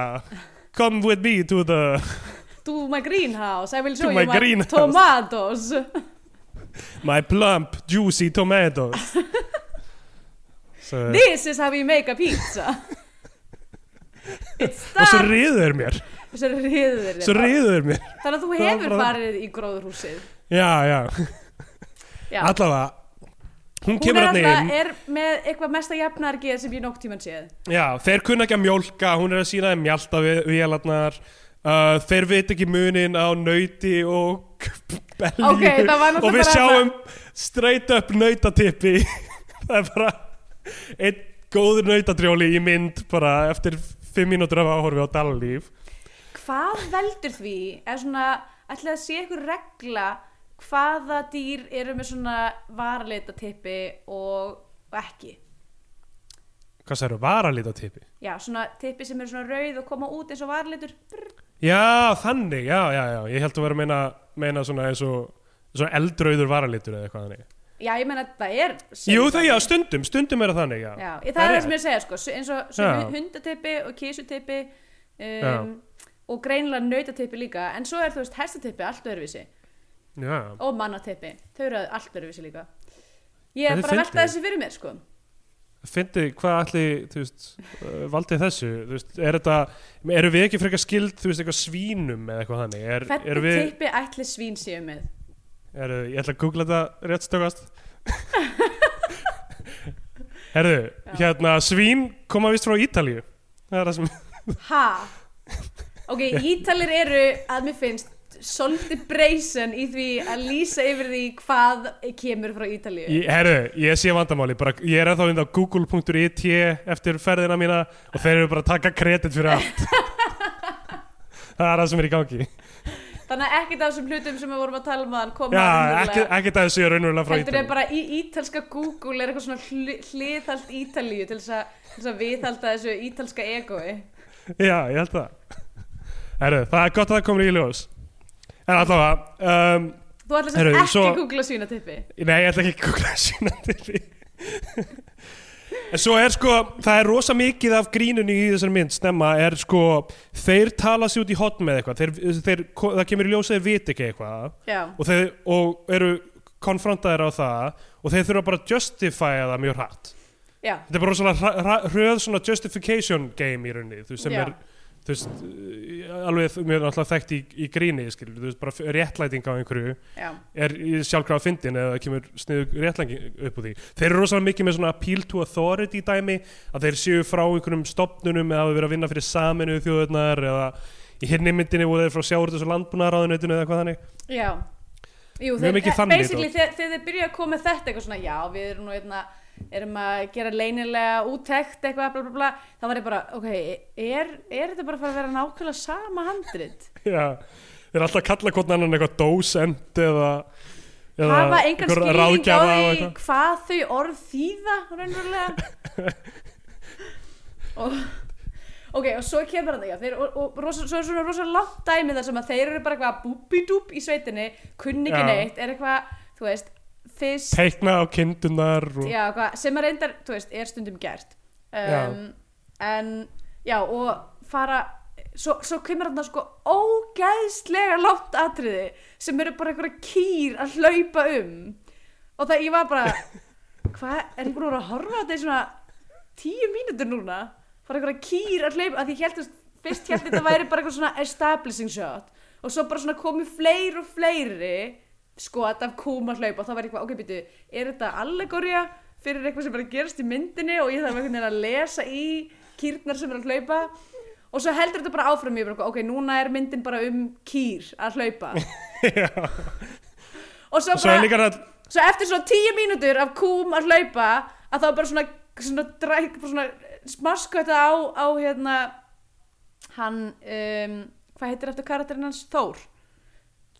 come 0.75 1.01
with 1.01 1.23
me 1.23 1.43
to 1.43 1.63
the 1.63 1.81
to 2.65 2.87
my 2.87 3.01
greenhouse, 3.01 3.73
I 3.73 3.81
will 3.81 3.95
show 3.95 4.09
you 4.09 4.15
my 4.15 4.25
my, 4.25 4.63
tomatoes. 4.63 5.73
my 7.03 7.21
plump 7.21 7.87
juicy 7.87 8.29
tomatoes 8.29 9.17
so, 10.81 11.11
This 11.11 11.45
is 11.45 11.57
how 11.57 11.71
we 11.71 11.83
make 11.83 12.07
a 12.09 12.15
pizza. 12.15 12.77
Og 14.59 14.73
svo 14.75 15.05
starts... 15.05 15.25
riðu 15.25 15.61
þeir 15.63 15.75
mér 15.79 15.99
Svo 16.35 16.47
riður 16.53 16.99
þér. 17.07 17.21
svo 17.25 17.33
riðu 17.39 17.69
þeir 17.73 17.85
mér 17.89 17.99
Þannig 18.23 18.37
að 18.37 18.43
þú 18.43 18.49
hefur 18.59 18.95
farið 19.01 19.37
í 19.39 19.47
gróðurhúsið. 19.55 20.17
já, 20.53 20.69
já, 20.85 20.99
Já. 22.29 22.41
allavega 22.45 22.85
hún 23.79 23.95
Hún 23.95 23.99
kemur 24.03 24.25
alltaf, 24.27 24.59
inn 24.61 24.71
er 24.75 24.89
með 25.07 25.45
eitthvað 25.49 25.71
mesta 25.73 25.95
jafnargeð 25.97 26.57
sem 26.61 26.73
ég 26.75 26.81
nokk 26.83 26.97
tíman 27.01 27.21
séð. 27.23 27.47
já, 27.71 27.85
þeir 28.03 28.21
kunna 28.27 28.45
ekki 28.45 28.57
að 28.57 28.63
mjólka 28.67 29.13
hún 29.21 29.33
er 29.33 29.41
að 29.41 29.47
sína 29.53 29.71
þeim 29.73 29.83
mjálta 29.87 30.21
vélarnar 30.45 31.15
uh, 31.65 31.95
þeir 32.09 32.27
veit 32.29 32.51
ekki 32.53 32.67
munin 32.69 33.15
á 33.17 33.31
nauti 33.39 33.95
og 34.03 34.67
belju 35.17 35.47
Ok, 35.49 35.63
það 35.87 35.97
var 36.03 36.13
náttúrulega 36.13 36.27
og 36.27 36.35
við 36.35 36.43
bara- 36.43 36.53
sjáum 36.53 36.91
straight 37.33 37.89
up 37.95 38.11
nautatippi 38.13 38.93
það 39.65 39.77
er 39.79 39.89
bara 39.95 40.11
einn 40.99 41.23
góður 41.49 41.87
nautadrjóli 41.89 42.51
í 42.53 42.61
mynd 42.61 43.01
bara 43.09 43.47
eftir 43.49 43.79
fimm 44.13 44.29
mínútur 44.35 44.59
af 44.61 44.69
áhorfi 44.75 45.01
á 45.01 45.07
dalalíf 45.15 45.71
Hvað 46.49 46.79
veldur 46.89 47.33
því 47.35 47.57
er 47.85 47.99
svona, 48.01 48.23
ætlaði 48.65 48.95
að 48.95 49.01
sé 49.03 49.17
ykkur 49.21 49.41
regla 49.45 50.05
hvaða 50.65 51.19
dýr 51.29 51.67
eru 51.77 51.93
með 51.93 52.07
svona 52.09 52.37
varleita 52.73 53.35
tippi 53.37 53.75
og, 54.09 54.55
og 54.89 54.97
ekki? 54.97 55.35
Hvað 56.89 56.99
særu, 57.03 57.19
varalita 57.21 57.69
tipi 57.77 58.01
Já, 58.25 58.31
svona 58.41 58.63
tippi 58.81 59.05
sem 59.05 59.19
eru 59.21 59.29
svona 59.29 59.45
rauð 59.45 59.77
og 59.83 59.85
koma 59.91 60.09
út 60.09 60.33
eins 60.33 60.41
og 60.41 60.49
varleitur 60.49 60.95
já, 61.61 62.15
þannig, 62.23 62.65
já, 62.65 62.79
já, 62.95 63.03
já. 63.13 63.19
Ég 63.29 63.45
held 63.45 63.59
að 63.59 63.67
vera 63.67 63.77
að 63.77 63.81
meina, 63.83 63.99
meina 64.41 64.63
svona 64.65 64.87
eins 64.89 65.03
og 65.05 65.27
svona 65.75 65.91
eldrauður 65.99 66.49
varalitur 66.49 66.95
eða 66.97 67.09
eitthvað 67.11 67.27
þannig. 67.27 67.43
Já, 67.79 67.91
ég 67.93 68.09
meina 68.09 68.23
það 68.39 68.55
er 68.65 68.73
jú, 69.13 69.27
það, 69.29 69.45
já, 69.45 69.53
stundum, 69.67 70.07
stundum 70.07 70.41
er 70.41 70.55
það 70.55 70.63
þannig, 70.63 70.81
já, 70.81 70.89
Já, 70.97 71.11
ég, 71.29 71.37
það 71.37 71.43
er 71.43 71.53
það 71.53 71.61
sem 71.61 71.69
ég 71.69 71.77
er 71.77 71.83
að 71.83 71.85
segja 71.85 72.01
sko, 72.07 72.19
eins 72.33 72.49
og 72.55 73.13
hundatippi 73.13 73.75
og 73.83 73.93
kísutippi 74.01 74.57
Já. 75.19 75.53
um, 75.61 75.69
og 76.29 76.41
greinilega 76.45 76.85
nautatippi 76.85 77.39
líka 77.41 77.71
en 77.77 77.87
svo 77.89 78.01
er 78.03 78.13
þú 78.13 78.23
veist 78.23 78.37
hestatippi 78.39 78.85
allt 78.85 79.07
öðruvísi 79.09 79.43
já. 79.43 80.39
og 80.59 80.75
mannatippi, 80.77 81.35
þau 81.57 81.65
eru 81.69 81.85
allt 81.87 82.15
öðruvísi 82.15 82.45
líka 82.45 82.67
Ég 83.57 83.71
er 83.73 83.79
bara 83.81 83.95
að 83.95 84.03
velta 84.03 84.23
þessu 84.23 84.43
fyrir 84.43 84.61
mér 84.61 84.75
sko 84.75 84.97
Fyndi, 85.87 86.25
hvað 86.35 86.57
allir, 86.59 87.05
veist, 87.13 87.45
uh, 87.79 88.01
valdið 88.11 88.41
þessu, 88.43 88.69
veist, 88.89 89.13
er 89.15 89.37
þetta, 89.37 89.59
eru 90.11 90.31
við 90.33 90.43
ekki 90.49 90.59
frekar 90.59 90.81
skild, 90.83 91.13
þú 91.15 91.29
veist, 91.31 91.39
eitthvað 91.39 91.55
svínum 91.55 92.25
eða 92.27 92.43
eitthvað 92.43 92.63
þannig, 92.65 92.83
er, 92.83 93.05
Hvernig 93.07 93.39
við, 93.45 93.59
tippi 93.61 93.91
ætli 94.01 94.25
svín 94.27 94.59
séu 94.59 94.81
með? 94.83 95.05
er, 95.71 95.93
ég 96.11 96.19
ætla 96.19 96.35
að 96.35 96.41
googla 96.43 96.65
þetta 96.67 97.09
rétt 97.13 97.27
stökast. 97.29 97.63
Herðu, 100.57 100.77
Já. 100.89 101.15
hérna, 101.21 101.55
svín 101.63 102.09
koma 102.27 102.51
vist 102.51 102.67
frá 102.67 102.75
Ítalíu, 102.75 103.23
það 103.71 103.79
er 103.79 103.91
það 103.93 103.99
sem, 104.01 104.11
Ha? 104.67 104.85
Ok, 106.09 106.23
ítalir 106.41 106.89
eru 107.03 107.19
að 107.53 107.67
mér 107.67 107.77
finnst 107.77 108.15
svolítið 108.39 109.01
breysen 109.09 109.73
í 109.75 109.85
því 109.91 110.05
að 110.31 110.43
lýsa 110.47 110.83
yfir 110.87 111.09
því 111.11 111.21
hvað 111.41 111.87
kemur 112.21 112.53
frá 112.55 112.65
Ítalíu 112.71 113.07
ég, 113.11 113.25
herðu, 113.27 113.55
ég 113.83 113.97
sé 113.99 114.13
vandamáli, 114.15 114.55
bara, 114.59 114.71
ég 114.85 115.01
er 115.01 115.11
ennþá 115.11 115.27
inn 115.33 115.41
á 115.43 115.45
google.it 115.57 116.45
eftir 116.95 117.19
ferðina 117.19 117.57
mína 117.59 117.81
og 118.13 118.21
þeir 118.23 118.37
eru 118.43 118.51
bara 118.53 118.63
að 118.63 118.69
taka 118.71 118.93
kredit 118.95 119.35
fyrir 119.35 119.51
allt. 119.57 119.83
það 121.59 121.67
er 121.67 121.81
það 121.81 121.85
sem 121.91 122.01
er 122.03 122.07
í 122.07 122.11
gangi. 122.13 122.47
Þannig 123.29 123.45
að 123.45 123.55
ekkert 123.59 123.81
af 123.85 123.91
þessum 123.91 124.07
hlutum 124.09 124.37
sem 124.41 124.49
við 124.53 124.61
vorum 124.63 124.77
að 124.79 124.85
tala 124.87 125.03
um 125.05 125.11
að 125.13 125.21
hann 125.25 125.33
koma 125.37 125.53
Já, 125.53 125.65
raunverulega- 125.65 126.05
ekki, 126.05 126.23
ekki 126.39 126.53
það 126.55 126.69
sé 126.73 126.87
raunverulega 126.93 127.27
frá 127.27 127.35
Ítalíu. 127.43 127.59
er 127.59 127.67
bara 127.69 127.83
í 127.93 127.99
ítalska 128.21 128.61
Google 128.73 129.17
er 129.19 129.33
eitthvað 129.33 129.45
svona 129.45 129.59
hli, 129.67 129.97
hliðhald 130.13 130.71
Ítalíu 130.79 131.27
til 131.29 131.37
þess, 131.37 131.51
að, 131.59 132.07
að 132.09 132.17
viðhalda 132.23 132.71
þessu 132.73 132.95
ítalska 133.09 133.45
egoi 133.57 133.91
Já, 134.57 134.77
ég 134.89 134.97
held 134.97 135.13
það 135.13 135.59
Herru, 136.39 136.61
það 136.71 136.85
er 136.85 136.93
gott 136.95 137.09
að 137.09 137.15
það 137.17 137.25
komur 137.29 137.43
í 137.45 137.51
ljós. 137.55 137.81
En 138.69 138.75
allavega 138.77 139.11
um, 139.77 139.89
Þú 140.29 140.35
Heyrðu, 140.37 140.51
sem 140.53 140.67
ekki 140.77 140.91
svo- 140.93 141.11
googla 141.17 141.43
svínatippi 141.47 141.95
Nei, 142.29 142.35
ég 142.43 142.51
ætla 142.51 142.65
ekki 142.69 142.83
googla 142.85 143.13
því 143.87 144.01
En 145.89 145.97
svo 146.01 146.13
er 146.21 146.29
sko 146.33 146.53
Það 146.85 146.99
er 147.01 147.07
rosa 147.09 147.33
mikið 147.37 147.73
af 147.79 147.89
grínunni 147.93 148.35
í 148.43 148.49
þessari 148.53 148.73
mynd 148.75 148.93
Snemma 148.93 149.31
er 149.41 149.57
sko 149.59 149.81
Þeir 150.37 150.71
tala 150.77 151.09
sér 151.09 151.25
út 151.25 151.33
í 151.33 151.37
hotn 151.39 151.65
með 151.65 151.79
eitthvað. 151.81 151.99
Þeir, 152.03 152.13
þeir, 152.45 152.63
Það 152.77 153.03
kemur 153.09 153.29
í 153.29 153.33
ljós 153.33 153.49
að 153.49 153.55
þeir 153.57 153.65
viti 153.65 153.95
ekki 153.95 154.07
eitthvað. 154.11 154.53
Og, 154.99 155.03
þeir, 155.09 155.25
og 155.49 155.93
eru 155.97 156.11
konfrontaðir 156.63 157.25
á 157.25 157.29
það 157.33 157.85
og 157.99 158.13
þeir 158.13 158.25
þurfa 158.29 158.45
bara 158.47 158.59
að 158.61 158.71
justifya 158.73 159.45
það 159.49 159.61
mjög 159.65 159.77
hratt. 159.79 160.11
Já, 160.59 160.73
Þetta 160.87 160.97
er 160.99 161.03
bara 161.03 161.33
hra- 161.65 161.83
hröð 161.93 162.47
justification 162.47 163.29
game 163.39 163.67
í 163.67 163.73
rauninni 163.75 164.05
þú 164.07 164.17
sem 164.19 164.35
Já. 164.35 164.41
er 164.45 164.53
þú 165.07 165.13
veist, 165.13 165.43
eh, 165.45 166.11
alveg 166.29 166.57
mjög 166.59 166.83
náttúrulega 166.85 167.11
þekkt 167.13 167.33
í, 167.35 167.39
í 167.55 167.67
gríni 167.73 168.05
skilur, 168.13 168.37
þú 168.37 168.47
veist, 168.47 168.59
bara 168.61 168.93
réttlæting 168.97 169.49
á 169.49 169.51
einhverju 169.55 169.95
já. 170.17 170.29
er 170.53 170.75
sjálfkrafa 171.07 171.45
fyndin 171.45 171.79
eða 171.79 171.99
kemur 172.03 172.29
sniðu 172.39 172.83
réttlæting 172.85 173.43
upp 173.49 173.59
úr 173.59 173.67
því. 173.67 173.73
Þeir 173.99 174.09
eru 174.09 174.21
rosalega 174.23 174.47
mikið 174.49 174.69
með 174.69 174.77
svona 174.79 174.93
appeal 174.93 175.25
to 175.29 175.43
authority 175.43 176.03
dæmi 176.05 176.39
að 176.73 176.87
þeir 176.87 176.99
séu 177.03 177.27
frá 177.27 177.45
einhverjum 177.45 177.85
stopnunum 177.89 178.51
eða 178.51 178.65
hafa 178.65 178.75
verið 178.77 178.89
að 178.89 178.95
vinna 178.95 179.11
fyrir 179.13 179.27
saminu 179.29 179.79
þjóðurnar 179.85 180.43
eða 180.51 180.67
í 181.19 181.29
hinni 181.29 181.55
myndinni 181.55 181.87
voru 181.87 182.05
þeir 182.05 182.15
frá 182.15 182.27
sjáurðis 182.29 182.65
og 182.65 182.71
landbúnaðaráðuneytinu 182.73 183.55
eða 183.55 183.65
eitthvað 183.65 183.81
þannig. 183.83 184.05
Já. 184.29 184.49
Jú, 185.39 185.55
þeir, 185.55 185.77
basically 186.11 186.49
þegar, 186.51 186.73
þeir 186.75 187.03
byrja 187.05 187.27
að 187.29 187.35
koma 187.37 187.59
þetta 187.63 187.87
eitthvað 187.87 188.05
svona, 188.05 188.19
já, 188.19 188.35
við 188.51 188.65
erum 188.73 188.89
nú 188.89 188.95
einna, 188.95 189.21
erum 189.75 189.97
að 190.01 190.21
gera 190.35 190.51
leynilega 190.53 191.17
úttekt 191.29 191.83
eitthvað, 191.85 192.13
bla 192.15 192.23
bla 192.25 192.33
bla, 192.35 192.49
þá 192.79 192.87
var 192.89 192.99
ég 192.99 193.05
bara, 193.05 193.21
ok, 193.37 193.47
er, 194.05 194.33
er 194.49 194.73
þetta 194.73 194.87
bara 194.87 194.99
að 194.99 195.19
vera 195.19 195.33
nákvæmlega 195.33 195.77
sama 195.77 196.25
handrit? 196.29 196.89
Já, 197.05 197.25
þeir 197.91 197.99
eru 197.99 198.07
alltaf 198.07 198.21
að 198.21 198.27
kalla 198.31 198.55
hvort 198.57 198.75
annan 198.75 198.97
eitthvað 198.97 199.17
dósend 199.21 200.03
eða, 200.07 200.33
Hafa 201.19 201.59
engan 201.67 201.91
skýring 201.91 202.47
á 202.47 202.59
því 202.63 203.07
hvað 203.17 203.63
þau 203.67 203.79
orð 203.97 204.19
þýða, 204.29 204.75
raunverulega? 204.95 206.13
og, 207.83 207.97
ok, 208.95 209.09
og 209.17 209.25
svo 209.27 209.41
kemur 209.49 209.81
já, 209.83 209.97
þeir, 209.99 210.15
og, 210.15 210.37
og 210.39 210.61
rosa, 210.63 210.87
svo 210.87 211.01
er 211.01 211.07
svona 211.09 211.25
rosa 211.27 211.47
langt 211.47 211.81
dæmi 211.87 212.15
þar 212.15 212.27
sem 212.29 212.39
að 212.39 212.53
þeir 212.53 212.63
eru 212.63 212.83
bara 212.85 212.95
eitthvað 212.95 213.19
búbidúb 213.25 213.91
í 213.91 214.03
sveitinni, 214.05 214.47
kunni 214.79 215.11
ekki 215.11 215.25
Já. 215.25 215.27
neitt, 215.27 215.59
er 215.59 215.73
eitthvað, 215.75 216.13
þú 216.39 216.47
veist, 216.47 216.71
fyrst 217.19 217.55
teikna 217.57 217.99
á 217.99 218.03
kindunar 218.11 218.85
og... 218.93 219.09
já, 219.09 219.29
hvað, 219.35 219.57
sem 219.61 219.79
að 219.79 219.85
reyndar, 219.87 220.15
þú 220.27 220.35
veist, 220.35 220.53
er 220.53 220.69
stundum 220.69 221.01
gert. 221.01 221.35
Um, 221.69 222.23
en 222.83 223.11
já, 223.67 223.77
og 223.83 224.47
fara 224.49 224.79
svo, 225.35 225.59
svo 225.65 225.79
kemur 225.85 226.09
þarna 226.09 226.25
sko 226.27 226.45
ógæðslega 226.69 227.99
látt 228.01 228.37
atriði 228.39 228.87
sem 229.21 229.39
eru 229.43 229.55
bara 229.59 229.73
einhverja 229.73 230.01
kýr 230.03 230.57
að 230.63 230.79
hlaupa 230.79 231.27
um. 231.37 231.53
Og 232.39 232.49
það 232.49 232.65
ég 232.65 232.75
var 232.75 232.89
bara 232.89 233.05
hvað, 233.97 234.19
er 234.35 234.49
ég 234.49 234.55
búin 234.55 234.69
að 234.69 234.79
að 234.79 234.89
horfa 234.93 235.15
á 235.15 235.19
þetta 235.21 235.37
í 235.37 235.43
svona 235.43 235.61
tíu 236.39 236.71
mínútur 236.73 237.11
núna? 237.11 237.39
Bara 237.87 238.01
einhverja 238.01 238.25
kýr 238.25 238.67
að 238.67 238.79
hlaupa, 238.79 239.03
að 239.03 239.13
ég 239.13 239.23
held 239.25 239.43
að 239.43 239.53
fyrst 239.83 240.11
held 240.11 240.25
þetta 240.27 240.43
væri 240.43 240.67
bara 240.69 240.81
eitthvað 240.81 240.97
svona 240.97 241.13
establishing 241.23 241.91
shot. 241.91 242.33
Og 242.59 242.73
svo 242.73 242.83
bara 242.89 243.03
svona 243.03 243.19
komið 243.19 243.53
fleiri 243.55 244.01
og 244.01 244.09
fleiri 244.15 244.75
skot 245.39 245.83
af 245.85 245.95
kúm 245.99 246.31
að 246.31 246.43
hlaupa 246.43 246.63
og 246.63 246.67
þá 246.67 246.73
var 246.73 246.83
ég 246.83 246.89
eitthvað, 246.89 247.05
ok, 247.05 247.13
býtu, 247.19 247.39
er 247.71 247.91
þetta 247.93 248.11
allegória 248.23 248.83
fyrir 249.23 249.45
eitthvað 249.45 249.67
sem 249.67 249.75
er 249.75 249.83
að 249.83 249.93
gerast 249.93 250.21
í 250.21 250.27
myndinni 250.27 250.77
og 250.83 250.91
ég 250.93 251.03
þarf 251.03 251.15
einhvern 251.15 251.35
veginn 251.35 251.49
að 251.49 251.59
lesa 251.63 252.05
í 252.05 252.27
kýrnar 252.79 253.19
sem 253.19 253.31
er 253.31 253.39
að 253.39 253.49
hlaupa? 253.49 253.79
Og 254.49 254.63
svo 254.63 254.73
heldur 254.73 255.03
þetta 255.03 255.13
bara 255.13 255.27
áfram 255.29 255.59
bara, 255.59 255.89
ok, 255.89 255.99
núna 256.07 256.39
er 256.41 256.49
myndin 256.53 256.83
bara 256.85 257.01
um 257.05 257.25
kýr 257.45 257.91
að 258.01 258.17
hlaupa. 258.17 258.53
Og 260.73 260.81
svo 260.81 260.95
svo 260.95 261.09
bara 261.09 261.21
líka 261.21 261.41
að 261.43 261.59
svo 261.89 262.05
eftir 262.05 262.29
svona 262.29 262.47
tíu 262.49 262.71
mínútur 262.77 263.19
af 263.21 263.35
kúm 263.37 263.75
að 263.77 263.89
hlaupa 263.89 264.29
að 264.69 264.83
þá 264.83 264.87
bara 264.87 265.11
svona, 265.11 265.25
svona, 265.57 265.85
svona 266.41 266.65
smaskvæta 267.09 267.77
á, 267.77 267.91
á 268.13 268.25
hérna 268.37 268.75
hann 269.97 270.19
um, 270.33 270.99
hvað 271.37 271.53
heitir 271.53 271.71
eftir 271.71 271.87
karakterinn 271.87 272.27
hans? 272.27 272.43
Þór, 272.51 272.77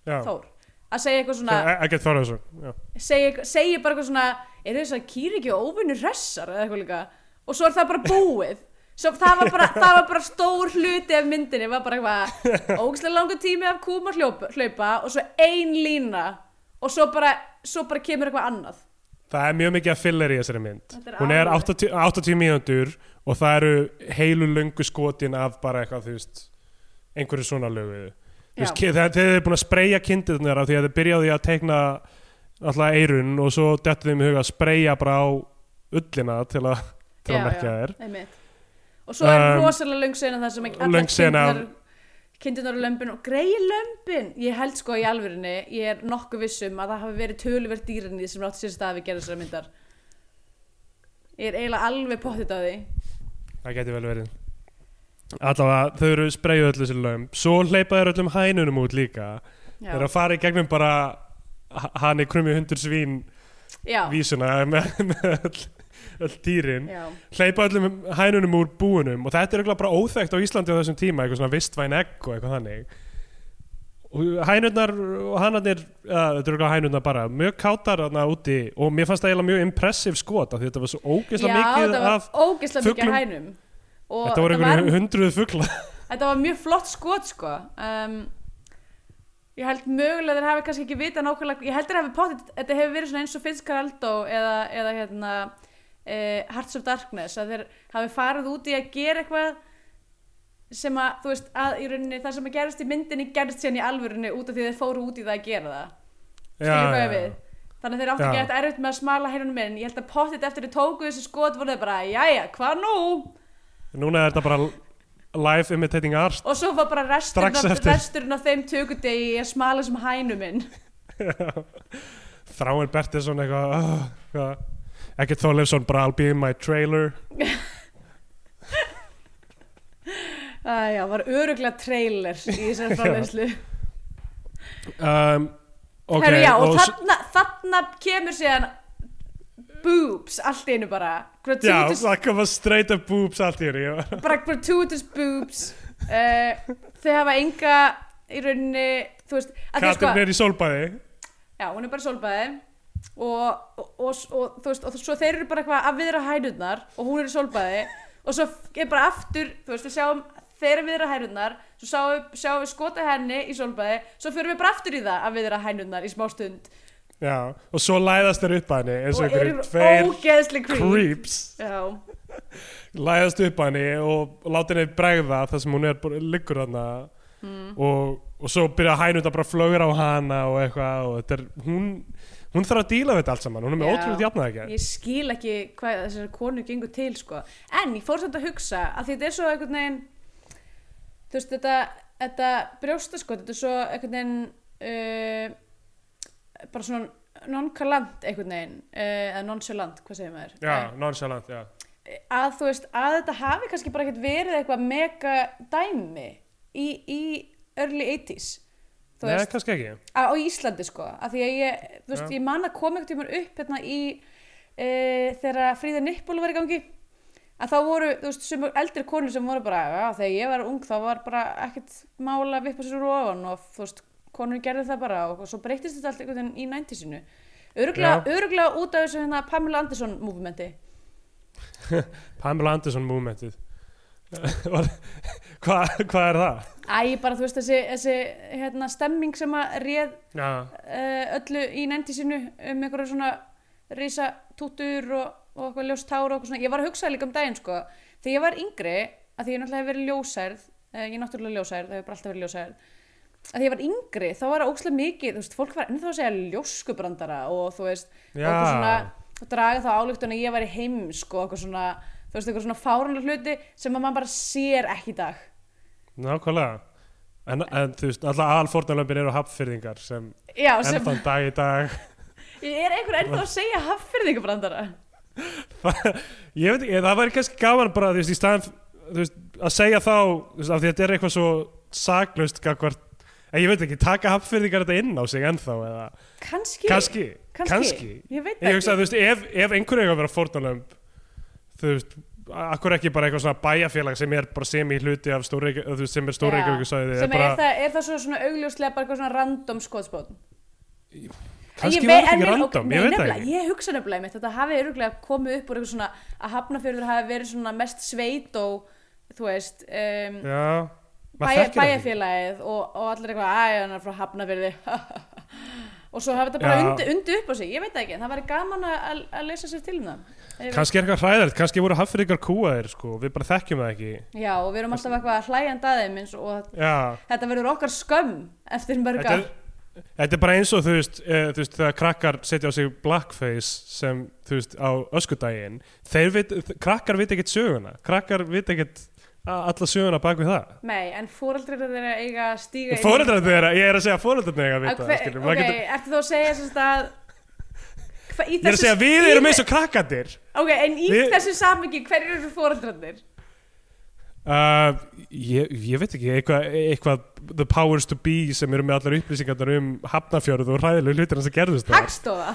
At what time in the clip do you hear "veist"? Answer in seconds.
26.18-26.46, 101.34-101.52, 149.38-149.54, 154.72-154.86, 159.76-159.88, 191.40-191.56, 202.70-202.90, 209.36-209.52, 212.16-212.28, 218.30-218.46, 223.84-224.02, 237.44-237.58, 255.42-255.56, 257.88-258.12, 262.38-262.52, 268.12-268.26, 278.20-278.34, 280.60-280.74, 289.06-289.20, 291.96-292.18, 296.02-296.16, 309.48-309.86, 330.98-331.22, 331.64-331.78, 334.60-334.76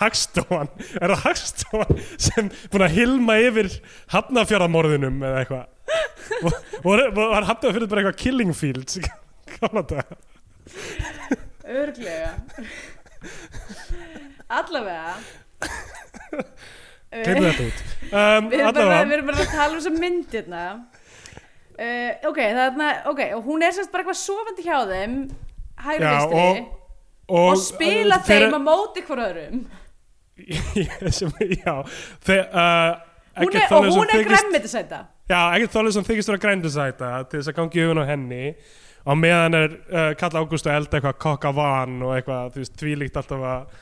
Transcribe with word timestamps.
Hagstofan? 0.00 0.68
Er 1.00 1.12
það 1.14 1.22
Hagstofan 1.28 2.00
sem 2.28 2.50
búin 2.72 2.84
að 2.86 2.96
hilma 2.98 3.36
yfir 3.42 3.68
hafnafjörðamorðinum 4.14 5.22
eða 5.28 5.42
eitthvað? 5.44 5.70
Og, 6.40 6.52
og 6.80 6.86
var, 6.88 7.02
var 7.18 7.46
hafnafjörður 7.50 7.90
bara 7.92 8.04
eitthvað 8.04 8.20
killing 8.24 8.54
það? 10.00 10.14
Örglega 11.64 12.32
Allavega. 14.54 15.14
Gleymdu 17.14 17.46
þetta 17.46 17.64
út. 17.64 17.82
Um, 18.10 18.48
Við 18.50 18.58
erum 18.58 18.74
bara, 18.76 18.96
erum 19.16 19.28
bara 19.30 19.44
að 19.44 19.52
tala 19.54 19.68
um 19.70 19.78
þessa 19.78 19.92
myndirna 20.02 20.62
uh, 20.74 22.10
Ok, 22.30 22.40
þarna 22.58 22.88
Ok, 23.12 23.20
og 23.38 23.44
hún 23.46 23.62
er 23.64 23.74
sérst 23.76 23.92
bara 23.94 24.02
eitthvað 24.04 24.18
sofandi 24.20 24.66
hjá 24.66 24.80
þeim 24.90 25.14
vinstri 26.02 26.40
og- 26.42 26.58
og, 27.24 27.52
og, 27.54 27.60
spila 27.62 28.18
fyrir- 28.26 28.50
þeim 28.50 28.58
á 28.58 28.62
móti 28.66 29.04
sem, 29.06 29.62
já. 31.64 31.74
Þeir, 32.26 32.40
uh, 32.50 32.94
hún 33.40 33.58
er, 33.58 33.68
Og 33.74 33.90
hún 33.94 34.10
er 34.14 34.24
græmmetisæta 34.28 35.02
Já, 35.30 35.38
Egert 35.56 35.72
Þorleifsson 35.72 36.04
þykist 36.04 36.28
vera 36.32 36.40
grændisæta 36.42 37.10
til 37.30 37.38
þess 37.40 37.48
að 37.52 37.56
gangi 37.60 37.80
í 37.80 37.84
augun 37.86 38.02
á 38.04 38.10
henni. 38.10 38.42
Á 39.04 39.12
meðan 39.16 39.56
er 39.56 39.72
uh, 39.88 40.10
Kall 40.20 40.36
Ágúst 40.40 40.68
að 40.68 40.76
elda 40.82 40.98
eitthvað 40.98 41.16
kokka 41.24 41.52
van 41.56 41.94
og 42.04 42.12
eitthvað, 42.18 42.50
veist, 42.58 42.74
tvílíkt 42.80 43.16
alltaf 43.20 43.46
að 43.48 43.78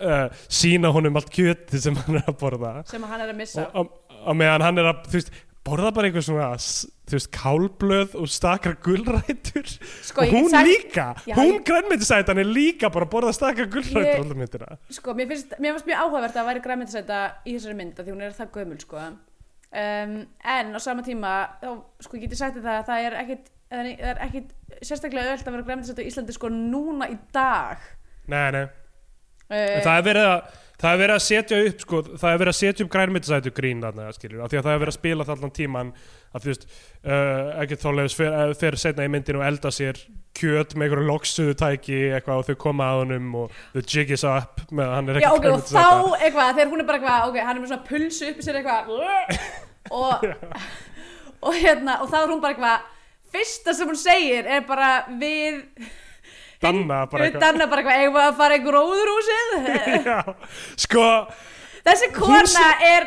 uh, 0.00 0.40
sína 0.48 0.90
honum 0.96 1.16
allt 1.20 1.28
kjöti 1.32 1.80
sem 1.84 1.96
hann 2.00 2.18
er 2.22 2.26
að 2.32 2.38
borða. 2.40 2.72
Sem 2.88 3.04
hann 3.08 3.20
er 3.26 3.32
að 3.34 3.38
missa. 3.42 3.66
Og 3.76 3.90
á- 3.92 3.92
á 4.26 4.32
meðan 4.36 4.64
hann 4.64 4.80
er 4.82 4.88
að, 4.90 5.04
þú 5.10 5.18
veist, 5.20 5.30
borða 5.66 5.90
bara 5.96 6.06
einhver 6.08 6.22
svona, 6.24 6.48
þú 6.56 7.16
veist, 7.16 7.28
kálblöð 7.34 8.14
og 8.20 8.28
stakar 8.30 8.76
gulrætur. 8.84 9.66
Sko, 10.06 10.22
og 10.22 10.32
hún 10.32 10.48
sagt- 10.52 10.68
líka, 10.68 11.06
Já, 11.26 11.34
hún 11.34 11.58
ég- 11.58 11.64
grænmyndisætan 11.66 12.38
er 12.38 12.46
líka 12.48 12.88
bara 12.94 13.06
borða 13.10 13.32
stakar 13.34 13.66
gulrætur 13.66 14.04
Ég- 14.06 14.20
alltaf 14.20 14.36
myndina 14.38 14.78
Sko, 14.90 15.14
mér 15.18 15.28
finnst, 15.32 15.54
mér 15.58 15.74
finnst 15.74 15.86
mjög 15.90 16.00
áhugavert 16.04 16.36
að 16.38 16.46
væri 16.50 16.62
græmmetisæta 16.64 17.18
í 17.46 17.56
þessari 17.58 17.76
mynd 17.82 17.98
af 17.98 18.06
því 18.06 18.14
hún 18.14 18.22
er 18.22 18.36
það 18.38 18.50
gömul, 18.56 18.80
sko. 18.80 18.96
Um, 19.76 20.14
en 20.46 20.72
á 20.72 20.78
sama 20.80 21.02
tíma 21.02 21.32
þá, 21.60 21.68
sko, 22.00 22.16
ég 22.16 22.22
geti 22.28 22.36
sagt 22.38 22.56
það 22.62 22.78
að 22.80 22.86
það 22.86 23.06
er 23.10 23.16
ekkit 23.24 23.50
það 23.70 23.88
er- 23.98 24.20
ekkit 24.28 24.50
sérstaklega 24.86 25.32
öll 25.34 25.42
að 25.42 25.52
vera 25.56 25.62
græmmetisæta 25.66 26.02
í 26.04 26.06
Íslandi 26.12 26.32
sko 26.32 26.48
núna 26.48 27.08
í 27.10 27.18
dag. 27.34 27.78
Nei, 28.28 28.50
nei, 28.54 28.66
uh, 29.50 29.82
það 29.82 29.96
er 29.96 30.06
verið 30.10 30.30
að 30.34 30.62
Það 30.76 30.92
er 30.92 30.98
verið 31.00 31.16
að 31.16 31.22
setja 31.24 31.58
upp, 31.64 31.78
sko, 31.80 31.98
það 32.20 32.26
er 32.30 32.40
verið 32.42 32.50
að 32.50 32.56
setja 32.58 32.84
upp 32.84 32.90
grænmyndisætu 32.92 33.50
grín 33.56 33.78
þarna, 33.80 34.10
skiljur, 34.12 34.42
af 34.44 34.50
því 34.52 34.58
að 34.58 34.66
það 34.66 34.74
er 34.74 34.80
verið 34.82 34.92
að 34.92 34.96
spila 34.98 35.24
það 35.24 35.36
allan 35.38 35.52
tíman, 35.56 35.92
að 36.36 36.42
þú 36.42 36.50
veist, 36.50 36.66
uh, 37.06 37.46
ekkert 37.62 37.84
þálegs 37.86 38.16
fer, 38.18 38.34
eh, 38.36 38.52
fer 38.60 38.76
setna 38.82 39.06
í 39.06 39.12
myndinu 39.14 39.40
og 39.40 39.46
elda 39.46 39.72
sér 39.72 40.02
kjöt 40.36 40.74
með 40.76 40.86
einhverju 40.86 41.08
loksuðu 41.08 41.54
tæki 41.56 42.00
eitthvað 42.16 42.42
og 42.42 42.48
þau 42.50 42.58
koma 42.66 42.90
að 42.90 43.00
honum 43.00 43.30
og 43.40 43.54
the 43.72 43.82
jig 43.88 44.12
is 44.12 44.24
up 44.28 44.60
með 44.68 44.84
að 44.84 44.94
hann 44.98 45.08
er 45.08 45.20
Já, 45.22 45.30
ekki 45.30 45.38
ok, 45.38 45.48
og 45.54 45.64
þá 45.70 45.86
eitthvað, 46.20 46.52
þegar 46.58 46.72
hún 46.74 46.82
er 46.82 46.88
bara 46.90 47.00
eitthvað, 47.00 47.28
ok, 47.30 47.38
hann 47.46 47.56
er 47.56 47.62
með 47.62 47.72
svona 47.72 47.88
pulsu 47.88 48.28
upp 48.28 48.42
í 48.42 48.46
sér 48.46 48.60
eitthvað 48.60 48.92
og, 50.02 50.26
og 51.40 51.56
hérna, 51.62 51.98
og 52.02 52.12
þá 52.12 52.18
er 52.20 52.34
hún 52.34 52.42
bara 52.44 52.52
eitthvað, 52.52 52.90
fyrsta 53.32 53.76
sem 53.78 53.88
hún 53.88 54.00
segir 54.00 54.50
er 54.58 54.68
bara 54.68 54.90
við, 55.22 55.62
Danna 56.62 57.02
bara 57.10 57.26
eitthvað. 57.26 57.42
danna 57.44 57.66
bara 57.70 57.82
eitthvað, 57.82 58.02
eigum 58.02 58.16
við 58.16 58.24
að 58.26 58.38
fara 58.40 58.56
í 58.56 58.62
gróðurhúsið? 58.64 59.54
Já, 60.10 60.18
sko, 60.86 61.04
Þessi 61.86 62.08
se- 62.50 62.70
er, 62.88 63.04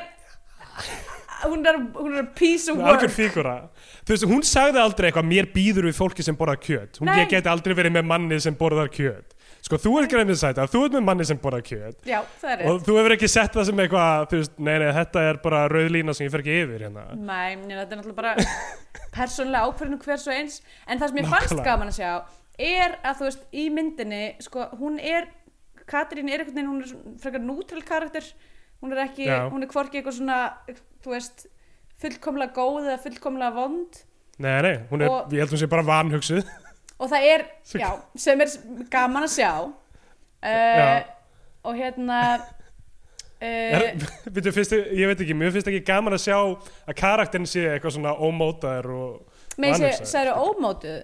hún 1.50 1.66
er, 1.68 1.80
hún 1.98 2.20
er 2.22 2.30
piece 2.38 2.72
of 2.72 2.78
work. 2.80 3.04
Þú 3.10 4.14
veist, 4.14 4.28
hún 4.30 4.46
sagði 4.48 4.80
aldrei 4.82 5.10
eitthvað, 5.10 5.28
mér 5.30 5.50
býður 5.54 5.90
við 5.90 5.98
fólki 5.98 6.26
sem 6.26 6.38
borðar 6.38 6.62
kjöt. 6.64 7.02
Hún 7.02 7.12
geti 7.30 7.52
aldrei 7.52 7.76
verið 7.78 7.98
með 8.00 8.08
manni 8.14 8.40
sem 8.44 8.56
borðar 8.58 8.90
kjöt. 8.94 9.36
Sko, 9.60 9.76
þú 9.76 9.92
er 10.00 10.08
grænmyndisæta, 10.08 10.64
þú 10.72 10.86
ert 10.88 10.94
með 10.96 11.04
manni 11.10 11.26
sem 11.28 11.40
borðar 11.42 11.64
kjöt. 11.68 11.98
Já, 12.08 12.22
það 12.40 12.52
er 12.54 12.62
Og 12.72 12.78
þú 12.86 12.96
hefur 12.96 13.16
ekki 13.18 13.28
sett 13.28 13.58
það 13.58 13.66
sem 13.68 13.82
eitthvað, 13.84 14.28
þú 14.32 14.40
veist, 14.40 14.54
nei, 14.56 14.76
nei, 14.80 14.90
þetta 14.96 15.24
er 15.28 15.40
bara 15.44 15.64
rauð 15.72 15.90
lína 15.98 16.16
sem 16.16 16.26
ég 16.30 16.32
fer 16.34 16.44
ekki 16.46 16.56
yfir 16.62 16.86
hérna. 16.86 17.04
Nei, 17.20 17.58
þetta 17.68 17.84
er 17.84 18.00
náttúrulega 18.00 18.20
bara 18.22 18.36
persónulega 19.18 19.66
ákvörðinu 19.68 20.00
hver 20.06 20.22
svo 20.24 20.38
eins 20.38 20.62
en 20.88 21.02
það 21.02 21.12
sem 21.12 21.20
ég 21.20 21.32
fannst 21.34 21.64
gaman 21.68 21.92
að 21.92 22.00
sjá 22.00 22.14
er 22.60 22.98
að 23.08 23.20
þú 23.22 23.28
veist, 23.30 23.44
í 23.56 23.66
myndinni 23.74 24.24
sko, 24.44 24.68
hún 24.80 25.00
er, 25.00 25.30
Katrín 25.90 26.30
er 26.30 26.44
veginn 26.46 26.68
hún 26.70 26.84
er 26.84 26.92
frekar 27.22 27.42
nútrál 27.42 27.82
karakter. 27.88 28.26
Hún 28.80 28.94
er 28.94 29.02
ekki, 29.08 29.26
Já. 29.28 29.48
hún 29.52 29.64
er 29.66 29.72
hvorki 29.72 30.00
eitthvað 30.00 30.20
svona 30.20 30.40
þú 31.04 31.16
veist, 31.16 31.48
fullkomlega 32.00 32.54
góð 32.56 32.86
eða 32.92 33.00
fullkomlega 33.04 33.56
vond. 33.56 34.04
Nei, 34.40 34.62
nei, 34.64 34.76
hún 34.92 35.02
er, 35.04 35.10
Og- 35.12 35.34
ég 35.34 35.42
held 35.44 35.52
hún 35.56 35.60
sé 35.64 35.68
bara 35.72 35.84
vanhugsuð. 35.84 36.46
og 37.00 37.10
það 37.12 37.26
er, 37.34 37.46
já, 37.84 37.90
sem 38.16 38.42
er 38.42 38.54
gaman 38.92 39.26
að 39.28 39.34
sjá. 39.36 39.52
Uh, 40.40 41.02
og 41.68 41.76
hérna 41.76 42.20
uh, 43.42 44.06
byrju, 44.32 44.54
finnst, 44.56 44.72
þér- 44.72 44.94
ég 44.96 45.10
veit 45.12 45.24
ekki, 45.26 45.36
mér 45.36 45.52
finnst 45.56 45.68
ekki 45.72 45.84
gaman 45.88 46.16
að 46.16 46.24
sjá 46.28 46.38
að 46.40 46.96
karakterin 47.00 47.48
sé 47.50 47.66
eitthvað 47.74 47.98
svona 47.98 48.14
ómótaður 48.16 48.94
og... 48.96 49.42
með 49.60 49.74
þessi, 49.74 49.84
vanhugsaður, 49.84 50.12
særu 50.14 50.36
ómótuð 50.46 51.00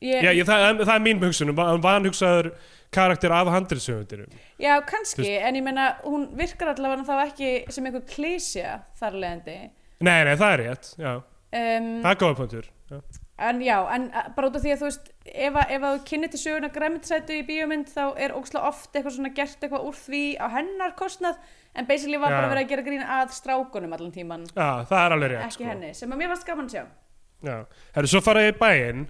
ég, 0.00 0.22
Já, 0.24 0.30
ég, 0.32 0.44
það, 0.46 0.82
það 0.84 0.94
er 0.94 1.04
mín 1.06 1.22
hugsun, 1.22 1.54
van- 1.58 1.80
vanhugsaður 1.84 2.52
karakter 2.94 3.32
af 3.36 3.50
handriðsöfundirum. 3.52 4.30
Já, 4.62 4.78
kannski, 4.88 5.28
en 5.42 5.54
ég 5.58 5.62
meina 5.66 5.88
hún 6.04 6.28
virkar 6.38 6.74
allavega 6.74 7.04
þá 7.04 7.24
ekki 7.26 7.50
sem 7.74 7.84
einhver 7.90 8.04
klísja 8.08 8.78
þar 8.98 9.12
af 9.14 9.22
leiðandi 9.24 9.56
Nei, 10.00 10.24
nei, 10.24 10.36
það 10.38 10.52
er 10.54 10.60
rétt, 10.62 10.92
já, 10.98 11.14
um, 11.18 11.88
það 12.04 12.12
er 12.12 12.20
góða 12.22 12.36
punktur. 12.38 12.68
Já. 12.88 13.00
en 13.48 13.60
já, 13.62 13.76
en 13.94 14.06
bara 14.34 14.48
út 14.48 14.56
af 14.56 14.62
því 14.64 14.70
að 14.72 14.78
þú 14.80 14.86
veist 14.88 15.10
ef, 15.26 15.54
að- 15.54 15.70
ef 15.76 15.82
að 15.82 15.92
þú 15.98 16.04
kynni 16.08 16.28
til 16.32 16.40
söguna 16.40 16.70
græmitisætu 16.74 17.34
í 17.36 17.42
bíómynd 17.46 17.90
þá 17.92 18.04
er 18.16 18.32
ógslag 18.38 18.64
oft 18.70 18.92
eitthvað 18.96 19.14
svona 19.18 19.34
gert 19.34 19.60
eitthvað 19.60 19.84
úr 19.90 19.94
því 19.98 20.22
á 20.40 20.46
hennar 20.56 20.94
kostnað 20.98 21.36
en 21.74 21.86
basically 21.86 22.16
var 22.18 22.32
Já. 22.32 22.38
bara 22.40 22.48
verið 22.54 22.64
að 22.64 22.68
gera 22.72 22.82
grín 22.88 23.04
að 23.04 23.34
strákunum 23.36 23.92
allan 23.98 24.12
tíman, 24.14 24.46
Já, 24.56 24.70
það 24.88 25.04
er 25.04 25.14
alveg 25.18 25.30
rétt, 25.34 25.44
ekki 25.44 25.58
sko. 25.60 25.68
henni 25.68 25.92
sem 25.94 26.10
að 26.16 26.18
mér 26.22 26.28
varst 26.32 26.46
gaman 26.48 26.66
að 26.66 26.74
sjá 26.78 26.84
Já, 27.46 27.58
herru, 27.94 28.08
svo 28.10 28.20
fara 28.24 28.40
ég 28.48 28.54
í 28.56 28.58
bæinn. 28.58 29.04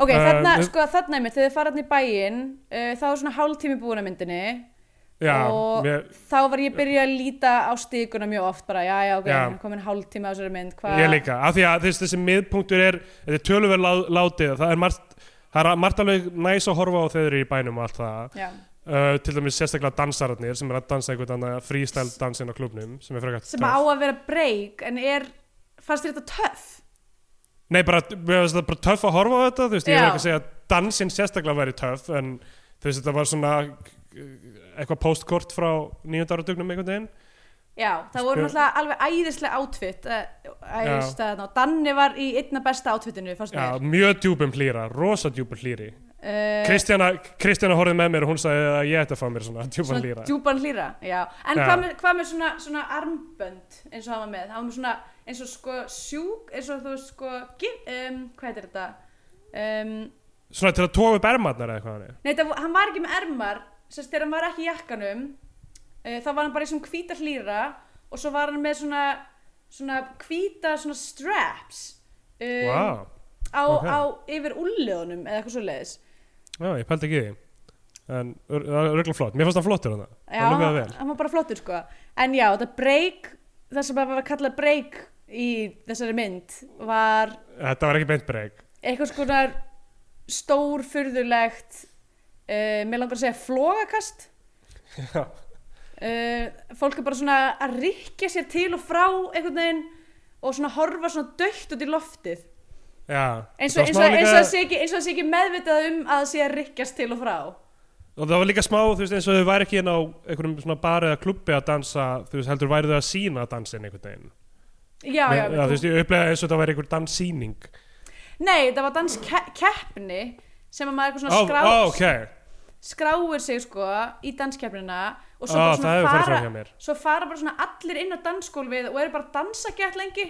Ok, 0.00 0.10
Uh, 0.10 0.20
þarna, 0.24 0.52
við- 0.56 0.68
sko, 0.70 0.84
þarna 0.94 1.16
einmitt, 1.18 1.34
þegar 1.36 1.48
þið 1.50 1.56
farað 1.58 1.80
í 1.82 1.86
bæinn 1.90 2.38
uh, 2.72 2.92
þá 2.96 3.04
er 3.10 3.18
svona 3.20 3.34
hálftími 3.36 3.74
búin 3.82 4.00
að 4.00 4.06
myndinni 4.08 4.44
Já, 5.20 5.34
og 5.52 5.84
mér, 5.84 6.06
þá 6.30 6.36
var 6.48 6.62
ég 6.64 6.72
byrjuð 6.78 7.00
að 7.02 7.10
líta 7.18 7.50
á 7.68 7.72
stíkuna 7.76 8.24
mjög 8.30 8.46
oft 8.48 8.64
bara, 8.70 8.84
já, 8.86 8.94
já, 9.10 9.14
ok, 9.20 9.26
Já. 9.28 9.40
komin 9.60 9.82
hálftími 9.84 10.24
á 10.24 10.32
þessari 10.32 10.52
mynd, 10.54 10.72
hvað 10.78 11.02
ég 11.02 11.10
líka, 11.12 11.36
af 11.44 11.52
því 11.58 11.66
að 11.68 11.84
þess, 11.84 12.00
þessi 12.06 12.20
miðpunktur 12.24 12.80
er, 12.86 12.98
þetta 13.26 13.36
er 13.36 13.44
töluvert 13.50 13.82
lá, 13.84 13.90
látið, 14.16 14.54
það 14.62 14.72
er 14.72 14.80
margt, 14.80 15.18
það 15.52 15.68
er 15.74 15.82
margt 15.84 16.00
alveg 16.06 16.30
næs 16.48 16.70
að 16.72 16.78
horfa 16.80 17.02
á 17.04 17.06
þeir 17.12 17.36
í 17.36 17.44
bænum 17.52 17.76
og 17.82 17.84
allt 17.90 18.00
það. 18.00 18.40
Uh, 18.90 19.18
til 19.20 19.34
dæmis 19.36 19.60
sérstaklega 19.60 19.92
dansararnir 20.00 20.56
sem 20.56 20.70
er 20.72 20.78
að 20.80 20.86
dansa 20.88 21.12
einhvern 21.12 21.34
annan 21.36 21.60
freestyle 21.68 22.08
dansinn 22.16 22.48
á 22.48 22.56
klubnum 22.56 22.96
sem 23.04 23.12
er 23.18 23.20
frekar 23.22 23.44
sem 23.44 23.60
á 23.60 23.76
að 23.76 24.00
vera 24.00 24.14
break 24.26 24.80
en 24.88 24.96
er, 25.04 25.26
fannst 25.84 26.06
þér 26.08 26.14
þetta 26.16 26.24
töff? 26.32 26.64
Nei, 27.70 27.82
bara, 27.86 28.00
það 28.02 28.64
bara 28.66 28.82
töff 28.82 29.06
að 29.06 29.14
horfa 29.14 29.38
á 29.38 29.44
þetta, 29.46 29.66
þú 29.68 29.76
veist, 29.76 29.88
ég 29.88 29.94
Já. 29.94 30.00
er 30.00 30.08
ekki 30.08 30.20
að 30.20 30.24
segja 30.26 30.38
að 30.40 30.46
dansinn 30.72 31.12
sérstaklega 31.14 31.60
væri 31.60 31.74
töff, 31.78 32.08
en 32.18 32.30
þú 32.82 32.88
veist, 32.88 33.00
þetta 33.00 33.14
var 33.14 33.28
svona 33.30 33.52
eitthvað 34.80 35.02
postkort 35.04 35.54
frá 35.54 35.70
nýjönda 36.02 36.38
áratugnum 36.38 36.72
einhvern 36.74 36.88
veginn. 36.90 37.08
Já, 37.78 37.92
það 38.12 38.26
voru 38.26 38.42
Sko- 38.42 38.46
náttúrulega 38.48 38.80
alveg 38.80 39.04
æðislega 39.06 39.58
átfitt 39.60 40.08
uh, 40.10 41.44
Danni 41.54 41.92
var 41.96 42.16
í 42.18 42.26
einna 42.40 42.60
besta 42.64 42.92
átfittinu, 42.96 43.36
fannst 43.38 43.54
Já, 43.54 43.78
mér 43.78 43.92
mjög 43.94 44.22
djúpum 44.24 44.54
hlýra, 44.56 44.88
rosa 44.90 45.30
djúpum 45.30 45.62
hlýri. 45.62 45.92
Uh, 46.20 46.66
Kristjana, 46.68 47.08
Kristjana 47.40 47.76
horfði 47.78 47.96
með 48.00 48.10
mér 48.14 48.26
og 48.26 48.32
hún 48.34 48.40
sagði 48.42 48.66
að 48.74 48.88
ég 48.90 49.02
ætti 49.04 49.16
að 49.16 49.20
fá 49.22 49.26
mér 49.34 49.46
svona 49.46 49.66
djúpan 49.66 49.88
Svona 49.90 50.02
hlýra. 50.04 50.24
djúpan 50.28 50.60
hlýra, 50.62 50.86
já 51.04 51.20
En 51.44 51.58
Já. 51.58 51.64
hvað 51.66 51.82
með, 51.84 51.94
hvað 52.02 52.16
með 52.20 52.28
svona, 52.32 52.50
svona 52.66 52.84
armbönd 52.98 53.78
eins 53.92 54.06
og 54.08 54.12
hann 54.14 54.20
var 54.24 54.32
með, 54.34 54.46
hann 54.54 54.56
var 54.60 54.68
með 54.68 54.76
svona 54.78 54.94
eins 55.26 55.40
og 55.44 55.50
sko 55.54 55.76
sjúk, 55.96 56.50
eins 56.54 56.70
og 56.74 56.82
þú 56.86 56.96
sko 57.04 57.30
um, 57.34 58.18
hvað 58.36 58.48
heitir 58.50 58.68
þetta 58.68 58.86
um, 59.64 59.94
Svona 60.50 60.74
til 60.74 60.82
að 60.88 60.94
tóa 60.96 61.14
upp 61.14 61.26
ermarnar 61.30 61.70
eða 61.76 61.82
hvað 61.84 62.00
er. 62.08 62.14
Nei, 62.26 62.32
það, 62.34 62.48
hann 62.58 62.72
var 62.74 62.90
ekki 62.90 63.02
með 63.04 63.16
ermar 63.20 63.60
sérst 63.90 64.10
þegar 64.10 64.24
hann 64.26 64.34
var 64.34 64.46
ekki 64.48 64.64
í 64.64 64.68
jakkanum 64.70 65.20
uh, 65.30 66.18
þá 66.24 66.28
var 66.34 66.42
hann 66.44 66.54
bara 66.56 66.66
í 66.66 66.70
svona 66.72 66.90
hvíta 66.90 67.16
hlýra 67.20 67.60
og 68.10 68.18
svo 68.18 68.32
var 68.34 68.50
hann 68.50 68.62
með 68.64 68.80
svona 68.82 69.04
svona 69.70 70.00
hvíta 70.24 70.74
svona 70.82 70.98
straps 70.98 71.80
um, 72.42 72.66
Vá, 72.66 73.06
á, 73.54 73.62
ok. 73.70 73.86
á 73.86 73.98
yfir 74.34 74.56
úlliðunum 74.58 75.22
eða 75.26 75.38
eitthvað 75.40 75.54
svo 75.54 75.62
leiðis 75.66 75.92
já, 76.60 76.70
ég 76.78 76.86
pældi 76.88 77.08
ekki 77.08 77.22
því. 77.24 77.36
En 78.10 78.30
það 78.50 78.70
er 78.70 78.88
örgulega 78.90 79.14
flott. 79.14 79.36
Mér 79.38 79.46
fannst 79.46 79.60
það 79.60 79.66
flottur 79.68 79.92
hann. 79.94 80.06
Já, 80.26 80.44
hann, 80.50 81.10
var 81.12 81.18
bara 81.20 81.30
flottur 81.32 81.60
sko 81.60 81.82
en 82.20 82.34
já, 82.36 82.46
þetta 82.54 82.68
break 82.78 83.30
það 83.70 83.86
sem 83.86 84.00
að 84.02 84.22
kalla 84.28 84.50
break 84.56 84.98
í 85.30 85.48
þessari 85.86 86.16
mynd 86.18 86.56
var 86.88 87.36
Þetta 87.60 87.86
var 87.90 87.98
ekki 88.00 88.08
beint 88.10 88.26
breyk. 88.26 88.64
eitthvað 88.82 89.12
svona 89.12 89.40
stór 90.30 90.82
furðulegt 90.86 91.84
uh, 91.84 92.82
mér 92.86 93.02
langar 93.02 93.18
að 93.18 93.22
segja 93.24 93.38
flogakast 93.38 94.26
Já. 95.14 95.22
uh, 95.22 96.44
fólk 96.78 96.98
er 96.98 97.06
bara 97.06 97.20
svona 97.20 97.38
að 97.62 97.78
rikja 97.84 98.30
sér 98.32 98.48
til 98.50 98.68
og 98.74 98.82
frá 98.82 99.06
einhvern 99.06 99.58
veginn 99.60 99.82
og 100.40 100.56
svona 100.56 100.72
horfa 100.74 101.12
svona 101.12 101.34
dögt 101.36 101.74
út 101.76 101.82
í 101.84 101.88
loftið. 101.90 102.44
Eins 103.10 103.76
og, 103.76 103.90
það 103.90 104.46
sé 104.50 104.62
ekki, 104.62 105.26
meðvitað 105.26 105.88
um 105.88 105.98
að 106.06 106.22
það 106.22 106.28
sé 106.30 106.42
að 106.44 106.54
rikkjast 106.58 106.96
til 106.98 107.10
og 107.14 107.20
frá. 107.20 107.36
Og 108.20 108.26
það 108.28 108.42
var 108.42 108.48
líka 108.50 108.64
smá, 108.66 108.78
veist, 108.98 109.14
eins 109.16 109.28
og 109.30 109.38
þau 109.38 109.46
væri 109.48 109.66
ekki 109.66 109.80
inn 109.80 109.90
á 109.90 109.98
einhverjum 110.00 110.56
svona 110.60 110.76
bar 110.82 111.06
eða 111.08 111.20
klubbi 111.22 111.54
að 111.56 111.68
dansa 111.70 112.08
þú 112.28 112.40
veist, 112.40 112.50
heldur 112.52 112.72
væri 112.72 112.90
þau 112.90 112.98
að 112.98 113.06
sína 113.06 113.46
dansin 113.50 113.86
einhvern 113.86 114.04
veginn? 114.08 114.32
Já, 115.00 115.24
já, 115.32 115.44
þú 115.54 115.70
veist, 115.72 115.86
ég 115.88 116.02
upplega 116.04 116.32
eins 116.34 116.44
og 116.44 116.52
það 116.52 116.60
væri 116.60 116.74
einhver 116.74 116.90
danssýning. 116.90 117.70
Nei, 118.40 118.60
það 118.74 118.84
var 118.86 118.94
danskeppni 118.98 120.20
sem 120.70 120.90
að 120.90 120.94
maður 120.98 121.10
eitthvað 121.10 121.24
svona 121.24 121.40
skrá, 121.48 121.62
ó, 121.64 121.88
ok, 121.88 122.04
skráir 122.80 123.42
sig 123.44 123.64
sko 123.64 123.88
í 124.24 124.32
danskeppnina 124.36 125.00
og 125.40 125.50
svo 125.50 125.56
Ó, 125.56 125.64
bara 125.80 125.80
svona 125.80 126.52
fara 126.52 126.64
svo 126.80 126.94
fara 126.96 127.28
bara 127.28 127.40
svona 127.40 127.56
allir 127.64 128.00
inn 128.04 128.14
á 128.16 128.18
dansskólfið 128.24 128.88
og 128.92 129.00
eru 129.02 129.12
bara 129.12 129.26
að 129.26 129.34
dansa 129.34 129.72
gett 129.76 129.98
lengi 130.00 130.26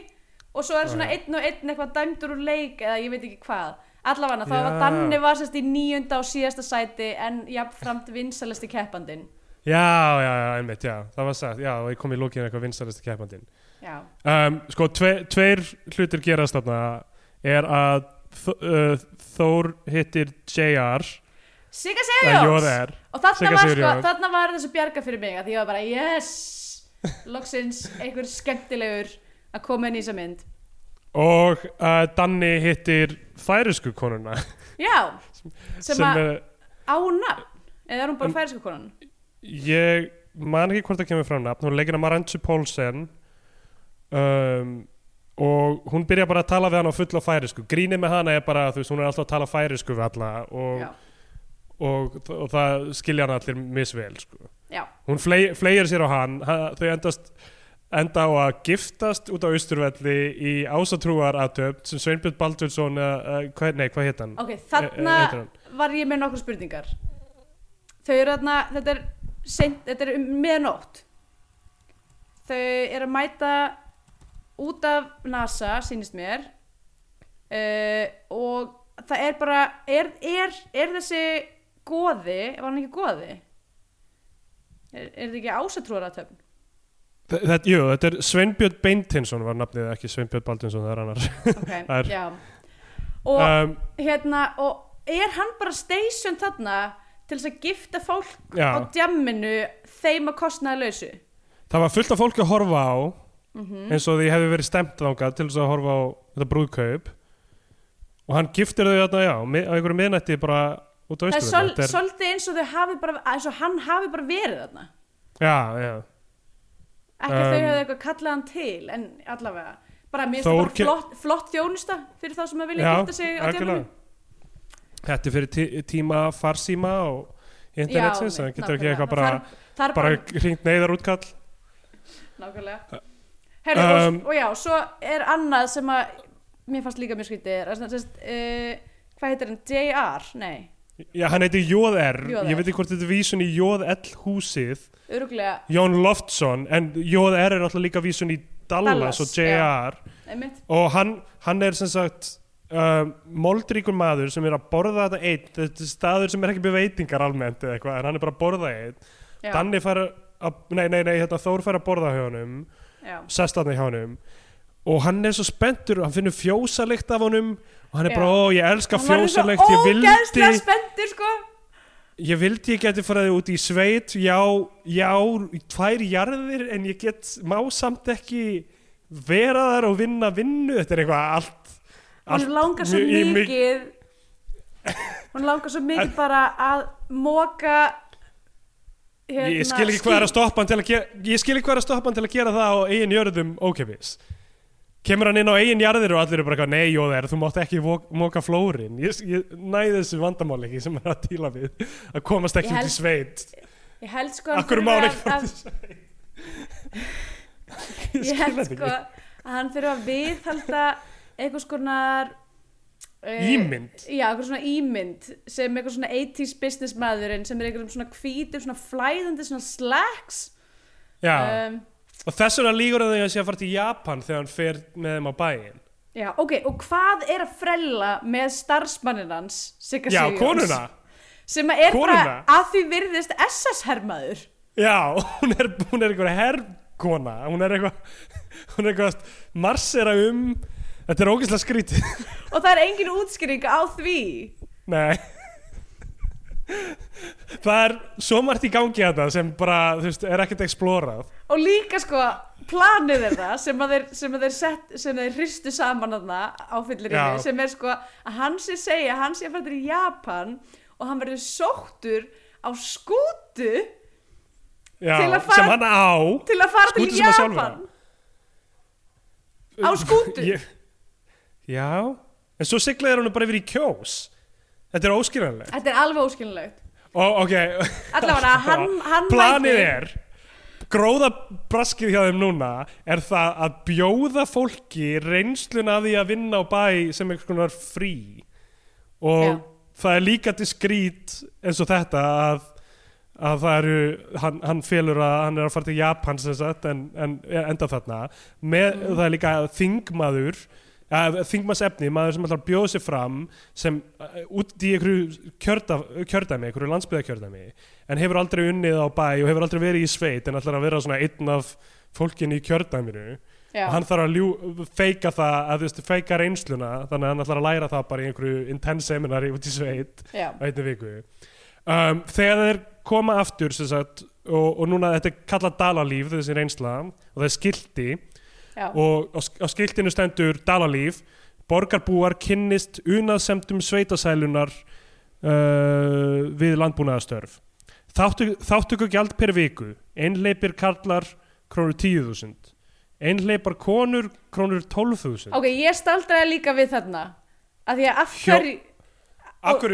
og 0.54 0.64
svo 0.66 0.76
er 0.80 0.88
svona 0.90 1.06
Já. 1.10 1.16
einn 1.18 1.34
og 1.38 1.44
einn 1.46 1.70
eitthvað 1.72 1.92
dæmdur 1.96 2.34
úr 2.34 2.42
leik 2.44 2.80
eða 2.82 2.98
ég 3.02 3.10
veit 3.14 3.24
ekki 3.28 3.38
hvað. 3.46 3.74
Allavega 4.10 4.46
þá 4.48 4.54
var 4.56 4.72
Já. 4.72 4.78
Danni 4.80 5.18
var 5.20 5.36
sérst 5.36 5.56
í 5.60 5.62
níunda 5.62 6.18
og 6.18 6.24
síðasta 6.24 6.62
sæti 6.64 7.10
en 7.20 7.42
jafnframt 7.52 8.08
vinsalasti 8.14 8.68
keppandinn. 8.72 9.26
Já, 9.66 9.76
já, 10.24 10.30
já, 10.40 10.46
einmitt, 10.56 10.84
já, 10.88 10.94
það 11.14 11.26
var 11.28 11.34
sagt 11.36 11.58
já, 11.60 11.72
og 11.84 11.90
ég 11.92 11.98
kom 12.00 12.12
í 12.12 12.16
lókinu 12.16 12.46
eitthvað 12.46 12.62
vinstaristi 12.64 13.02
keppandinn. 13.04 13.42
Já, 13.84 13.98
um, 14.24 14.56
sko, 14.72 14.86
tve, 14.88 15.10
tveir 15.28 15.60
hlutir 15.96 16.22
gerast 16.24 16.56
þarna. 16.56 16.78
Er 17.44 17.64
að 17.68 18.08
Þ- 18.30 18.62
uh, 18.62 19.00
Þór 19.34 19.72
hittir 19.90 20.28
JR 20.46 21.02
Sigga 21.74 22.02
eða 22.04 22.36
Sigurjóns! 22.38 22.66
JR 22.70 22.92
og 23.10 23.20
þarna 23.24 23.38
Sigga 23.40 23.50
var, 23.50 23.58
sko, 23.58 23.68
Sigurjóns. 23.68 24.04
þarna 24.06 24.28
var 24.32 24.52
þessu 24.54 24.70
bjarga 24.74 25.02
fyrir 25.02 25.20
mig 25.20 25.34
að 25.40 25.44
því 25.48 25.54
ég 25.56 25.58
var 25.58 25.66
bara 25.66 25.82
yes! 25.82 26.28
Loksins 27.26 27.80
einhver 28.00 28.28
skemmtilegur 28.30 29.10
að 29.54 29.64
koma 29.66 29.90
inn 29.90 29.98
í 29.98 30.02
þessa 30.02 30.16
mynd. 30.18 30.44
Og 31.20 31.64
uh, 31.74 32.04
Danni 32.16 32.52
hittir 32.62 33.16
færisku 33.40 33.92
konuna. 33.96 34.36
Já, 34.80 35.10
sem, 35.38 35.52
sem 35.82 36.04
að 36.06 36.22
er, 36.22 36.36
á 36.86 36.96
nafn 36.96 37.48
eða 37.90 38.04
er 38.04 38.12
hún 38.12 38.18
bara 38.20 38.30
Um, 38.30 38.36
færisku 38.36 38.62
konan? 38.62 38.90
ég 39.42 40.10
man 40.34 40.70
ekki 40.70 40.84
hvort 40.86 41.00
það 41.00 41.10
kemur 41.10 41.26
fram 41.28 41.44
nafn 41.44 41.66
hún 41.66 41.76
leikir 41.78 41.96
að 41.96 42.02
Marantzu 42.04 42.40
Pólsen 42.42 43.06
um, 44.14 44.74
og 45.40 45.86
hún 45.90 46.04
byrja 46.08 46.28
bara 46.28 46.44
að 46.44 46.50
tala 46.52 46.70
við 46.70 46.80
hann 46.80 46.92
á 46.92 46.94
fulla 46.94 47.22
færisku 47.24 47.64
grínið 47.68 48.02
með 48.02 48.14
hana 48.14 48.34
er 48.36 48.44
bara, 48.46 48.68
þú 48.70 48.82
veist, 48.82 48.92
hún 48.92 49.00
er 49.00 49.08
alltaf 49.08 49.24
að 49.24 49.32
tala 49.32 49.48
færisku 49.48 49.96
við 49.96 50.04
alla 50.06 50.30
og, 50.50 50.82
já, 50.84 50.90
og, 51.80 52.18
og, 52.28 52.44
það 52.52 52.90
skilja 53.00 53.26
hann 53.26 53.36
allir 53.38 53.62
misvel 53.80 54.20
sko. 54.20 54.50
hún 55.08 55.22
fley, 55.22 55.50
fleir 55.58 55.88
sér 55.88 56.04
á 56.04 56.08
hann 56.12 56.40
ha, 56.46 56.58
þau 56.78 56.86
endast 56.92 57.32
enda 57.90 58.22
á 58.26 58.30
að 58.46 58.60
giftast 58.68 59.30
út 59.34 59.42
á 59.42 59.50
Austurvelli 59.50 60.16
í 60.38 60.52
ásatrúar 60.70 61.34
aðtöp 61.42 61.80
sem 61.88 61.98
Sveinbjörn 62.02 62.36
Baldursson 62.38 62.98
uh, 63.00 63.50
hvað, 63.58 63.78
nei, 63.80 63.88
hvað 63.90 64.06
hétt 64.10 64.22
hann? 64.22 64.34
ok, 64.38 64.52
E- 64.54 64.60
þarna 64.70 65.14
e- 65.16 65.28
hann? 65.34 65.48
var 65.80 65.94
ég 65.98 66.06
með 66.10 66.22
nokkur 66.22 66.42
spurningar. 66.42 66.90
Þau 68.06 68.14
eru 68.16 68.34
þarna 68.36 68.56
þetta 68.76 68.94
er, 68.94 69.00
er 70.06 70.12
um 70.14 70.26
meðnótt 70.44 71.02
þau 72.50 72.58
eru 72.60 73.06
að 73.06 73.14
mæta 73.14 73.52
út 74.60 74.84
af 74.84 75.10
NASA 75.24 75.78
sýnist 75.86 76.14
mér. 76.18 76.46
Uh, 77.50 78.06
og 78.30 78.76
það 79.08 79.24
er 79.26 79.38
bara 79.40 79.60
er, 79.90 80.12
er, 80.22 80.52
er 80.76 80.92
þessi 80.94 81.22
goði, 81.88 82.42
var 82.60 82.68
hann 82.68 82.78
ekki 82.78 82.92
goði? 82.94 83.32
Er, 84.90 85.08
þetta 85.16 85.40
ekki 85.40 85.56
ásatrúaratöfn 85.56 86.38
Þe- 86.38 86.39
Þetta, 87.30 87.58
jú, 87.70 87.80
þetta 87.92 88.08
er 88.10 88.16
Sveinbjörn 88.26 88.78
Beintinsson 88.82 89.44
var 89.46 89.54
nafnið 89.58 89.90
ekki 89.92 90.08
Sveinbjörn 90.10 90.44
Baldursson, 90.46 90.82
það 90.86 90.92
er 90.96 91.02
annar. 91.04 91.20
Ok, 91.54 91.74
Það 91.90 91.96
er- 92.00 92.38
og 93.20 93.40
um, 93.44 93.72
hérna 94.00 94.42
og 94.64 95.10
er 95.12 95.32
hann 95.36 95.50
bara 95.60 95.72
station 95.76 96.38
þarna 96.40 96.76
til 97.28 97.36
þess 97.38 97.50
að 97.50 97.58
gifta 97.68 98.00
fólk 98.02 98.30
já, 98.56 98.70
á 98.74 98.78
djamminu 98.94 99.50
þeim 100.00 100.30
að 100.32 100.36
kostnaði 100.40 100.80
lausu 100.86 101.10
það 101.70 101.84
var 101.84 101.92
fullt 101.94 102.14
af 102.14 102.18
fólki 102.22 102.40
að 102.42 102.48
horfa 102.54 102.80
á 102.80 102.96
mm 103.60 103.90
eins 103.92 104.06
og 104.08 104.18
því 104.22 104.30
hefði 104.32 104.48
verið 104.54 104.66
stemt 104.70 104.96
þangað 105.02 105.34
til 105.36 105.46
þess 105.50 105.60
að 105.60 105.68
horfa 105.74 105.94
á 105.94 106.00
þetta 106.34 106.48
brúðkaup. 106.54 107.08
Og 108.30 108.36
hann 108.38 108.48
giftir 108.54 108.86
þau 108.86 108.94
þarna, 109.04 109.22
já, 109.26 109.34
á 109.34 109.72
einhverju 109.74 109.96
miðnætti 109.98 110.36
bara 110.40 110.60
út 111.10 111.18
á 111.18 111.24
það 111.26 111.42
sol, 111.42 111.70
Þetta 111.72 111.82
er- 111.82 111.90
svolítið 111.90 112.28
eins 112.30 112.46
og 112.52 112.58
þau 112.60 112.68
hafi 112.76 112.96
bara 113.02 113.22
eins 113.34 113.46
og 113.50 113.56
hann 113.58 113.78
hafi 113.86 114.10
bara 114.12 114.26
verið 114.28 114.60
þarna. 114.64 114.84
Já, 115.42 115.56
já 115.82 115.92
ekki 117.20 117.36
að 117.36 117.46
þau 117.46 117.54
Um, 117.54 117.64
hefði 117.64 117.80
eitthvað 117.84 118.00
kallað 118.04 118.30
hann 118.32 118.44
til 118.48 118.90
en 118.96 119.06
allavega. 119.36 119.74
Bara 120.10 120.26
mér 120.26 120.42
finnst 120.42 120.76
það 120.76 120.84
flott, 120.84 121.10
flott 121.22 121.52
þjónusta 121.54 121.96
fyrir 122.20 122.38
þá 122.38 122.44
sem 122.50 122.62
að 122.64 122.72
vilja 122.72 122.94
gifta 122.96 123.16
sig 123.20 123.36
á 123.38 123.44
djamminu 123.54 123.84
Þetta 125.00 125.28
er 125.30 125.34
fyrir 125.36 125.50
tí 125.54 125.66
tíma 125.88 126.22
farsíma 126.36 126.94
og 127.08 127.20
internetsins, 127.78 128.36
Já, 128.36 128.42
það 128.42 128.56
getur 128.56 128.74
ekki 128.76 128.88
eitthvað 128.90 129.12
bara, 129.14 129.28
það 129.78 129.86
er 129.86 129.94
bara 129.96 130.10
hringt 130.42 130.66
neyðar 130.66 130.92
útkall 130.96 131.22
nákvæmlega. 132.40 133.00
Herru, 133.68 133.84
Um, 133.84 134.18
og, 134.24 134.26
og 134.30 134.34
já, 134.34 134.46
svo 134.56 134.76
er 135.04 135.24
annað 135.28 135.66
sem 135.74 135.90
að 135.92 136.20
mér 136.72 136.84
fannst 136.84 137.00
líka 137.02 137.16
mjög 137.18 137.28
skrítið 137.28 137.56
er, 137.58 137.70
að, 137.74 137.96
uh, 138.24 138.70
hvað 139.20 139.34
heitir 139.34 139.50
hann, 139.50 139.58
JR? 139.68 140.28
Nei, 140.40 140.70
Já, 141.16 141.26
hann 141.32 141.44
heitir 141.44 141.62
JR, 141.64 142.20
JR. 142.28 142.48
ég 142.50 142.58
veit 142.58 142.66
ekki 142.66 142.76
hvort 142.78 142.90
þetta 142.92 143.06
er 143.06 143.10
vísun 143.10 143.44
í 143.44 143.48
JL 143.54 144.14
húsið. 144.24 144.86
Öruglega 145.10 145.56
Jón 145.72 145.98
Loftsson, 146.04 146.66
en 146.70 146.92
JR 146.96 147.38
er 147.40 147.58
alltaf 147.60 147.82
líka 147.82 148.02
vísun 148.04 148.32
í 148.34 148.38
Dallas, 148.70 148.94
Dallas, 148.94 149.20
og 149.24 149.32
JR 149.34 149.96
einmitt. 150.30 150.60
Og 150.70 150.90
hann, 150.94 151.16
hann 151.46 151.62
er 151.66 151.76
sem 151.78 151.90
sagt 151.90 152.36
um, 152.70 153.14
moldríkur 153.46 153.96
maður 153.96 154.30
sem 154.34 154.46
er 154.46 154.56
að 154.58 154.68
borða 154.72 155.08
þetta 155.08 155.22
einn, 155.32 155.48
þetta 155.56 155.86
er 155.86 155.92
staður 155.94 156.34
sem 156.34 156.44
er 156.44 156.54
ekki 156.54 156.64
með 156.66 156.76
veitingar 156.78 157.26
almennt 157.26 157.64
eða 157.66 157.78
eitthvað, 157.78 157.98
en 157.98 158.10
hann 158.10 158.20
er 158.20 158.24
bara 158.26 158.36
að 158.36 158.42
borða 158.44 158.74
einn. 158.74 159.00
Já, 159.40 159.50
Danni 159.56 159.80
fær 159.82 160.04
að, 160.04 160.60
nei, 160.76 160.86
nei, 160.92 161.00
nei, 161.06 161.16
hérna, 161.16 161.40
Þór 161.40 161.64
fær 161.64 161.80
að 161.80 161.86
borða 161.88 162.14
hjá 162.14 162.26
já. 163.04 163.18
sest 163.28 163.56
hann 163.56 163.72
hjá 163.72 163.84
honum. 163.86 164.16
Og 164.88 165.02
hann 165.04 165.24
er 165.28 165.34
svo 165.36 165.44
spenntur, 165.44 166.00
hann 166.04 166.14
finnur 166.14 166.32
fjósalikt 166.32 167.10
af 167.12 167.20
honum. 167.20 167.54
og 167.54 167.79
hann 167.94 168.08
er 168.08 168.14
bara, 168.14 168.26
ó, 168.30 168.50
ég 168.54 168.66
elska 168.66 168.98
svo 169.02 169.20
ég 169.20 169.86
vildi, 169.86 170.50
spenntur 170.60 171.12
sko. 171.14 171.30
Ég 172.20 172.36
vildi 172.36 172.74
ég 172.76 172.82
geti 172.82 173.04
farið 173.04 173.30
út 173.32 173.48
í 173.48 173.56
sveit 173.60 174.12
já, 174.20 174.36
já, 174.84 175.12
tvær 175.72 176.04
jarðir 176.04 176.66
en 176.74 176.84
ég 176.90 177.00
get, 177.00 177.36
má 177.42 177.56
samt 177.72 178.10
ekki 178.12 178.66
vera 179.08 179.64
þar 179.74 179.88
og 179.88 179.96
vinna 179.98 180.28
vinnu, 180.34 180.76
þetta 180.78 180.96
er 180.96 181.02
eitthvað 181.04 181.38
allt 181.38 181.60
hún 182.30 182.52
langar 182.54 182.86
svo 182.86 183.00
mikið. 183.00 183.88
Hún 185.32 185.46
langar 185.48 185.72
svo 185.72 185.82
mikið 185.82 186.12
bara 186.16 186.42
að 186.60 186.84
móka 187.10 187.78
hérna, 189.30 189.54
ég 189.54 189.68
skil 189.68 189.88
ekki 189.88 190.04
hvað 190.04 190.16
er 190.18 190.26
að 190.26 190.32
stoppa 190.32 190.62
hann 190.62 190.70
til 190.70 190.78
að 190.78 190.86
gera 190.90 191.24
ég 191.30 191.42
skil 191.42 191.56
ekki 191.56 191.66
hvað 191.66 191.76
er 191.76 191.82
að 191.82 191.86
stoppa 191.86 192.10
hann 192.10 192.18
til 192.18 192.26
að 192.26 192.34
gera 192.36 192.54
það 192.54 192.70
á 192.70 192.78
eigin 192.90 193.16
jörðum 193.16 193.50
ókefis 193.70 194.12
kemur 195.06 195.30
hann 195.30 195.40
inn 195.40 195.48
á 195.48 195.54
eigin 195.56 195.80
jarðir 195.80 196.12
og 196.16 196.20
allir 196.22 196.38
eru 196.40 196.44
bara 196.48 196.56
eitthvað, 196.58 196.72
nei 196.74 196.90
jóðar, 196.92 197.28
þú 197.30 197.38
mátt 197.40 197.56
ekki 197.62 197.80
moka 198.20 198.42
flórin. 198.44 198.98
Ég, 199.00 199.20
ég 199.24 199.54
næði 199.56 199.94
þessu 200.00 200.18
vandamál 200.20 200.60
ekki 200.68 200.82
sem 200.84 200.98
er 201.00 201.08
að 201.14 201.28
díla 201.30 201.50
við 201.54 201.70
að 202.14 202.24
komast 202.30 202.58
ekki 202.60 202.68
Ég 202.68 202.76
út 202.76 202.80
í 202.80 202.84
held- 202.84 202.96
sveit. 202.98 203.46
ég 204.04 204.12
held 204.16 204.34
sko 204.36 204.52
akkur 204.60 204.80
þurfi 204.80 204.86
má 204.86 204.92
hann 204.96 205.06
að- 205.06 205.12
ekki 205.14 205.30
að- 205.30 205.42
út 205.42 205.48
í 205.48 205.52
sveit? 205.62 206.06
Ég 208.26 208.36
held 208.42 208.60
sko 208.66 208.88
að 208.90 209.50
hann 209.54 209.70
þurfa 209.72 209.92
að 209.94 210.04
viðhalda 210.08 210.84
einhvers 211.40 211.66
konar 211.70 212.32
uh, 213.24 213.44
Ímynd? 213.54 214.02
já, 214.10 214.26
einhver 214.32 214.46
svona 214.48 214.62
ímynd 214.66 215.28
sem 215.48 215.76
einhver 215.78 215.94
svona 215.94 216.10
80s 216.12 216.56
business 216.60 216.96
maðurinn 216.98 217.46
sem 217.48 217.60
er 217.62 217.70
einhverjum 217.70 217.92
svona 217.94 218.10
hvítum 218.18 218.64
svona 218.66 218.76
flæðandi 218.80 219.46
svona 219.48 219.64
slacks. 219.64 220.40
Já, 221.24 221.36
um, 221.70 221.78
og 222.26 222.36
þess 222.36 222.60
vegna 222.60 222.72
lígur 222.76 223.04
hann 223.04 223.14
því 223.14 223.22
að 223.24 223.32
sé 223.34 223.40
að 223.42 223.48
fara 223.50 223.60
til 223.62 223.70
Japan 223.72 224.24
þegar 224.26 224.40
hann 224.42 224.50
fer 224.52 224.80
með 224.94 225.16
þeim 225.16 225.28
á 225.30 225.34
bæin 225.40 225.78
já, 226.20 226.28
ok, 226.42 226.54
og 226.68 226.84
hvað 226.84 227.26
er 227.30 227.44
að 227.46 227.52
frella 227.60 228.10
með 228.26 228.48
starfsmannin 228.58 229.30
hans 229.34 229.60
Sigga 229.80 230.10
já, 230.12 230.24
Sigurjóns? 230.26 230.40
konuna. 230.68 230.80
Sem 231.50 231.70
er 231.74 231.90
Konuna? 231.90 232.18
bara 232.18 232.60
að 232.60 232.66
því 232.70 232.80
virðist 232.92 233.32
SS 233.42 233.80
hermaður. 233.88 234.42
Já, 234.78 234.98
hún 235.40 235.54
er, 235.56 235.70
hún 235.90 236.04
er 236.04 236.12
einhver 236.12 236.28
herrkona. 236.30 237.32
Hún 237.48 237.64
er 237.66 237.74
eitthvað 237.74 238.20
hún 238.76 238.84
er 238.86 238.92
eitthvað 238.92 239.16
að 239.16 239.34
marsera 239.66 240.14
um. 240.28 240.44
Þetta 241.08 241.24
er 241.24 241.30
ógeðslega 241.32 241.62
skrítið. 241.64 242.06
Og 242.52 242.60
það 242.62 242.70
er 242.70 242.82
engin 242.84 243.10
útskýring 243.16 243.66
á 243.66 243.80
því. 243.96 244.20
Nei 244.94 245.18
Það 247.60 247.80
er 247.84 247.94
svo 248.22 248.38
margt 248.46 248.64
í 248.64 248.70
gangi 248.72 249.02
þetta 249.02 249.26
sem 249.34 249.50
bara, 249.58 249.78
þú 249.98 250.06
veist, 250.08 250.24
er 250.24 250.42
ekkert 250.44 250.62
explorað 250.64 251.24
og 251.50 251.58
líka 251.60 251.98
sko 252.00 252.20
planið 252.70 253.24
þeirra 253.26 253.48
sem 253.60 253.80
að 253.82 253.94
þeir, 253.94 254.04
sem 254.20 254.36
að 254.36 254.44
þeir, 254.46 254.54
sett, 254.54 254.94
sem 255.02 255.18
þeir 255.18 255.34
hristu 255.38 255.72
saman 255.74 256.14
þarna 256.14 256.40
á 256.56 256.76
fyllirinni 256.86 257.18
Já. 257.34 257.42
sem 257.42 257.60
er 257.64 257.72
sko 257.72 257.90
að 257.90 258.36
hann 258.38 258.58
sé 258.62 258.76
segja 258.80 259.16
sé 259.34 259.48
að 259.48 259.56
fara 259.56 259.66
til 259.66 259.80
Japan 259.88 260.54
og 261.00 261.06
hann 261.10 261.22
verður 261.22 261.42
sóttur 261.42 262.28
á 262.62 262.70
skútu 262.76 263.72
Já, 265.00 265.16
Til 265.16 265.30
að 265.32 265.40
fara- 265.48 265.56
sem 265.56 265.70
hann 265.72 265.86
á 265.88 266.12
til 266.46 266.58
að 266.60 266.74
fara 266.76 266.96
til 266.96 267.14
Japan 267.16 267.78
Á 269.80 269.90
skútu? 269.96 270.42
Ég, 270.44 270.60
Já, 271.70 272.14
en 272.60 272.66
svo 272.68 272.78
siglaði 272.82 273.16
hann 273.22 273.32
bara 273.32 273.46
yfir 273.48 273.60
í 273.60 273.64
kjós 273.64 274.29
Þetta 274.90 275.06
er 275.10 275.14
óskiljanlegt. 275.14 275.70
Þetta 275.76 275.90
er 275.92 276.00
alveg 276.04 276.24
óskilnilegt 276.30 276.86
og 277.10 277.40
ok. 277.44 277.54
Allavega 278.20 278.50
hann, 278.68 278.84
hann 279.06 279.28
planið 279.30 279.64
mætir- 279.64 279.86
er 279.86 280.10
gróða 280.90 281.28
braskið 281.70 282.10
hjá 282.14 282.20
þeim 282.28 282.38
núna 282.42 282.68
er 283.06 283.20
það 283.22 283.58
að 283.66 283.74
bjóða 283.90 284.44
fólki 284.50 285.10
reynsluna 285.22 285.98
af 286.00 286.06
því 286.06 286.14
að 286.18 286.30
vinna 286.32 286.58
á 286.58 286.64
bæ 286.66 287.12
sem 287.14 287.30
einhvers 287.30 287.46
konar 287.46 287.70
frí. 287.74 288.14
Og 289.22 289.44
Já. 289.46 289.54
það 290.02 290.16
er 290.18 290.24
líka 290.26 290.54
diskrít 290.58 291.36
eins 291.62 291.78
og 291.84 291.90
þetta 291.92 292.22
að, 292.46 292.62
að 293.38 293.62
það 293.62 293.78
eru 293.84 294.38
hann, 294.42 294.60
hann 294.66 294.82
felur 294.86 295.20
að 295.22 295.36
hann 295.44 295.58
er 295.60 295.68
að 295.68 295.74
fara 295.76 295.88
til 295.90 295.98
Japan 296.00 296.38
sem 296.42 296.56
sagt 296.58 296.88
en, 296.90 297.04
en 297.14 297.38
enda 297.66 297.86
þarna. 297.90 298.22
Með, 298.62 298.88
Mm. 298.96 299.14
það 299.14 299.24
er 299.28 299.34
líka 299.36 299.52
þingmaður 299.78 300.62
að 301.10 301.38
þingmannsefni, 301.50 302.10
maður 302.14 302.36
sem 302.36 302.44
ætlar 302.46 302.60
að 302.60 302.66
bjóða 302.68 302.90
sér 302.92 303.02
fram 303.02 303.38
sem 303.82 304.00
uh, 304.22 304.42
út 304.60 304.74
í 304.78 304.92
einhverju 304.94 305.54
kjörda, 305.62 306.00
kjördæmi, 306.30 306.68
einhverju 306.68 306.90
landsbyðakjördæmi 306.92 307.64
en 308.10 308.22
hefur 308.22 308.40
aldrei 308.42 308.68
unnið 308.70 309.00
á 309.02 309.06
bæ 309.10 309.28
og 309.40 309.48
hefur 309.50 309.66
aldrei 309.66 309.82
verið 309.82 310.06
í 310.06 310.10
sveit 310.10 310.50
en 310.50 310.60
ætlar 310.60 310.78
að 310.78 310.86
vera 310.86 311.00
svona 311.02 311.18
einn 311.22 311.54
af 311.56 311.74
fólkin 312.16 312.54
í 312.54 312.60
kjördæminu. 312.62 313.38
Já. 313.70 313.84
og 313.86 313.92
hann 313.94 314.02
þarf 314.02 314.24
að 314.24 314.32
ljú, 314.34 314.46
feika 314.98 315.30
það 315.30 315.56
að 315.56 315.76
þú 315.76 315.86
veist, 315.86 316.00
feika 316.02 316.38
reynsluna 316.40 316.88
þannig 317.06 317.26
að 317.26 317.30
hann 317.30 317.42
ætlar 317.44 317.60
að 317.60 317.66
læra 317.68 317.88
það 317.92 318.08
bara 318.08 318.22
í 318.24 318.26
einhverju 318.26 318.62
intense 318.74 319.06
seminari 319.06 319.50
út 319.54 319.68
í 319.70 319.70
sveit 319.70 320.24
á 320.34 320.58
einni 320.58 320.86
viku. 320.88 321.12
Um, 321.86 322.24
þegar 322.26 322.62
þeir 322.64 322.80
koma 323.06 323.36
aftur 323.38 323.74
sagt, 323.74 324.24
og, 324.50 324.66
og 324.74 324.90
núna 324.90 325.12
þetta 325.14 325.30
er 325.30 325.38
kallað 325.52 325.78
dalalíf 325.78 326.32
þessi 326.34 326.56
reynsla 326.58 326.96
og 327.06 327.38
það 327.38 327.46
er 327.46 327.54
skilti 327.54 328.08
Já. 328.80 328.88
og 328.96 329.36
á, 329.36 329.66
skiltinu 329.68 330.10
stendur 330.12 330.58
dalalíf. 330.66 331.20
Borgarbúar 331.70 332.34
kynnist 332.40 332.98
unaðsemdum 333.06 333.78
sveitasælunar 333.84 334.72
uh, 334.72 336.48
við 336.58 336.78
landbúnaðastörf 336.80 337.60
Þáttu, 338.10 338.56
þáttöku 338.58 339.06
gjald 339.06 339.36
per 339.38 339.52
viku. 339.54 339.92
Einleipir 340.18 340.72
karlar 340.74 341.28
krónur 341.70 341.94
10.000 341.94 342.74
einleipar 343.20 343.76
konur 343.78 344.30
krónur 344.50 344.80
12.000 344.88 345.52
ok, 345.54 345.66
ég 345.68 345.94
staldraði 345.96 346.48
líka 346.54 346.72
við 346.76 346.94
þarna. 346.94 347.24
Að 347.86 348.00
því 348.00 348.08
að 348.08 348.20
af 348.24 348.36
Hjó- 348.40 348.56
hverju 348.56 348.78
Akkur, 349.70 349.92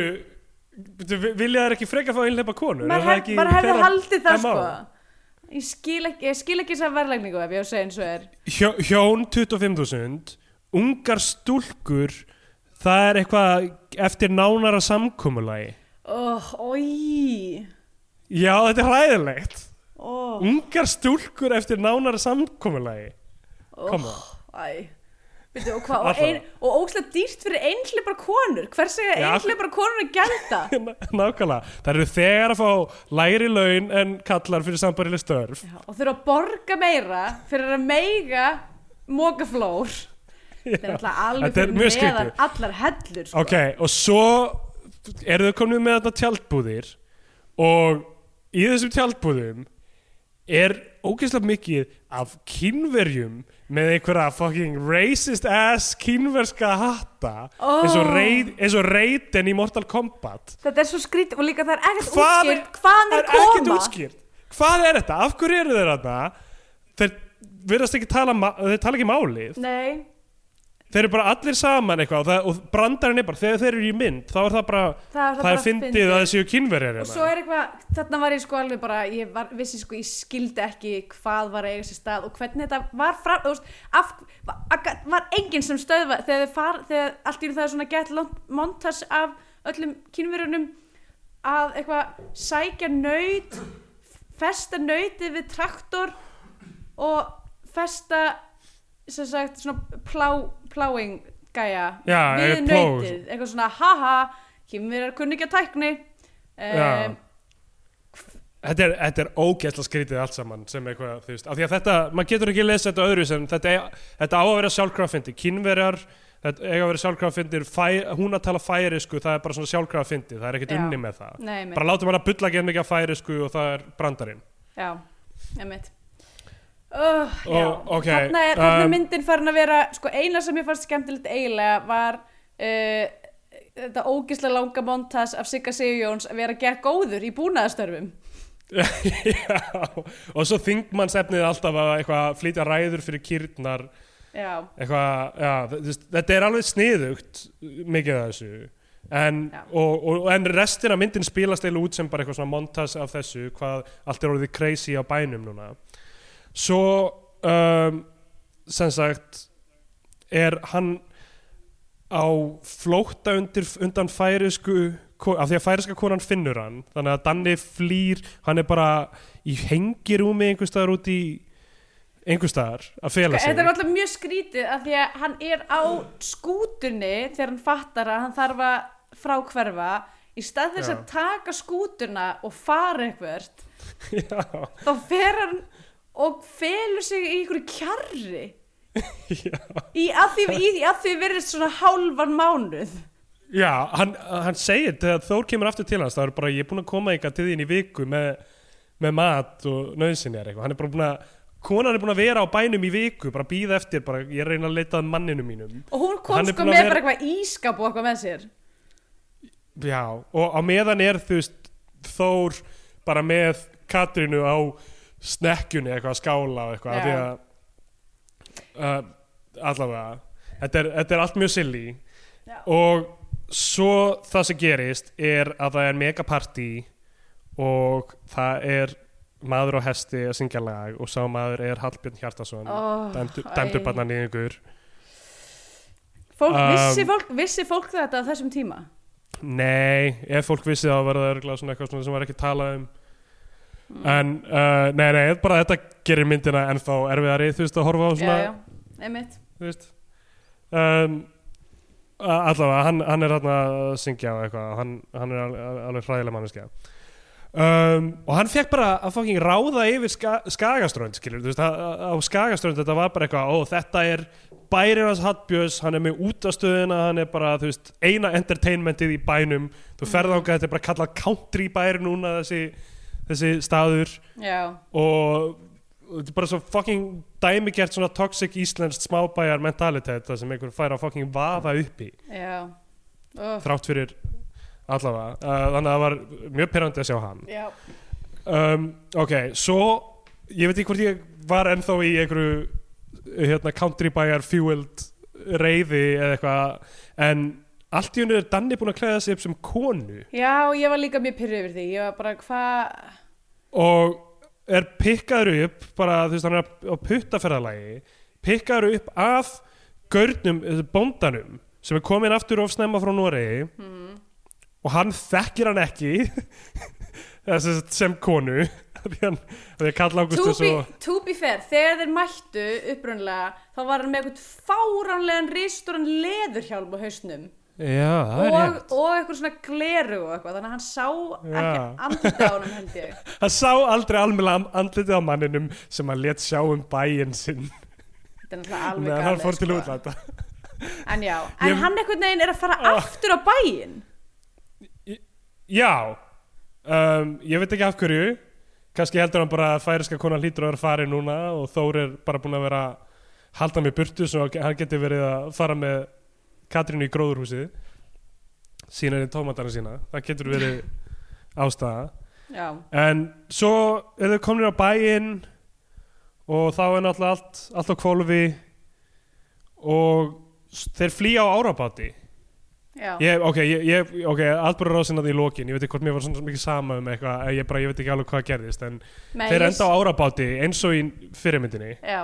vilja 1.34 1.64
þær 1.64 1.74
ekki 1.74 1.88
freka 1.90 2.14
fá 2.14 2.20
einleipa 2.22 2.54
konur? 2.54 2.86
Maður 2.86 3.24
það 3.26 3.50
hefði 3.56 3.78
haldið 3.82 4.22
það 4.28 4.44
MO? 4.44 4.52
sko 4.52 4.95
ég 5.52 5.64
skil 5.66 6.10
ekki, 6.10 6.26
ég 6.26 6.38
skil 6.38 6.58
ekki 6.62 6.74
þess 6.74 6.88
að 6.88 6.98
verðlægningu 7.00 7.42
ef 7.42 7.54
ég 7.54 7.62
á 7.62 7.64
að 7.64 7.70
segja 7.70 7.84
eins 7.86 7.98
og 8.00 8.06
er. 8.06 8.26
Hjó, 8.56 8.70
hjón 8.88 9.26
25.000 9.34 10.36
ungar 10.76 11.22
stúlkur 11.22 12.14
það 12.82 13.08
er 13.10 13.20
eitthvað 13.22 13.68
eftir 14.08 14.34
nánara 14.34 14.82
samkomulagi. 14.84 15.72
Oh, 16.06 16.52
oi. 16.72 17.66
Já 18.30 18.54
þetta 18.68 18.82
er 18.82 18.90
hræðilegt. 18.90 19.64
Oh, 19.96 20.42
ungar 20.44 20.88
stúlkur 20.90 21.54
eftir 21.56 21.80
nánara 21.80 22.20
samkomulagi. 22.20 23.12
Oh, 23.76 23.90
koma 23.90 24.14
æ 24.56 24.95
Veitu, 25.56 25.72
og, 25.78 25.90
og, 25.96 26.20
ein, 26.20 26.38
og 26.60 26.74
óslega 26.82 27.08
dýrt 27.14 27.44
fyrir 27.46 27.62
einhleipar 27.70 28.16
konur. 28.20 28.66
Hver 28.76 28.90
segja 28.92 29.14
Já. 29.16 29.28
einhleipar 29.32 29.70
konur 29.72 30.02
að 30.04 30.10
gelda 30.16 30.62
nákvæmlega, 31.20 31.76
það 31.80 31.92
eru 31.94 32.08
þegar 32.12 32.54
að 32.54 32.60
fá 32.60 32.70
lægri 33.20 33.48
laun 33.52 33.88
en 34.02 34.16
kallar 34.28 34.66
fyrir 34.66 34.82
sambarileg 34.82 35.22
störf. 35.24 35.64
Já, 35.64 35.78
og 35.82 35.96
þurfa 35.96 36.12
að 36.12 36.26
borga 36.28 36.78
meira 36.80 37.22
fyrir 37.48 37.78
að 37.78 37.88
meiga 37.88 38.50
mókaflór 39.06 39.96
þetta 40.66 40.86
er 40.86 40.94
alltaf 40.96 41.20
alveg 41.24 41.56
fyrir 41.56 41.74
meðan 41.78 42.30
allar 42.46 42.76
hellur 42.80 43.28
sko. 43.30 43.42
ok, 43.42 43.56
og 43.78 43.92
svo 43.92 44.26
eru 45.26 45.50
þau 45.50 45.58
komin 45.60 45.84
með 45.84 46.00
þetta 46.00 46.14
tjaldbúðir 46.22 46.92
og 47.62 48.02
í 48.56 48.66
þessum 48.66 48.92
tjaldbúðum 48.94 49.66
er 50.46 50.76
ógeðslega 51.06 51.50
mikið 51.52 51.94
af 52.20 52.36
kynverjum 52.48 53.40
með 53.72 53.88
einhverja 53.96 54.28
fucking 54.36 54.76
racist 54.86 55.46
ass 55.50 55.94
kynverska 55.98 56.68
hatta 56.78 57.32
Ó. 57.58 57.82
eins 57.82 57.96
og 57.98 58.06
og 58.78 58.84
reytin 58.86 59.48
í 59.50 59.54
Mortal 59.58 59.82
Kombat. 59.90 60.54
Þetta 60.62 60.84
er 60.84 60.88
svo 60.92 61.00
skrít 61.02 61.34
og 61.34 61.42
líka 61.42 61.64
það 61.66 61.74
er 61.78 61.82
ekkert 61.90 62.12
Hvað 62.14 62.50
er- 62.52 62.60
útskýrt. 62.62 62.80
Hvaðan 62.82 63.10
það 63.10 63.16
þeir 63.16 63.24
er 63.24 63.46
ekkert 63.46 63.72
útskýrt. 63.76 64.18
Hvað 64.56 64.84
er 64.88 65.00
þetta, 65.00 65.16
af 65.26 65.36
hverju 65.40 65.60
eru 65.64 65.74
þeir 65.76 65.90
þarna? 65.96 66.18
Þeir 66.96 67.16
verðast 67.66 67.94
ekki 67.98 68.08
tala 68.08 68.34
þeir 68.62 68.78
tala 68.86 68.96
ekki 69.00 69.08
málið. 69.10 69.56
Nei, 69.58 70.06
þeir 70.92 71.00
eru 71.02 71.10
bara 71.12 71.32
allir 71.32 71.56
saman 71.58 72.02
eitthvað 72.02 72.20
og, 72.20 72.28
það, 72.28 72.46
og 72.50 72.70
brandarinn 72.72 73.20
er 73.20 73.26
bara, 73.26 73.40
þegar 73.40 73.62
þeir 73.62 73.70
eru 73.72 73.88
í 73.88 73.94
mynd 73.96 74.30
þá 74.30 74.38
er 74.42 74.54
það 74.56 74.66
bara, 74.68 74.82
það, 74.86 75.16
það, 75.16 75.40
það 75.40 75.50
er 75.50 75.62
fyndið 75.64 76.12
að 76.12 76.22
þessu 76.22 76.42
kynverjar 76.52 77.00
og 77.02 77.10
svo 77.10 77.26
er 77.26 77.40
eitthvað, 77.42 77.74
þarna 77.98 78.20
var 78.22 78.36
ég 78.36 78.44
sko 78.44 78.60
alveg 78.60 78.82
bara 78.84 79.00
ég 79.10 79.32
var, 79.34 79.50
vissi 79.58 79.80
sko, 79.82 79.98
ég 79.98 80.08
skildi 80.10 80.64
ekki 80.66 80.94
hvað 81.16 81.52
var 81.56 81.68
eiga 81.70 81.88
sér 81.88 82.00
stað 82.00 82.28
og 82.28 82.38
hvernig 82.38 82.66
þetta 82.66 83.00
var 83.02 83.18
frá, 83.24 83.34
þú 83.42 83.54
veist, 83.54 83.72
af, 84.00 84.14
var, 84.46 84.92
var 85.16 85.28
enginn 85.40 85.66
sem 85.66 85.80
stöðva, 85.82 86.20
þegar 86.22 86.46
þið 86.46 86.54
far 86.60 86.80
þegar 86.90 87.16
allt 87.32 87.42
í 87.42 87.52
það 87.52 87.64
er 87.66 87.74
svona 87.74 87.88
gett 87.96 88.14
montas 88.60 89.02
af 89.10 89.34
öllum 89.66 89.96
kynverjunum 90.14 90.70
að 91.46 91.80
eitthvað 91.80 92.30
sækja 92.46 92.90
nöyt 92.92 93.58
festa 94.36 94.80
nöytið 94.80 95.38
við 95.38 95.48
traktor 95.52 96.12
og 96.96 97.30
festa 97.74 98.22
sem 99.08 99.28
sagt 99.28 99.60
svona 99.62 100.00
plá, 100.08 100.28
pláing 100.76 101.16
gæja 101.56 101.86
Já, 102.08 102.20
við 102.40 102.58
nöytið 102.66 103.30
eitthvað 103.30 103.48
svona 103.52 103.70
haha 103.78 104.16
kynverjar 104.70 105.14
kunni 105.16 105.36
ekki 105.38 105.46
að 105.48 105.54
tækni. 105.56 105.94
Um, 106.56 107.16
Þetta 108.66 108.82
er, 108.82 108.92
þetta 108.98 109.22
er 109.22 109.28
ógæsla 109.38 109.82
skrítið 109.86 110.18
allt 110.18 110.34
saman 110.34 110.62
sem 110.66 110.86
eitthvað, 110.90 111.20
þú 111.22 111.30
veist, 111.30 111.46
af 111.46 111.54
því 111.58 111.64
að 111.66 111.74
þetta, 111.76 111.92
maður 112.10 112.30
getur 112.32 112.50
ekki 112.50 112.64
lesa 112.64 112.88
þetta 112.88 113.04
öðru 113.12 113.26
sem, 113.28 113.44
þetta, 113.52 113.74
er, 113.76 114.00
þetta 114.22 114.40
á 114.42 114.44
að 114.46 114.54
vera 114.56 114.70
sjálfkrafindi, 114.74 115.34
kynverjar, 115.38 115.98
þetta 116.42 116.64
eiga 116.64 116.80
að 116.80 116.90
vera 116.90 117.02
sjálfkrafindir, 117.04 117.66
hún 118.18 118.34
að 118.34 118.44
tala 118.48 118.62
færisku, 118.64 119.20
það 119.22 119.38
er 119.38 119.44
bara 119.44 119.58
svona 119.60 119.70
sjálfkrafindi, 119.70 120.40
það 120.40 120.48
er 120.48 120.58
ekkert 120.58 120.74
unni 120.80 120.98
með 121.04 121.20
það. 121.20 121.36
Nei, 121.46 121.60
mitt. 121.60 121.76
Bara 121.76 121.90
látum 121.92 122.10
hann 122.10 122.18
að 122.18 122.26
bulla 122.32 122.50
ekki 122.50 122.64
mikið 122.72 122.82
af 122.82 122.90
færisku 122.90 123.38
og 123.46 123.54
það 123.54 123.70
er 123.76 123.86
brandarinn. 124.00 124.42
Já, 124.74 124.90
einmitt 125.60 125.92
uh, 126.94 127.36
Já, 127.46 127.66
Og, 127.66 127.92
ok, 127.98 128.08
þarna 128.10 128.42
er, 128.50 128.58
þarna 128.60 128.80
er 128.80 128.86
um, 128.86 128.94
myndin 128.94 129.26
farin 129.26 129.52
að 129.52 129.60
vera 129.60 129.80
sko 129.96 130.12
eina 130.12 130.42
sem 130.44 130.60
ég 130.60 130.68
fannst 130.68 130.86
skemmtilegt 130.88 131.30
eiginlega 131.30 131.80
var 131.88 132.20
uh, 132.20 133.32
þetta 133.76 134.06
ógislega 134.08 134.54
langa 134.54 134.86
montas 134.86 135.34
af 135.36 135.50
Sigga 135.50 135.74
Sigurjóns 135.74 136.28
að 136.30 136.40
vera 136.42 136.56
gert 136.60 136.82
góður 136.84 137.26
í 137.26 137.34
búnaðastörfum 137.36 138.12
já, 138.74 139.60
og 140.34 140.46
svo 140.48 140.58
þingmannsefnið 140.58 141.44
alltaf 141.46 141.76
að 141.78 141.92
eitthvað 142.00 142.40
flytja 142.40 142.64
ræður 142.66 143.04
fyrir 143.04 143.22
kýrnar, 143.22 143.84
Já, 144.36 144.66
eitthvað, 144.76 145.36
já, 145.40 145.52
þetta 146.12 146.34
er 146.34 146.44
alveg 146.44 146.66
sniðugt 146.66 147.44
mikið 147.62 148.18
af 148.18 148.26
þessu. 148.26 148.66
En, 149.16 149.38
og, 149.70 150.02
og, 150.02 150.26
en 150.34 150.48
restin 150.50 150.92
af 150.92 150.98
myndin 151.00 151.24
spilast 151.24 151.64
eiginlega 151.64 151.88
út 151.88 151.96
sem 151.96 152.10
bara 152.10 152.24
eitthvað 152.24 152.40
svona 152.40 152.52
montas 152.52 152.96
af 152.98 153.14
þessu, 153.14 153.46
hvað 153.56 153.86
allt 154.04 154.26
er 154.26 154.34
orðið 154.34 154.52
crazy 154.58 154.96
á 154.98 155.02
bænum 155.06 155.46
núna 155.46 155.70
svo 156.56 156.82
um, 157.44 158.04
sem 158.66 158.92
sagt 158.94 159.46
er 160.32 160.58
hann 160.72 160.96
á 162.10 162.26
flótta 162.62 163.36
undir, 163.36 163.66
undan 163.82 164.08
færisku 164.10 164.94
af 165.16 165.48
því 165.48 165.56
að 165.56 165.64
færiska 165.64 165.96
konan 165.98 166.22
finnur 166.22 166.58
hann 166.60 166.82
þannig 166.94 167.14
að 167.14 167.24
Danni 167.24 167.54
flýr 167.58 168.22
hann 168.46 168.60
er 168.60 168.66
bara 168.68 168.88
í 169.46 169.56
hengirúmi 169.58 170.50
einhvers 170.50 170.70
staðar 170.70 170.96
út 170.96 171.08
í 171.10 171.20
einhvers 172.26 172.52
staðar 172.54 172.84
að 173.00 173.14
fela 173.14 173.38
sig. 173.38 173.48
þetta 173.48 173.62
er 173.62 173.70
alltaf 173.70 173.90
mjög 173.90 174.12
skrítið 174.12 174.68
af 174.74 174.84
því 174.84 174.98
að 174.98 175.16
hann 175.22 175.36
er 175.46 175.64
á 175.70 175.82
skútunni 176.22 177.14
þegar 177.32 177.52
hann 177.52 177.64
fattar 177.70 178.12
að 178.12 178.22
hann 178.24 178.36
þarf 178.36 178.62
að 178.66 178.76
fráhverfa. 179.16 179.90
Í 180.36 180.42
stað 180.44 180.74
þess 180.76 180.90
Já. 180.90 180.92
að 180.92 181.04
taka 181.08 181.52
skútuna 181.56 182.26
og 182.44 182.52
fara 182.52 183.06
eitthvert 183.06 183.62
Já, 184.20 184.42
þá 184.82 184.90
fer 185.08 185.38
hann 185.40 185.54
og 186.16 186.38
felur 186.58 187.04
sig 187.04 187.24
í 187.26 187.32
einhverju 187.40 187.66
kjarri. 187.70 188.46
Í 190.00 190.06
að 190.16 190.30
því, 190.38 190.44
í, 190.56 190.68
að 190.88 191.00
því 191.02 191.10
verðist 191.20 191.50
svona 191.52 191.66
hálfan 191.82 192.30
mánuð. 192.38 192.94
Já, 193.52 193.68
hann, 193.92 194.14
hann 194.16 194.56
segir 194.58 194.96
þegar 194.98 195.20
Þór 195.26 195.44
kemur 195.50 195.68
aftur 195.68 195.86
til 195.86 195.98
hans 196.00 196.16
þá 196.16 196.22
er 196.24 196.32
bara 196.38 196.48
ég 196.50 196.64
er 196.64 196.68
búin 196.70 196.80
að 196.82 196.88
koma 196.90 197.12
eitthvað 197.12 197.34
til 197.36 197.44
þín 197.50 197.62
í 197.62 197.66
viku 197.70 198.06
með, 198.08 198.30
með 199.04 199.12
mat 199.18 199.66
og 199.68 199.92
nöðsynjar 200.00 200.48
eitthvað. 200.48 200.64
Hann 200.64 200.74
er 200.74 200.80
bara 200.80 200.92
búin 200.94 201.04
að 201.10 201.28
konan 201.68 201.92
er 201.92 202.00
búin 202.02 202.14
að 202.14 202.22
vera 202.24 202.42
á 202.42 202.46
bænum 202.56 202.88
í 202.88 202.92
viku 202.94 203.30
bara 203.34 203.46
býða 203.52 203.76
eftir, 203.82 204.02
bara 204.06 204.24
ég 204.24 204.40
er 204.46 204.50
reyna 204.54 204.70
að 204.70 204.76
leita 204.80 204.98
að 205.02 205.12
manninu 205.12 205.44
mínum. 205.46 205.76
Og 205.92 206.02
hún 206.06 206.18
kom 206.24 206.40
Hann 206.40 206.48
sko 206.50 206.66
með 206.66 206.78
vera- 206.80 206.88
bara 206.96 207.02
eitthvað 207.04 207.36
ískap 207.36 207.78
og 207.84 207.88
eitthvað 207.90 208.08
með 208.08 208.18
sér. 208.24 208.48
Já, 209.84 210.02
og 210.32 210.56
á 210.56 210.60
meðan 210.64 211.04
er 211.04 211.20
þú 211.20 211.36
veist 211.42 211.70
Þór 212.16 212.60
bara 213.06 213.22
með 213.26 213.60
Katrínu 213.90 214.40
á 214.46 214.56
snekkjunni 215.26 215.92
eitthvað 215.92 216.14
að 216.14 216.20
skála 216.20 216.66
og 216.66 216.76
eitthvað 216.76 217.10
Já. 217.10 217.16
að 217.18 217.38
uh, 218.80 219.00
allavega 219.62 220.18
þetta 220.60 220.82
er, 220.82 220.90
þetta 221.00 221.16
er 221.16 221.24
allt 221.24 221.40
mjög 221.42 221.54
silly 221.54 221.86
Já. 222.46 222.58
og 222.66 223.08
svo 223.52 223.96
það 224.26 224.46
sem 224.50 224.60
gerist 224.60 225.12
er 225.18 225.52
að 225.56 225.78
það 225.78 225.90
er 225.90 225.98
megapartí 226.02 226.70
og 227.62 228.16
það 228.32 228.70
er 228.76 228.96
maður 229.46 229.78
á 229.78 229.86
hesti 229.90 230.24
að 230.26 230.36
syngja 230.38 230.62
lag 230.64 230.96
og 231.00 231.10
sá 231.12 231.20
maður 231.30 231.62
er 231.68 231.80
Hallbjörn 231.82 232.18
Hjartason 232.18 232.66
oh, 232.66 233.06
dæmdur, 233.14 233.46
dæmdur 233.54 233.84
barna 233.84 234.06
nýðingur 234.08 234.58
fólk, 236.36 236.56
Um, 236.56 236.72
vissi, 236.74 237.06
fólk, 237.08 237.32
vissi 237.36 237.64
fólk 237.68 237.90
þetta 237.92 238.20
á 238.20 238.28
þessum 238.28 238.50
tíma? 238.52 238.82
Nei, 239.40 240.16
ef 240.28 240.48
fólk 240.48 240.66
vissi 240.66 240.88
þá 240.88 241.00
var 241.04 241.20
það 241.20 241.30
örgulega 241.34 241.60
svona 241.60 241.74
eitthvað 241.74 242.04
sem 242.04 242.16
var 242.16 242.24
ekki 242.24 242.38
talað 242.40 242.78
um. 242.78 242.86
En 243.86 244.32
uh, 244.46 244.88
nei, 244.96 245.08
nei, 245.14 245.24
bara 245.42 245.60
þetta 245.62 245.78
gerir 246.06 246.28
myndina 246.28 246.66
ennþá 246.72 246.98
erfiðari, 247.14 247.52
þú 247.54 247.66
veist, 247.66 247.78
að 247.78 247.88
horfa 247.88 248.10
á 248.10 248.12
svona 248.18 248.36
já, 248.40 248.48
já, 248.48 249.06
einmitt. 249.06 249.38
Þú 249.56 249.68
veist. 249.68 249.88
Um, 250.76 251.16
allavega, 252.18 252.82
hann, 252.88 253.00
hann 253.06 253.26
er 253.26 253.36
hérna 253.36 253.56
að 253.62 253.94
syngja 254.02 254.34
og 254.34 254.44
eitthvað, 254.46 254.76
hann, 254.80 254.92
hann 255.16 255.34
er 255.34 255.42
alveg, 255.46 255.80
alveg 255.90 256.08
hræðileg 256.08 256.36
manneskja. 256.36 256.68
Um, 257.56 258.10
og 258.26 258.34
hann 258.36 258.50
fekk 258.52 258.68
bara 258.74 258.88
að 259.06 259.14
fucking 259.14 259.38
ráða 259.40 259.86
yfir 259.88 260.12
ska, 260.12 260.32
skagaströnd, 260.52 261.16
skilur 261.16 261.40
þú 261.40 261.48
veist, 261.48 261.62
á, 261.62 262.12
á 262.12 262.16
skagaströnd 262.20 262.76
þetta 262.76 262.96
var 262.98 263.14
bara 263.14 263.24
eitthvað, 263.24 263.48
ó 263.48 263.56
þetta 263.70 264.02
er 264.10 264.24
bærið 264.68 265.06
hans 265.06 265.22
Hallbjörns, 265.24 265.78
hann 265.80 265.96
er 265.96 266.02
með 266.04 266.20
útastöðina 266.26 266.98
hann 267.06 267.22
er 267.22 267.30
bara, 267.32 267.54
þú 267.62 267.70
veist, 267.70 267.94
eina 268.04 268.34
entertainmentið 268.36 269.14
í 269.14 269.22
bænum, 269.24 269.70
þú 269.96 270.10
ferð 270.10 270.36
ángað 270.36 270.58
þetta 270.58 270.68
er 270.68 270.74
bara 270.74 270.86
kallað 270.90 271.14
country 271.22 271.70
bær 271.72 272.00
núna 272.04 272.34
þessi, 272.42 272.60
þessi 273.28 273.52
staður 273.64 274.12
já, 274.42 274.60
og 274.96 275.56
þetta 276.06 276.30
er 276.30 276.36
bara 276.36 276.50
svo 276.50 276.60
fucking 276.72 277.06
dæmigert 277.42 277.96
svona 277.96 278.10
toxic 278.14 278.56
íslenskt 278.60 279.06
smábæjar 279.06 279.62
mentalitet 279.62 280.28
það 280.28 280.40
sem 280.42 280.54
einhver 280.54 280.74
fær 280.74 280.94
að 280.94 281.02
fucking 281.02 281.30
vaða 281.34 281.74
upp 281.80 282.02
í. 282.04 282.10
Þrátt 283.36 283.90
fyrir 283.90 284.14
allavega. 284.86 285.36
Uh, 285.42 285.64
þannig 285.74 285.90
að 285.90 285.92
það 285.92 286.04
var 286.04 286.18
mjög 286.60 286.74
pyrrandi 286.74 287.02
að 287.02 287.08
sjá 287.10 287.16
hann. 287.24 287.42
Um, 288.46 288.86
ok, 289.18 289.34
svo 289.58 289.80
ég 290.54 290.70
veit 290.70 290.78
ekki 290.78 290.88
hvort 290.92 291.02
ég 291.02 291.22
var 291.50 291.70
ennþá 291.72 291.98
í 292.06 292.12
einhverju 292.22 292.56
hérna, 293.36 293.72
country 293.74 294.12
bæjar 294.14 294.44
fueled 294.46 295.06
reyði 295.58 296.04
eða 296.16 296.36
eitthvað 296.36 296.92
en 297.26 297.46
allt 297.98 298.16
í 298.18 298.24
hennu 298.24 298.36
er 298.38 298.48
Danni 298.50 298.78
búin 298.78 298.92
að 298.92 299.00
klæða 299.00 299.22
sig 299.24 299.36
upp 299.36 299.44
sem 299.44 299.56
konu. 299.64 300.22
Já, 300.34 300.72
ég 300.76 300.92
var 300.92 301.00
líka 301.00 301.22
mjög 301.22 301.38
pyrrið 301.40 301.62
yfir 301.62 301.76
því. 301.76 301.86
Ég 301.96 302.06
var 302.06 302.18
bara, 302.18 302.36
hvað 302.42 303.14
og 303.76 304.16
er 304.66 304.86
pikkaður 304.98 305.52
upp 305.66 305.84
bara 305.98 306.24
þú 306.26 306.36
veist 306.36 306.48
hann 306.48 306.58
er 306.58 306.70
á 306.90 306.94
puttaferðalagi 306.98 307.98
pikkaður 308.46 308.96
upp 308.98 309.10
af 309.18 309.52
gaurnum, 310.12 310.62
þessu 310.64 310.86
bóndanum 310.92 311.58
sem 311.86 311.98
er 311.98 312.04
komin 312.06 312.34
aftur 312.34 312.62
of 312.62 312.72
snemma 312.72 312.98
frá 313.02 313.12
Noregi. 313.14 313.66
Hmm, 313.78 314.16
og 314.82 314.94
hann 314.94 315.12
þekkir 315.14 315.70
hann 315.70 315.82
ekki 315.82 316.12
þessi 317.46 317.76
sem 317.94 318.16
konu 318.22 318.64
af 318.98 319.06
því 319.06 319.20
hann, 319.22 319.38
af 319.38 319.84
því 319.84 319.92
að 319.92 319.96
Karl 320.00 320.24
to, 321.02 321.20
be, 321.26 321.34
fair, 321.36 321.62
þegar 321.70 322.00
þeir 322.00 322.14
mættu 322.16 322.66
upprunlega, 322.94 323.52
þá 323.76 323.80
var 323.84 324.02
hann 324.02 324.14
með 324.14 324.30
eitthvað 324.32 324.48
fáránlegan 324.70 325.52
ristóran 325.54 326.10
leðurhjálm 326.24 326.96
á 326.96 326.98
hausnum 327.04 327.46
já, 327.76 328.12
og, 328.24 328.76
og 328.96 329.08
eitthvað 329.18 329.36
svona 329.40 329.50
gleru 329.66 330.18
og 330.24 330.30
eitthvað, 330.36 330.54
þannig 330.56 330.68
að 330.68 330.74
hann 330.74 330.84
sá 330.86 331.06
ekki 331.44 331.64
Já. 331.76 331.82
andlita 332.06 332.46
á 332.48 332.52
honum 332.54 332.74
held 332.76 332.94
ég. 332.96 333.16
Hann 333.42 333.52
sá 333.52 333.72
aldrei 333.96 334.20
alveg 334.22 334.68
andlitið 334.80 335.12
á 335.12 335.20
manninum 335.26 335.66
sem 335.92 336.08
hann 336.08 336.22
let 336.24 336.40
sjá 336.40 336.60
um 336.64 336.80
bæinn 336.92 337.34
sinn. 337.36 337.66
Alveg 338.48 339.02
meðan 339.04 339.24
hann 339.26 339.40
fór 339.42 339.58
til 339.60 339.68
sko. 339.68 339.78
útlanda. 339.82 340.14
En 341.12 341.22
já, 341.26 341.36
en 341.60 341.68
Ég- 341.74 341.80
hann 341.82 341.98
einhvern 342.00 342.24
veginn 342.28 342.44
er 342.46 342.52
að 342.54 342.60
fara 342.64 342.78
Ah. 342.80 342.96
aftur 343.02 343.36
á 343.36 343.38
bæinn? 343.44 344.00
Já. 345.68 346.16
Um, 346.86 347.38
Ég 347.42 347.58
veit 347.58 347.72
ekki 347.74 347.82
af 347.86 347.96
hverju. 347.98 348.36
Kannski 348.96 349.18
heldur 349.20 349.42
hann 349.42 349.50
bara 349.52 349.74
að 349.76 349.82
færiska 349.84 350.16
konan 350.22 350.40
hlýtur 350.40 350.64
að 350.64 350.70
vera 350.72 350.80
farið 350.80 351.10
núna 351.12 351.34
og 351.58 351.66
Þór 351.74 351.96
er 352.04 352.12
bara 352.24 352.38
búin 352.40 352.54
að 352.56 352.62
vera 352.70 352.78
að 352.86 352.94
halda 353.60 353.82
mig 353.84 353.92
burtu 353.96 354.24
svo 354.28 354.46
að 354.46 354.56
hann 354.62 354.76
geti 354.78 355.00
verið 355.00 355.24
að 355.26 355.50
fara 355.56 355.74
með 355.76 356.06
Katrínu 356.72 357.06
í 357.06 357.12
gróðurhúsið 357.12 357.66
sína 358.92 359.22
í 359.24 359.30
tómatana 359.32 359.72
sína 359.72 359.96
það 360.12 360.24
getur 360.28 360.50
verið 360.52 360.76
ástæða. 361.56 362.08
Já, 362.54 362.66
en 362.94 363.24
svo 363.50 363.72
er 364.22 364.36
þau 364.36 364.42
komin 364.44 364.68
á 364.70 364.74
bæinn 364.78 365.30
og 366.46 366.68
þá 366.76 366.84
er 366.86 367.02
náttúrulega 367.02 367.32
allt, 367.34 367.62
allt 367.74 367.90
á 367.90 367.96
kvolfi 367.98 368.42
og 369.82 370.36
þeir 370.94 371.14
flýja 371.14 371.42
á 371.42 371.50
árabáti. 371.56 372.12
Já, 372.96 373.18
Ég, 373.20 373.42
ok, 373.44 373.58
ég, 373.60 374.12
ok, 374.24 374.40
atbyrður 374.40 374.96
rásinnaði 374.96 375.34
í 375.34 375.36
lokin. 375.36 375.68
Ég 375.68 375.76
veit 375.76 375.84
ekki 375.84 375.98
hvort 375.98 376.04
mér 376.06 376.14
var 376.16 376.22
svona 376.24 376.44
mikið 376.46 376.62
sama 376.62 376.96
um 376.96 377.10
eitthvað 377.12 377.50
ég, 377.52 377.66
bara, 377.68 377.82
ég 377.82 377.90
veit 377.90 377.98
ekki 378.00 378.12
alveg 378.14 378.30
hvað 378.30 378.46
gerðist 378.48 378.84
en 378.86 378.94
Nei, 379.36 379.48
þeir 379.50 379.66
enda 379.66 379.88
á 379.90 379.96
árabáti 379.98 380.46
eins 380.64 380.80
og 380.88 380.94
í 380.96 381.02
fyrirmyndinni. 381.36 381.90
Já, 382.00 382.22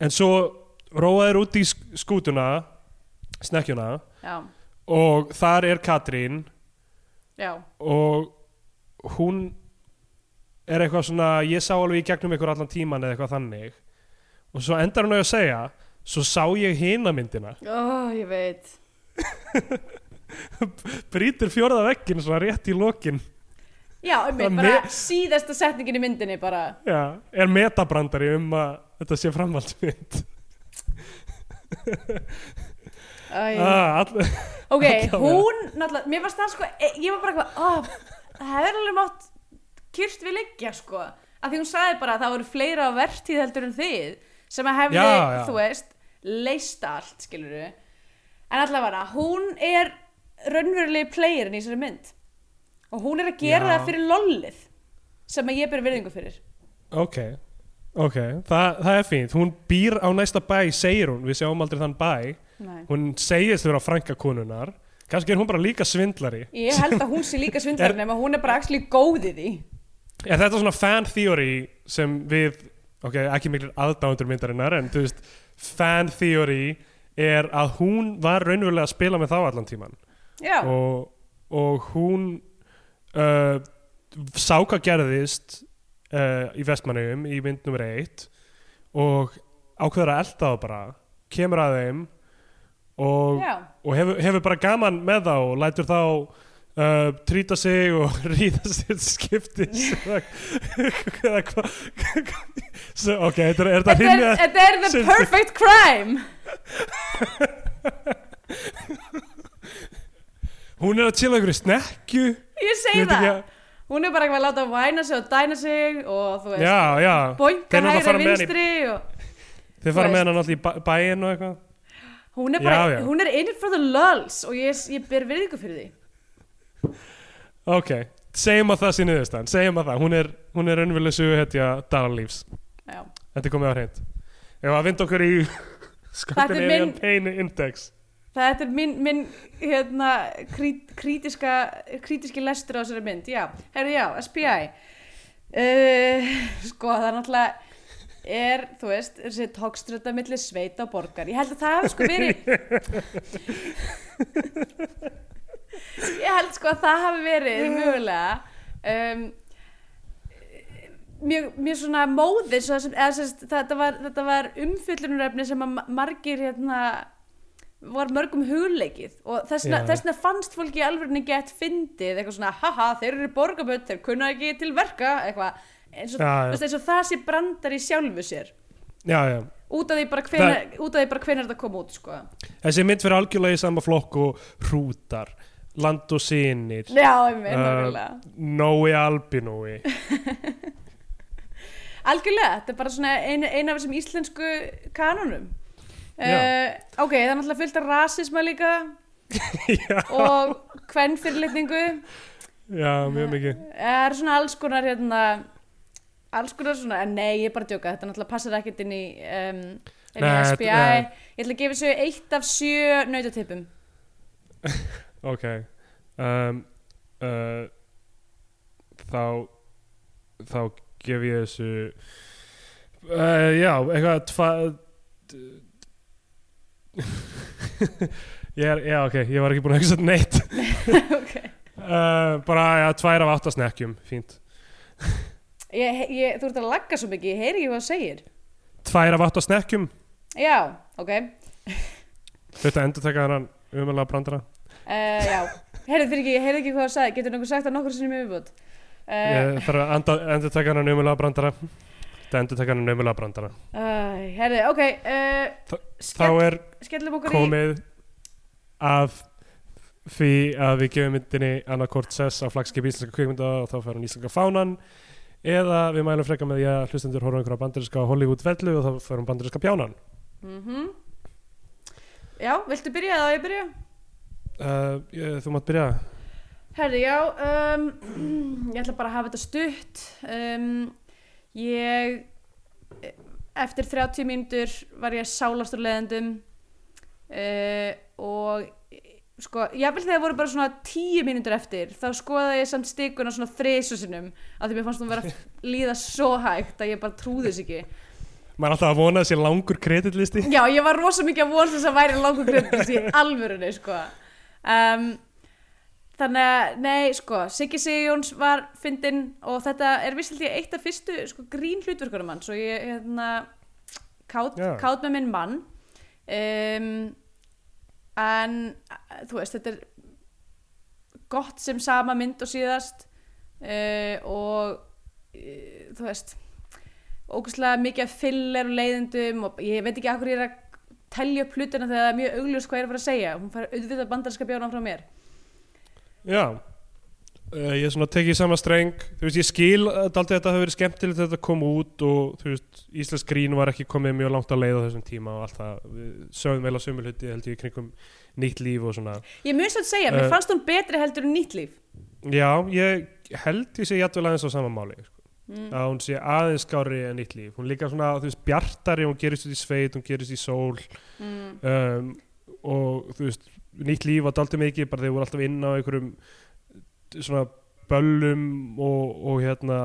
en 0.00 0.14
svo 0.14 0.30
róaðir 0.94 1.38
út 1.42 1.56
í 1.56 1.62
sk- 1.66 1.96
skútuna 2.02 2.64
snekkjuna 3.40 4.00
já, 4.24 4.36
og 4.90 5.30
þar 5.36 5.64
er 5.70 5.78
Katrín 5.84 6.42
já. 7.38 7.54
og 7.78 8.32
hún 9.16 9.52
er 10.70 10.84
eitthvað 10.84 11.06
svona 11.08 11.28
ég 11.46 11.62
sá 11.64 11.74
alveg 11.78 12.02
í 12.02 12.06
gegnum 12.10 12.34
ykkur 12.36 12.52
allan 12.52 12.68
tíman 12.70 13.02
eða 13.02 13.14
eitthvað 13.16 13.32
þannig. 13.32 13.72
Og 14.54 14.62
svo 14.62 14.76
endar 14.78 15.06
hún 15.06 15.16
að 15.16 15.24
segja 15.26 15.60
svo 16.04 16.22
sá 16.26 16.44
ég 16.58 16.76
hina 16.78 17.12
myndina. 17.14 17.54
Ó, 17.66 18.10
ég 18.14 18.28
veit. 18.30 18.70
Brýtur 21.12 21.50
fjórða 21.50 21.82
veggin 21.88 22.20
svona 22.22 22.38
rétt 22.44 22.68
í 22.70 22.74
lokin. 22.76 23.18
Já, 24.00 24.22
einmitt, 24.30 24.46
Það 24.46 24.56
bara 24.56 24.76
me- 24.80 24.92
síðasta 24.94 25.54
setningin 25.56 25.98
í 25.98 26.00
myndinni 26.00 26.36
bara. 26.40 26.60
Já, 26.88 27.00
er 27.32 27.50
metabrandari 27.52 28.30
um 28.38 28.46
að 28.56 28.76
þetta 29.02 29.18
sé 29.20 29.32
framhaldsmynd 29.34 30.20
ah, 33.32 34.04
ok, 34.74 34.86
hún 35.14 35.60
náttúrulega, 35.78 36.06
mér 36.10 36.24
varst 36.24 36.40
það 36.40 36.52
sko 36.54 36.68
e- 36.68 36.94
ég 37.02 37.14
var 37.14 37.20
bara 37.24 37.44
eitthvað, 37.46 37.90
það 38.40 38.54
hefur 38.56 38.80
alveg 38.80 38.96
mátt 38.98 39.28
kyrst 39.96 40.24
við 40.26 40.36
liggja 40.38 40.72
sko. 40.76 41.04
Að 41.40 41.54
því 41.54 41.60
hún 41.62 41.70
sagði 41.70 42.00
bara 42.02 42.14
að 42.16 42.24
það 42.24 42.34
voru 42.34 42.46
fleira 42.52 42.88
á 42.90 42.98
vertíð 42.98 43.40
heldur 43.40 43.66
en 43.66 43.76
þið 43.78 44.10
sem 44.50 44.68
að 44.68 44.78
hefði, 44.82 44.98
Já, 45.00 45.06
já. 45.10 45.42
þú 45.48 45.54
veist 45.56 45.94
leist 46.20 46.84
allt, 46.84 47.24
skilur 47.24 47.54
en 48.50 48.58
allavega, 48.64 49.04
hún 49.14 49.52
er 49.62 49.92
raunverulegi 50.50 51.10
playerin 51.14 51.54
í 51.54 51.60
þessari 51.62 51.78
mynd. 51.80 52.10
Og 52.90 53.04
hún 53.04 53.22
er 53.22 53.30
að 53.30 53.38
gera 53.44 53.68
Já. 53.68 53.70
það 53.70 53.84
fyrir 53.86 54.06
lollið 54.10 54.58
sem 55.30 55.50
að 55.52 55.60
ég 55.62 55.70
ber 55.70 55.84
virðingu 55.86 56.10
fyrir. 56.10 56.40
Ok, 56.90 57.18
ok 57.22 57.49
Þa, 57.94 58.60
Það 58.84 58.98
er 58.98 59.08
fínt, 59.08 59.34
hún 59.34 59.50
býr 59.68 59.98
á 59.98 60.08
næsta 60.14 60.40
bæ 60.40 60.70
segir 60.74 61.10
hún, 61.10 61.24
við 61.26 61.40
sjáum 61.40 61.64
aldrei 61.64 61.80
þann 61.82 61.96
bæ. 61.98 62.36
Nei. 62.60 62.84
hún 62.90 63.14
segist 63.16 63.64
vera 63.64 63.80
frænka 63.80 64.14
konunar 64.20 64.74
kannski 65.10 65.32
er 65.32 65.38
hún 65.40 65.48
bara 65.48 65.58
líka 65.58 65.84
svindlari. 65.84 66.44
Ég 66.52 66.76
held 66.76 67.00
að 67.00 67.14
hún 67.14 67.24
sé 67.26 67.40
líka 67.40 67.60
svindlar 67.64 67.96
nema 67.96 68.14
hún 68.18 68.36
er 68.36 68.42
bara 68.42 68.58
actually 68.60 68.84
góð 68.90 69.30
í 69.32 69.48
Er 70.26 70.36
þetta 70.36 70.58
svona 70.60 70.74
fan 70.76 71.06
theory 71.08 71.64
sem 71.88 72.18
við, 72.28 72.58
ok, 73.02 73.16
ekki 73.32 73.52
miklir 73.52 73.72
aðdándur 73.80 74.28
myndarinnar 74.28 74.76
en 74.76 74.90
þú 74.92 75.06
veist 75.06 75.22
fan 75.56 76.12
theory 76.12 76.76
er 77.16 77.48
að 77.56 77.72
hún 77.80 78.12
var 78.22 78.44
raunverulega 78.44 78.84
að 78.84 78.92
spila 78.92 79.20
með 79.20 79.32
þá 79.32 79.38
allan 79.40 79.68
tíman 79.68 79.96
já, 80.44 80.60
og, 80.68 81.08
og 81.48 81.88
hún 81.94 82.28
uh, 83.16 83.56
sá 84.36 84.60
hvað 84.60 84.84
gerðist 84.84 85.62
uh, 86.12 86.46
í 86.56 86.66
vestmannum 86.66 87.26
í 87.28 87.40
mynd 87.44 87.66
nummer 87.66 87.84
eitt 87.86 88.28
og 88.96 89.34
ákveður 89.80 90.12
að 90.12 90.22
elda 90.24 90.38
það 90.44 90.60
bara 90.64 90.80
kemur 91.30 91.62
að 91.62 91.76
þeim 91.78 92.00
og, 93.00 93.42
og 93.86 93.96
hefur, 93.96 94.20
hefur 94.20 94.42
bara 94.44 94.60
gaman 94.60 95.00
með 95.06 95.28
þá 95.28 95.34
og 95.38 95.58
lætur 95.62 95.86
þá 95.88 96.00
uh, 96.80 97.08
trýta 97.28 97.56
sig 97.58 97.94
og 97.96 98.18
ríða 98.34 98.74
sér 98.74 98.98
skiptis 99.00 99.92
eða 101.24 101.44
hvað 101.48 101.70
ok, 103.30 103.38
þetta 103.38 103.64
er, 103.64 103.70
er 103.70 103.86
þetta 103.86 103.96
Þetta 104.42 104.66
er, 104.66 104.78
the 104.84 105.04
perfect 105.06 105.54
crime. 105.56 106.20
Hún 110.80 110.98
er 111.00 111.10
að 111.10 111.16
chilla 111.20 111.38
ykkur 111.38 111.52
í 111.52 111.56
snekju 111.56 112.28
Ég 112.60 112.78
segi 112.82 113.08
það 113.08 113.42
Hún 113.90 114.04
er 114.06 114.12
bara 114.14 114.26
eitthvað 114.28 114.38
að 114.40 114.44
láta 114.46 114.64
væna 114.70 115.02
sig 115.04 115.16
og 115.16 115.24
dæna 115.32 115.56
sig 115.58 116.04
og 116.06 116.44
þú 116.44 116.52
veist, 116.52 116.62
fara 118.06 118.18
hægri 118.20 118.28
vinstri 118.28 118.66
Þið 119.80 119.94
fara 119.96 120.08
með 120.12 120.18
hann 120.20 120.30
alltaf 120.34 120.50
í 120.52 120.56
bæ- 120.60 120.78
bæinn 120.86 121.24
og 121.26 121.30
eitthvað. 121.34 121.56
Hún 122.36 122.54
er 122.54 122.62
bara, 122.62 122.76
Já, 122.76 122.92
já. 122.94 123.00
hún 123.08 123.20
er 123.24 123.30
in 123.40 123.48
it 123.50 123.58
for 123.60 123.70
the 123.72 123.78
lulls 123.80 124.44
og 124.46 124.54
ég, 124.54 124.76
ég 124.94 125.08
ber 125.10 125.24
virðingu 125.26 125.58
fyrir 125.58 125.76
því. 125.80 126.94
Ok, 127.70 127.90
segjum 128.32 128.70
að 128.72 128.80
það 128.84 128.92
sé 128.96 129.04
niðurstaðan 129.08 129.48
Segjum 129.50 129.80
að 129.82 129.88
það, 129.90 129.98
hún 130.04 130.14
er, 130.16 130.28
hún 130.56 130.70
er 130.72 130.78
raunveruleg 130.80 131.12
sögu 131.16 131.36
hetja 131.38 131.66
Dalalífs 131.92 132.38
Já, 132.90 133.02
Þetta 133.34 133.46
er 133.46 133.52
komið 133.54 133.70
á 133.70 133.74
hreint. 133.76 134.00
Ef 134.62 134.70
að 134.76 134.86
vinda 134.88 135.04
okkur 135.06 135.24
í 135.26 135.32
Scandinavian 136.20 136.70
minn- 136.88 136.94
Pain 137.00 137.26
Index 137.44 137.90
þetta 138.36 138.62
er 138.66 138.70
minn, 138.74 138.94
minn 139.02 139.20
hérna, 139.60 140.10
krít, 140.54 140.82
krítiska 140.98 141.52
krítiski 142.04 142.40
lestur 142.44 142.76
á 142.78 142.80
þessari 142.82 143.02
mynd 143.06 143.24
já, 143.30 143.42
herru 143.74 143.90
já, 143.94 144.06
SPI 144.26 144.64
uh, 145.58 146.20
sko 146.70 146.86
það 146.94 147.08
er 147.08 147.14
náttúrulega 147.18 147.52
er, 148.30 148.60
þú 148.78 148.86
veist, 148.92 149.14
þessi 149.24 149.46
tókströta 149.56 150.10
milli 150.14 150.36
sveita 150.38 150.80
og 150.84 150.90
borgar, 150.92 151.26
ég 151.30 151.36
held 151.40 151.52
að 151.56 151.62
það 151.64 151.76
hafi 151.78 151.88
sko 151.94 152.02
verið 152.10 152.36
ég 156.20 156.32
held 156.36 156.52
sko 156.56 156.70
að 156.74 156.82
það 156.84 157.04
hafi 157.06 157.22
verið 157.24 157.60
mögulega 157.74 158.32
um, 158.94 159.22
mjög, 161.20 161.44
mjög 161.56 161.76
svona 161.82 162.02
móðis 162.10 162.68
það 162.70 162.86
eða, 162.92 163.08
sérst, 163.16 163.38
þetta, 163.50 163.74
var, 163.80 163.92
var 164.28 164.44
umfyllunarefni 164.66 165.44
sem 165.48 165.64
að 165.64 165.70
ma- 165.78 165.88
margir 166.00 166.38
hérna 166.46 166.78
var 167.80 168.10
mörgum 168.12 168.42
hugleikið 168.44 169.14
og 169.24 169.46
þessna, 169.48 169.82
þessna 169.88 170.12
fannst 170.16 170.56
fólki 170.56 170.82
alvörinu 170.84 171.22
gett 171.26 171.52
fyndið, 171.56 172.18
eitthvað 172.20 172.36
svona 172.36 172.50
haha, 172.60 172.88
þeir 173.00 173.14
eru 173.14 173.28
borgarböld, 173.36 173.86
þeir 173.88 174.02
kunna 174.04 174.28
ekki 174.34 174.50
til 174.60 174.72
verka 174.76 175.14
eitthvað, 175.24 175.62
eins 175.94 176.16
og, 176.16 176.20
Já, 176.20 176.32
já. 176.50 176.58
eins 176.60 176.76
og 176.76 176.82
það 176.84 177.06
sé 177.08 177.20
brandar 177.26 177.76
í 177.76 177.80
sjálfu 177.80 178.24
sér. 178.26 178.50
Já, 179.08 179.20
út 179.72 179.94
af 179.94 180.00
því 180.00 180.08
bara 180.10 180.24
hvenar, 180.28 180.66
hvenar 181.24 181.46
þetta 181.46 181.60
kom 181.62 181.78
út 181.80 181.94
sko. 181.96 182.18
þessi 182.66 182.84
mynd 182.84 183.06
fyrir 183.06 183.16
algjörlega 183.16 183.56
í 183.56 183.62
sama 183.62 183.84
flokk 183.84 184.18
og 184.20 184.42
hrútar, 184.68 185.32
land 185.80 186.12
og 186.12 186.20
einmitt, 186.50 186.90
Uh, 186.90 187.64
nákvæmlega. 187.64 188.06
Nói 188.60 188.92
Albinói. 188.92 189.78
Algjörlega, 192.10 192.60
þetta 192.60 192.72
er 192.72 192.76
bara 192.76 192.90
svona 192.92 193.14
ein, 193.28 193.42
af 193.68 193.78
þessum 193.78 193.96
íslensku 193.96 194.52
kanonum 194.96 195.48
Já. 195.48 195.56
Uh, 196.18 196.66
ok, 197.04 197.12
það 197.14 197.22
er 197.26 197.36
náttúrulega 197.38 197.60
fullt 197.62 197.78
af 197.80 197.86
rasisma 197.90 198.42
líka. 198.46 198.72
Og 200.24 200.56
kvennfyrirlitningu 200.90 201.80
já, 202.70 202.92
mjög 203.14 203.30
mikið. 203.36 203.62
Það 203.78 204.04
er 204.06 204.16
svona 204.18 204.36
alls 204.40 204.56
konar 204.58 204.86
hérna 204.86 205.22
alls 206.34 206.54
konar 206.58 206.76
svona, 206.78 207.00
en 207.04 207.14
nei, 207.18 207.40
ég 207.42 207.50
er 207.50 207.54
bara 207.54 207.66
að 207.66 207.74
djóka. 207.76 207.94
Þetta 207.94 208.08
náttúrulega 208.10 208.30
passar 208.30 208.56
ekkert 208.58 208.82
inn 208.84 208.94
í 208.94 209.02
um, 209.26 209.60
inn 210.14 210.24
í 210.24 210.26
Nei, 210.26 210.44
SPI, 210.50 210.66
þetta- 210.66 211.12
ég 211.36 211.44
ætla 211.44 211.54
að 211.54 211.60
gefa 211.62 211.76
þessu 211.76 211.92
eitt 212.06 212.36
af 212.38 212.48
sjö 212.50 213.04
nautatippum. 213.10 213.66
Ok. 215.30 215.42
Um, 216.16 216.62
uh, 217.20 217.66
þá 219.10 219.24
þá 220.48 220.60
gef 221.04 221.26
ég 221.28 221.42
þessu 221.44 221.68
uh, 223.10 223.50
já, 223.52 223.74
eitthvað 223.84 224.22
tva 224.30 224.48
ég 228.60 228.66
er, 228.66 228.82
já 228.84 228.98
ok 229.04 229.16
ég 229.22 229.40
var 229.42 229.54
ekki 229.54 229.62
búin 229.64 229.76
að 229.76 229.82
hugsa 229.82 229.98
neitt. 230.00 230.40
Ok. 231.20 231.34
Uh, 231.80 232.36
bara, 232.44 232.64
já, 232.82 232.88
tvær 233.00 233.22
af 233.24 233.30
áttasnekkjum 233.36 233.94
fínt, 234.04 234.34
ég, 235.72 236.00
ég, 236.12 236.36
þú 236.36 236.50
ert 236.50 236.58
að 236.60 236.66
lagga 236.68 236.98
svo 237.00 237.08
mikið, 237.08 237.30
ég 237.30 237.40
heyri 237.40 237.62
ekki 237.62 237.70
hvað 237.70 237.78
það 237.80 237.86
segir. 237.86 238.20
Tvær 238.90 239.16
af 239.16 239.24
áttasnekkjum 239.26 239.86
já, 240.36 240.56
ok. 241.00 241.12
Þetta 242.60 242.84
endur 242.84 243.06
taka 243.06 243.24
þennan 243.24 243.48
umöðlega 243.72 244.10
brandara. 244.12 244.42
Uh, 244.84 245.24
já, 245.24 245.40
heyrðu 245.86 246.10
fyrir 246.10 246.22
ekki, 246.24 246.34
ég 246.36 246.46
heyrði 246.48 246.62
ekki 246.64 246.74
hvað 246.74 246.84
það 246.84 246.94
sagði, 246.96 247.16
getur 247.16 247.36
nokkuð 247.36 247.52
sagt 247.54 247.66
það 247.68 247.76
nokkur 247.78 247.96
sinnum 247.96 248.18
yfirbútt? 248.18 248.52
Uh, 249.06 249.24
ég 249.30 249.62
þarf 249.66 249.86
að 249.86 250.26
endur 250.36 250.52
taka 250.52 250.74
þennan 250.74 250.92
umöðlega 250.94 251.20
brandara 251.22 251.54
þetta 252.30 252.42
endur 252.44 252.58
taka 252.60 252.74
þennan 252.76 252.94
umöðlega 252.94 253.18
brandara 253.18 253.48
uh, 253.50 254.20
heyrðu, 254.36 254.60
ok, 254.70 254.82
uh, 255.02 255.78
þá 255.98 256.26
er 256.44 256.56
okkur 256.86 257.26
í, 257.26 257.34
komið 257.34 257.72
að 258.86 259.16
því 260.10 260.34
að 260.56 260.74
við 260.80 260.92
gefum 260.94 261.16
myndinni 261.16 261.50
annarkort 261.70 262.14
sess 262.14 262.44
á 262.46 262.46
flagskip 262.52 262.86
íslenska 262.86 263.14
kvikmynda 263.14 263.50
og 263.64 263.72
þá 263.72 263.76
fær 263.80 263.96
hann 263.96 264.06
íslenska 264.06 264.30
fánan 264.32 264.76
eða 265.42 265.82
við 265.96 266.06
mælum 266.06 266.28
frekar 266.28 266.48
með 266.48 266.62
því 266.62 266.70
að 266.70 266.94
hlustendur 266.94 267.26
horfa 267.26 267.42
einhverja 267.42 267.62
bandarinska 267.64 268.06
Hollywood 268.12 268.46
vellu 268.46 268.76
og 268.78 268.86
þá 268.86 269.08
fær 269.08 269.18
hann 269.18 269.28
bandarinska 269.32 269.62
pjánan 269.62 269.98
mm 270.46 270.88
já, 272.40 272.54
viltu 272.70 272.94
byrja 272.94 273.18
eða 273.18 273.34
ég 273.34 273.44
byrja? 273.44 273.66
uh, 274.62 274.96
ég, 275.12 275.42
þú 275.44 275.58
mátt 275.58 275.68
byrja 275.68 275.90
Herðu, 276.70 277.00
já, 277.02 277.16
um, 277.74 277.86
ég 278.74 278.78
ætla 278.84 278.94
bara 278.94 279.10
að 279.10 279.16
hafa 279.16 279.30
þetta 279.30 279.40
stutt. 279.42 280.02
Um, 280.22 280.66
ég, 281.58 282.20
eftir 283.58 283.88
30 283.88 284.28
mínútur 284.28 284.74
var 285.02 285.16
ég 285.16 285.28
sálastur 285.28 285.82
leðendum 285.82 286.36
uh, 287.30 287.90
og 288.20 288.68
sko, 289.40 289.66
jáfnvel 289.76 290.04
þegar 290.04 290.22
voru 290.22 290.36
bara 290.38 290.52
svona 290.52 290.68
10 290.86 291.24
mínútur 291.26 291.56
eftir, 291.56 291.94
þá 291.96 292.10
skoðaði 292.16 292.60
ég 292.60 292.70
samt 292.70 292.90
stikuna 292.90 293.32
svona 293.34 293.50
þrisusinum 293.58 294.30
af 294.30 294.68
því 294.68 294.76
mér 294.76 294.86
fannst 294.86 295.02
hún 295.02 295.10
vera 295.12 295.24
að 295.26 295.66
líða 295.74 295.96
svo 295.98 296.30
hægt 296.42 296.82
að 296.82 296.92
ég 296.94 297.02
bara 297.02 297.18
trúði 297.18 297.48
þess 297.48 297.64
ekki. 297.64 297.80
maður 298.56 298.68
er 298.68 298.76
alltaf 298.76 298.90
að 298.90 299.00
vona 299.00 299.24
þessi 299.24 299.40
langur 299.40 299.80
kreditlisti 299.80 300.44
Já, 300.52 300.62
ég 300.68 300.84
var 300.86 301.00
rosa 301.00 301.26
mikið 301.26 301.46
að 301.46 301.56
vonast 301.56 301.76
þess 301.78 301.90
að 301.90 301.98
væri 302.00 302.22
langur 302.22 302.50
kryddist 302.50 302.94
í 302.94 303.02
alvörunni, 303.22 303.72
sko. 303.76 303.98
Um, 304.60 305.10
þannig 306.20 306.46
að, 306.46 306.74
nei, 306.84 307.12
sko, 307.16 307.44
Siggi 307.52 307.80
Sigjóns 307.80 308.34
var 308.38 308.66
fyndinn 308.80 309.22
og 309.48 309.62
þetta 309.64 309.94
er 310.06 310.16
vissalt 310.18 310.42
ég 310.44 310.58
eitt 310.58 310.76
af 310.76 310.84
fyrstu, 310.84 311.16
sko, 311.30 311.46
grín 311.52 311.82
hlutverkunum 311.84 312.34
hann, 312.34 312.42
svo 312.44 312.56
ég, 312.58 312.84
hérna, 312.90 313.30
kátt, 314.30 314.60
Já. 314.60 314.74
kátt 314.80 315.06
með 315.06 315.16
minn 315.16 315.30
mann. 315.32 315.56
Um, 316.30 316.90
en, 318.20 318.58
þú 319.30 319.40
veist, 319.40 319.56
þetta 319.56 319.72
er 319.72 319.80
gott 321.32 321.62
sem 321.62 321.80
sama 321.82 322.14
mynd 322.18 322.42
og 322.42 322.50
síðast 322.50 323.06
uh, 323.62 324.16
og, 324.28 324.80
uh, 325.34 325.84
þú 325.96 326.06
veist, 326.06 326.36
ógustlega 327.30 327.78
mikið 327.80 328.06
af 328.06 328.18
filler 328.20 328.66
og 328.68 328.76
leiðendum 328.78 329.46
og 329.46 329.62
ég 329.62 329.84
veit 329.86 329.96
ekki 329.96 330.10
akkur 330.10 330.30
ég 330.32 330.40
er 330.40 330.48
að 330.48 330.58
telja 331.14 331.44
upp 331.44 331.56
hlutina 331.56 331.86
þegar 331.86 332.04
það 332.04 332.10
er 332.10 332.18
mjög 332.18 332.36
augljós 332.40 332.68
hvað 332.70 332.78
ég 332.78 332.82
er 332.82 332.86
að 332.86 332.92
fara 332.92 333.00
að 333.00 333.06
segja 333.06 333.32
hún 333.36 333.52
fær 333.54 333.68
auðvitað 333.70 334.10
bandarska 334.10 334.46
bjónan 334.48 334.72
frá 334.72 334.82
mér 334.84 335.04
já 336.26 336.44
uh, 336.50 337.72
ég 337.74 337.84
er 337.88 337.92
svona 337.94 338.06
tekið 338.10 338.32
í 338.34 338.38
sama 338.38 338.56
streng 338.60 338.92
þú 339.18 339.26
veist 339.26 339.38
ég 339.40 339.48
skil 339.48 339.86
að 339.90 340.18
aldrei 340.20 340.36
þetta 340.38 340.52
hafi 340.54 340.62
verið 340.64 340.74
skemmtilegt 340.76 341.18
þegar 341.18 341.30
þetta 341.32 341.40
kom 341.48 341.62
út 341.66 342.04
og 342.06 342.34
þú 342.42 342.52
veist 342.54 342.82
Íslands 343.04 343.26
grín 343.30 343.54
var 343.58 343.70
ekki 343.72 343.86
komið 343.90 344.16
mjög 344.20 344.32
langt 344.36 344.50
að 344.54 344.62
leið 344.64 344.78
á 344.78 344.84
þessum 344.86 345.04
tíma 345.06 345.36
og 345.38 345.44
allt 345.46 345.58
það 345.60 345.84
við 345.98 346.10
sögum 346.42 346.66
vel 346.68 346.74
á 346.76 346.80
sömu 346.86 347.04
hluti 347.06 347.30
held 347.32 347.46
ég 347.50 347.60
kringum 347.62 347.92
nýtt 348.40 348.60
líf 348.64 348.82
og 348.90 348.94
svona 348.98 349.16
ég 349.46 349.56
mun 349.58 349.70
svo 349.72 349.82
að 349.84 349.90
segja, 349.94 350.10
mér 350.14 350.26
Eh. 350.26 350.30
fannst 350.32 350.50
hún 350.52 350.64
betri 350.66 350.98
heldur 351.02 351.26
en 351.28 351.34
nýtt 351.36 351.54
líf 351.58 351.76
Já, 352.30 352.50
ég 352.70 353.06
held 353.46 353.78
ég 353.80 353.88
sé 353.88 353.96
jættvel 353.96 354.26
aðeins 354.28 354.44
á 354.44 354.50
sama 354.52 354.68
máli 354.68 354.98
sko. 355.00 355.16
mm. 355.50 355.70
að 355.74 355.86
hún 355.88 356.00
sé 356.04 356.18
aðeins 356.20 356.66
skári 356.66 356.98
en 357.08 357.16
nýtt 357.18 357.34
líf 357.34 357.56
hún 357.58 357.66
líka 357.70 357.88
svona, 357.90 358.12
þú 358.20 358.28
veist, 358.28 358.44
bjartari 358.46 359.06
hún 359.08 359.16
gerist 359.18 359.46
út 359.48 359.54
í 359.56 359.58
sveit, 359.58 359.96
hún 359.96 360.04
gerist 360.06 360.30
í 360.30 360.38
sól 360.38 360.76
Mm. 361.20 361.58
um, 361.64 362.12
og 362.62 363.10
þú 363.16 363.26
veist 363.26 363.48
nýtt 363.78 364.06
líf 364.08 364.24
var 364.26 364.36
daldið 364.36 364.64
mikið, 364.64 364.90
bara 364.90 365.04
þeir 365.04 365.14
voru 365.14 365.26
alltaf 365.26 365.42
inn 365.44 365.58
á 365.62 365.70
einhverjum 365.72 366.12
svona 367.16 367.44
böllum 367.90 368.78
og, 368.78 369.26
og 369.26 369.42
hérna 369.42 369.80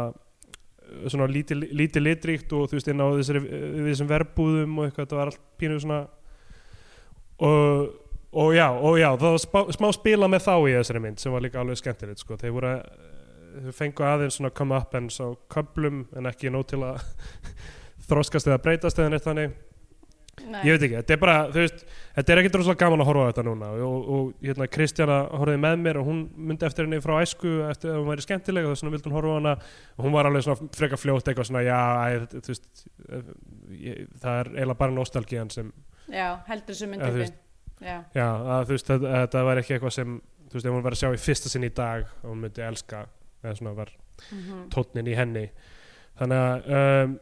svona 1.09 1.27
lítið 1.29 1.65
líti 1.75 2.01
litríkt 2.01 2.53
og 2.53 2.69
þú 2.69 2.77
veist 2.77 2.89
inn 2.91 3.01
á 3.01 3.07
þessari, 3.17 3.41
þessum 3.89 4.09
verbúðum 4.09 4.79
og 4.79 4.87
eitthvað, 4.87 5.07
þetta 5.07 5.19
var 5.19 5.31
allt 5.31 5.43
pínu 5.59 5.79
svona 5.81 5.99
og, 7.41 7.89
og 8.31 8.53
já, 8.55 8.67
og 8.69 8.99
já 9.01 9.09
það 9.09 9.27
var 9.31 9.43
spá, 9.43 9.59
smá 9.75 9.89
spila 9.97 10.29
með 10.31 10.45
þá 10.45 10.53
í 10.55 10.75
þessari 10.77 11.03
mynd 11.03 11.21
sem 11.21 11.35
var 11.35 11.45
líka 11.45 11.61
alveg 11.61 11.81
skemmtilegt 11.81 12.21
sko, 12.21 12.37
þeir 12.41 12.55
voru 12.55 12.71
að 12.71 12.85
þau 13.65 13.75
fengu 13.75 14.05
aðeins 14.05 14.37
svona 14.39 14.53
come 14.55 14.77
up 14.77 14.95
en 14.97 15.09
svo 15.13 15.31
köplum 15.51 16.03
en 16.15 16.29
ekki 16.29 16.51
nóg 16.53 16.67
til 16.69 16.81
að 16.85 17.01
þroskast 18.09 18.49
eða 18.49 18.61
breytast 18.61 18.99
eða 18.99 19.15
neitt 19.15 19.25
þannig 19.25 19.55
Nei. 20.35 20.59
ég 20.67 20.75
veit 20.75 20.83
ekki, 20.83 20.95
þetta 20.99 21.13
er 21.15 21.19
bara 21.21 21.35
veist, 21.53 21.83
þetta 22.17 22.33
er 22.33 22.39
ekkert 22.41 22.57
rosalega 22.59 22.81
gaman 22.83 23.01
að 23.01 23.07
horfa 23.07 23.23
á 23.23 23.29
þetta 23.29 23.43
núna 23.47 23.69
og, 23.87 24.09
og 24.15 24.43
hérna 24.43 24.67
Kristjana 24.67 25.19
horfði 25.31 25.61
með 25.63 25.77
mér 25.85 25.99
og 26.01 26.09
hún 26.09 26.19
myndi 26.35 26.67
eftir 26.67 26.85
henni 26.85 26.99
frá 27.03 27.13
æsku 27.23 27.53
eftir 27.69 27.93
að 27.93 28.01
hún 28.01 28.09
væri 28.11 28.25
skemmtileg 28.25 28.67
og 28.67 28.73
þess 28.73 28.83
vegna 28.83 28.95
vildi 28.97 29.09
hún 29.09 29.15
horfa 29.15 29.31
á 29.31 29.37
hana 29.39 29.53
og 29.95 30.03
hún 30.05 30.15
var 30.17 30.27
alveg 30.29 30.43
svona 30.45 30.67
frekar 30.75 30.99
fljótt 31.01 31.31
eitthvað 31.31 31.47
svona 31.49 31.63
já, 31.63 31.79
æ, 31.79 32.27
þú 32.35 32.51
veist 32.51 32.83
eh, 33.07 33.29
ég, 33.85 34.01
það 34.25 34.39
er 34.41 34.51
eiginlega 34.57 34.79
bara 34.83 34.95
nostalgían 34.99 35.53
sem 35.55 35.71
já, 36.11 36.27
heldur 36.51 36.79
þú 36.81 36.89
myndi 36.91 37.11
veist. 37.21 37.39
já, 37.79 37.97
já, 38.19 38.27
að 38.27 38.65
þú 38.67 38.75
veist, 38.75 38.91
þetta, 38.91 39.13
þetta 39.23 39.45
var 39.49 39.61
ekki 39.63 39.77
eitthvað 39.77 39.95
sem 40.01 40.17
þú 40.49 40.59
veist, 40.59 40.65
ef 40.67 40.75
hún 40.75 40.85
var 40.89 40.97
að 40.97 41.01
sjá 41.05 41.13
í 41.15 41.21
fyrsta 41.29 41.53
sinn 41.55 41.69
í 41.69 41.71
dag 41.79 42.03
og 42.21 42.27
hún 42.33 42.43
myndi 42.43 42.65
elska, 42.67 43.05
eða 43.43 43.55
svona 43.61 43.77
var 43.79 43.95
mm 44.31 44.67
tónnin 44.71 45.09
í 45.11 45.15
henni 45.15 45.47
þannig 46.19 46.43
að 46.43 46.69
um, 46.75 47.15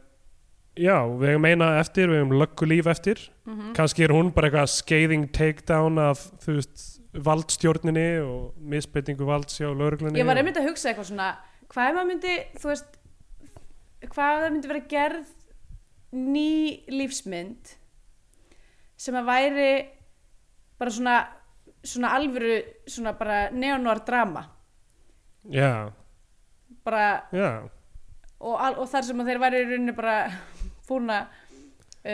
já, 0.76 0.96
við 1.06 1.28
hefum 1.34 1.48
eina 1.50 1.70
eftir, 1.80 2.10
við 2.10 2.22
hefum 2.22 2.36
löggu 2.40 2.66
líf 2.66 2.86
eftir. 2.90 3.30
-hmm. 3.44 3.74
kannski 3.74 4.04
er 4.04 4.12
hún 4.14 4.32
bara 4.34 4.48
eitthvað 4.48 4.72
scathing 4.72 5.30
takedown 5.32 5.98
af 5.98 6.26
þú 6.44 6.58
veist 6.58 6.84
valdstjórninni 7.14 8.08
og 8.24 8.54
misbeitingu 8.58 9.26
valds 9.28 9.60
hjá 9.60 9.70
lögreglunni 9.70 10.18
ég 10.18 10.26
var 10.26 10.40
einmitt 10.40 10.58
að 10.58 10.70
hugsa 10.70 10.90
eitthvað 10.90 11.10
svona 11.12 11.30
hvað 11.70 11.88
ef 11.90 11.96
maður 11.96 12.10
myndi, 12.10 12.34
þú 12.58 12.70
veist 12.72 12.98
hvað 14.04 14.32
ef 14.32 14.42
það 14.42 14.52
myndi 14.54 14.72
vera 14.72 14.88
gerð 14.94 15.28
ný 16.14 16.50
lífsmynd 16.88 17.76
sem 18.96 19.18
að 19.18 19.28
væri 19.28 19.70
bara 20.78 20.90
svona, 20.90 21.16
svona 21.84 22.14
alvöru 22.16 22.58
svona 22.86 23.14
bara 23.18 23.50
neonúar 23.50 24.00
drama? 24.06 24.44
Já, 25.44 25.92
bara 26.84 27.28
já. 27.32 27.68
og, 28.40 28.54
og 28.80 28.86
þar 28.88 29.04
sem 29.04 29.24
þeir 29.26 29.42
væri 29.42 29.60
í 29.60 29.66
rauninni 29.68 29.96
bara 29.96 30.18
búin 30.88 31.12
að 31.14 31.26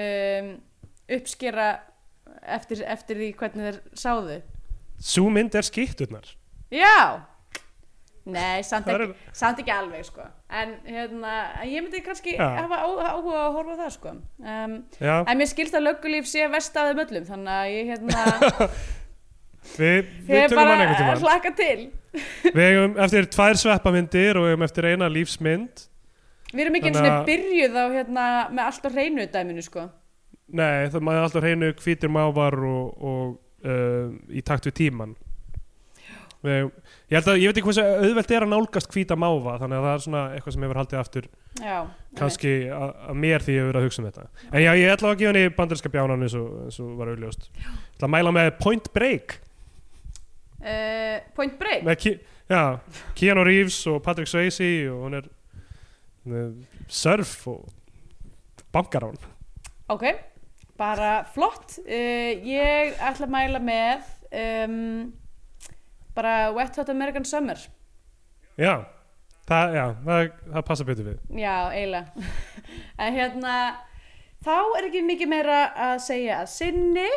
um, 0.00 0.52
uppskera 1.16 1.70
eftir, 2.42 2.84
eftir 2.86 3.18
því 3.20 3.32
hvernig 3.40 3.70
þeir 3.70 3.80
sáðu. 3.98 4.42
Sú 5.00 5.26
mynd 5.32 5.56
er 5.56 5.66
skýtturnar 5.66 6.36
já! 6.70 7.26
Nei, 8.30 8.60
samt 8.62 8.86
ekki, 8.92 9.14
samt 9.34 9.60
ekki 9.62 9.72
alveg 9.72 10.04
sko. 10.06 10.22
en 10.52 10.74
hérna, 10.84 11.34
en 11.62 11.70
ég 11.70 11.82
myndi 11.82 12.02
kannski 12.04 12.34
Já. 12.36 12.44
hafa 12.60 12.82
áhuga 12.84 13.06
á 13.08 13.46
að 13.48 13.54
horfa 13.56 13.76
það 13.78 13.92
sko. 13.94 14.12
um, 14.44 14.74
en 15.00 15.40
mér 15.40 15.48
skilst 15.48 15.74
að 15.74 15.86
löggulíf 15.88 16.28
sé 16.28 16.46
vest 16.52 16.76
af 16.76 16.90
þeim 16.90 17.00
öllum 17.06 17.26
þannig 17.30 17.54
að 17.56 17.70
ég 17.72 17.90
hérna 17.94 18.24
við, 19.80 20.12
við 20.28 20.44
tökum 20.52 20.60
hann 20.60 20.84
einhvern 20.84 21.56
til. 21.58 21.88
Við 22.44 22.62
eigum 22.66 22.98
eftir 23.06 23.30
tvær 23.32 23.60
sveppamyndir 23.64 24.38
og 24.38 24.46
við 24.46 24.54
eigum 24.54 24.68
eftir 24.68 24.90
eina 24.92 25.10
lífsmynd 25.10 25.86
við 26.52 26.64
erum 26.64 26.78
ekki 26.80 26.90
eins 26.92 27.00
og 27.00 27.24
byrjuð 27.30 27.78
á 27.78 27.84
hérna, 27.94 28.26
með 28.50 28.64
allt 28.66 28.86
á 28.86 28.90
hreinu 28.94 29.26
dæminu 29.30 29.64
sko. 29.64 29.86
Nei, 30.50 30.88
það 30.90 31.04
maður 31.06 31.26
alltaf 31.28 31.44
hreinu 31.46 31.72
hvítir 31.78 32.10
mávar 32.10 32.56
og, 32.66 33.02
og 33.06 33.66
uh, 33.66 34.14
í 34.34 34.42
takt 34.42 34.66
við 34.70 34.78
tíman 34.82 35.16
Ég 36.40 36.70
held 37.12 37.26
að, 37.28 37.38
ég 37.42 37.50
veit 37.50 37.58
ekki 37.58 37.66
hversu 37.66 37.82
auðvelt 37.84 38.30
er 38.32 38.44
að 38.46 38.48
nálgast 38.54 38.88
hvíta 38.94 39.16
máva 39.18 39.58
þannig 39.60 39.76
að 39.76 39.82
það 39.84 39.92
er 39.92 40.02
svona 40.06 40.22
eitthvað 40.32 40.54
sem 40.54 40.62
hefur 40.64 40.78
haldið 40.80 41.00
aftur 41.02 41.26
já, 41.60 41.74
kannski 42.16 42.52
að, 42.72 42.94
mér 43.20 43.44
því 43.44 43.56
ég 43.56 43.60
hefur 43.60 43.68
verið 43.68 43.80
að 43.80 43.84
hugsa 43.84 44.00
um 44.00 44.06
þetta. 44.08 44.24
En 44.48 44.64
já, 44.64 44.70
ég 44.80 44.94
ætla 44.94 45.10
að 45.10 45.18
gefa 45.20 45.34
henni 45.34 45.52
bandarinska 45.58 45.92
bjánan 45.92 46.24
eins 46.24 46.36
og, 46.40 46.46
eins 46.64 46.78
og 46.80 46.94
var 46.96 47.10
auðljóst 47.12 47.44
Ég 47.50 47.66
ætla 47.68 48.08
að 48.08 48.14
mæla 48.14 48.32
með 48.38 48.48
Point 48.62 48.88
Break. 48.96 49.36
Uh, 50.64 51.20
Point 51.36 51.60
Break? 51.60 51.84
Með, 51.90 52.00
Ki- 52.06 52.16
Já, 52.50 52.62
Keanu 53.20 53.44
Reeves 53.46 53.76
og 53.92 54.00
Patrick 54.02 54.32
Swayze 54.32 54.70
og 54.94 55.04
hún 55.04 55.20
er 55.20 55.28
surf 56.88 57.46
og 57.48 57.68
bankarán 58.72 59.16
Ok, 59.90 60.04
bara 60.78 61.24
flott. 61.34 61.80
Uh, 61.82 62.30
ég 62.46 62.94
ætla 63.02 63.26
að 63.26 63.32
mæla 63.34 63.58
með 63.58 64.04
um, 64.30 65.08
bara 66.14 66.52
Wet 66.54 66.78
Hot 66.78 66.92
American 66.92 67.26
Summer. 67.26 67.58
Já, 68.54 68.84
það, 69.48 69.74
já, 69.74 69.84
það, 70.04 70.30
það 70.52 70.66
passa 70.68 70.86
betur 70.86 71.08
við 71.08 71.40
Já, 71.42 71.56
eiginlega. 71.74 72.28
en 73.02 73.18
hérna, 73.18 73.56
þá 74.46 74.54
er 74.60 74.88
ekki 74.92 75.02
mikið 75.08 75.32
meira 75.34 75.58
að 75.88 75.96
segja 76.06 76.38
að 76.44 76.52
sinni. 76.54 77.08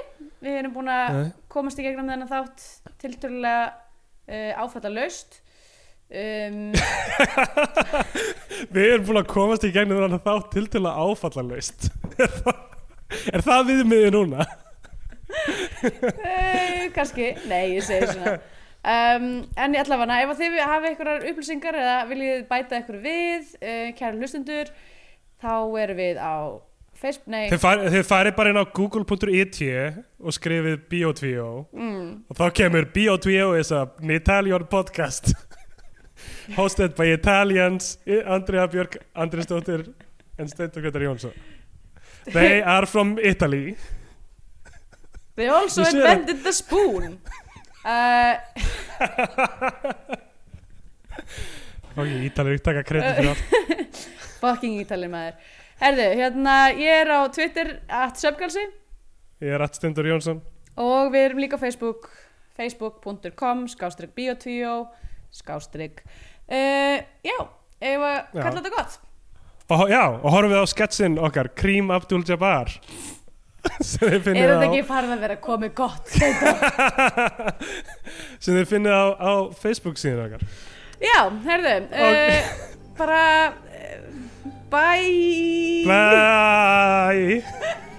Við 0.41 0.59
erum 0.63 0.75
búin 0.79 0.91
að 0.95 1.21
komast 1.53 1.77
í 1.77 1.85
gegnum 1.85 2.09
þennan 2.09 2.31
þátt 2.33 2.65
tiltölulega 3.05 3.69
uh, 3.69 4.65
áfalla 4.65 4.95
laust. 4.97 5.42
Um, 6.13 6.73
Við 8.73 8.83
erum 8.85 9.05
búin 9.07 9.19
að 9.23 9.29
komast 9.31 9.63
í 9.65 9.71
gegnum 9.73 9.97
þannig 10.03 10.19
að 10.19 10.27
þá 10.27 10.51
til 10.53 10.65
til 10.69 10.83
að 10.85 10.99
áfallalaust. 11.07 11.87
Er 12.23 12.33
það, 12.33 12.59
er 13.29 13.43
það 13.45 13.63
viðmiðið 13.69 14.11
núna? 14.15 14.45
uh, 15.83 16.83
kannski, 16.95 17.31
nei, 17.49 17.75
ég 17.75 17.85
segi 17.85 18.07
svona. 18.09 18.35
Um, 18.83 19.27
en 19.57 19.75
ég 19.75 19.83
ætla 19.83 19.99
að 20.01 20.13
ef 20.17 20.33
að 20.33 20.41
þið 20.41 20.57
hafi 20.67 20.89
einhverjar 20.89 21.27
upplýsingar 21.29 21.77
eða 21.79 21.95
viljið 22.09 22.41
bæta 22.49 22.77
einhverju 22.79 23.01
við, 23.03 23.53
uh, 23.61 23.89
kæra 23.97 24.17
hlustundur, 24.17 24.71
þá 25.43 25.53
erum 25.83 26.01
við 26.01 26.21
á 26.21 26.35
Facebook, 27.03 27.31
nei, 27.33 27.47
Þið 27.51 27.87
þið 27.93 28.05
farið 28.07 28.35
bara 28.37 28.53
inn 28.53 28.61
á 28.61 28.65
google.it 28.75 29.61
og 30.23 30.35
skrifið 30.35 30.77
Bio2 30.91 31.33
mm, 31.73 32.05
og 32.29 32.39
þá 32.39 32.45
kemur 32.59 32.89
Bio2 32.93 33.49
is 33.59 33.73
an 33.75 34.13
Italian 34.13 34.67
podcast 34.71 35.33
hosted 36.57 36.95
by 36.95 37.13
Italians 37.13 37.99
Andrea 38.25 38.67
Björk 38.67 38.97
Andrisdóttir 39.15 39.87
and 40.37 40.49
Steintor 40.49 40.81
Gretar 40.81 41.01
Jónsson. 41.01 41.33
They 42.33 42.61
are 42.61 42.85
from 42.85 43.17
Italy. 43.17 43.75
They 45.35 45.49
also 45.49 45.81
invented 45.83 46.43
the 46.43 46.53
spoon. 46.53 47.19
Uh, 47.83 48.37
ég 52.07 52.23
Ítalir 52.29 52.55
ekki 52.55 52.63
taka 52.63 52.83
kredit 52.87 53.17
fyrir 53.17 53.29
allt. 53.33 53.43
Fucking 54.43 54.79
ítalið 54.83 55.11
maður. 55.11 55.35
Herðu, 55.83 56.07
hérna, 56.19 56.55
ég 56.77 57.01
er 57.01 57.11
á 57.11 57.19
Twitter 57.33 57.67
at 57.91 58.19
Söpgalsi. 58.21 58.63
Ég 59.43 59.51
er 59.55 59.61
Att 59.65 59.75
Steintor 59.75 60.07
Jónsson. 60.07 60.39
Og 60.79 61.11
við 61.13 61.27
erum 61.27 61.41
líka 61.43 61.57
á 61.59 61.61
Facebook, 61.61 62.07
facebook.com, 62.57 63.67
skástrygg 63.67 64.13
biotvíó, 64.15 64.87
skástrygg, 65.33 66.01
uh, 66.53 66.97
já, 67.25 67.37
ef 67.83 68.05
að 68.09 68.19
kalla 68.37 68.59
þetta 68.59 68.73
gott. 68.77 68.99
og, 69.73 69.83
Já, 69.91 70.03
og 70.19 70.29
horfum 70.29 70.53
við 70.53 70.61
á 70.61 70.67
sketsin 70.73 71.17
okkar 71.23 71.49
Cream 71.57 71.91
Abdul 71.95 72.21
Jabbar 72.27 72.71
sem 73.79 74.03
þið 74.03 74.13
Er 74.13 74.23
finnið 74.27 74.43
þetta 74.51 74.59
á 74.59 74.67
ekki 74.67 74.83
farið 74.89 75.15
að 75.15 75.23
vera 75.23 75.37
komið 75.47 75.73
gott? 75.77 76.13
Þetta? 76.13 76.51
sem 78.43 78.57
þið 78.59 78.67
finnið 78.75 78.93
á, 78.93 79.03
á 79.17 79.33
Facebook 79.63 79.97
síðan 80.01 80.25
okkar 80.27 80.43
Já, 81.03 81.17
herðu, 81.47 81.75
uh, 81.91 82.51
bara 82.95 83.23
uh, 83.51 83.55
bye. 84.71 85.83
Bye 85.89 87.41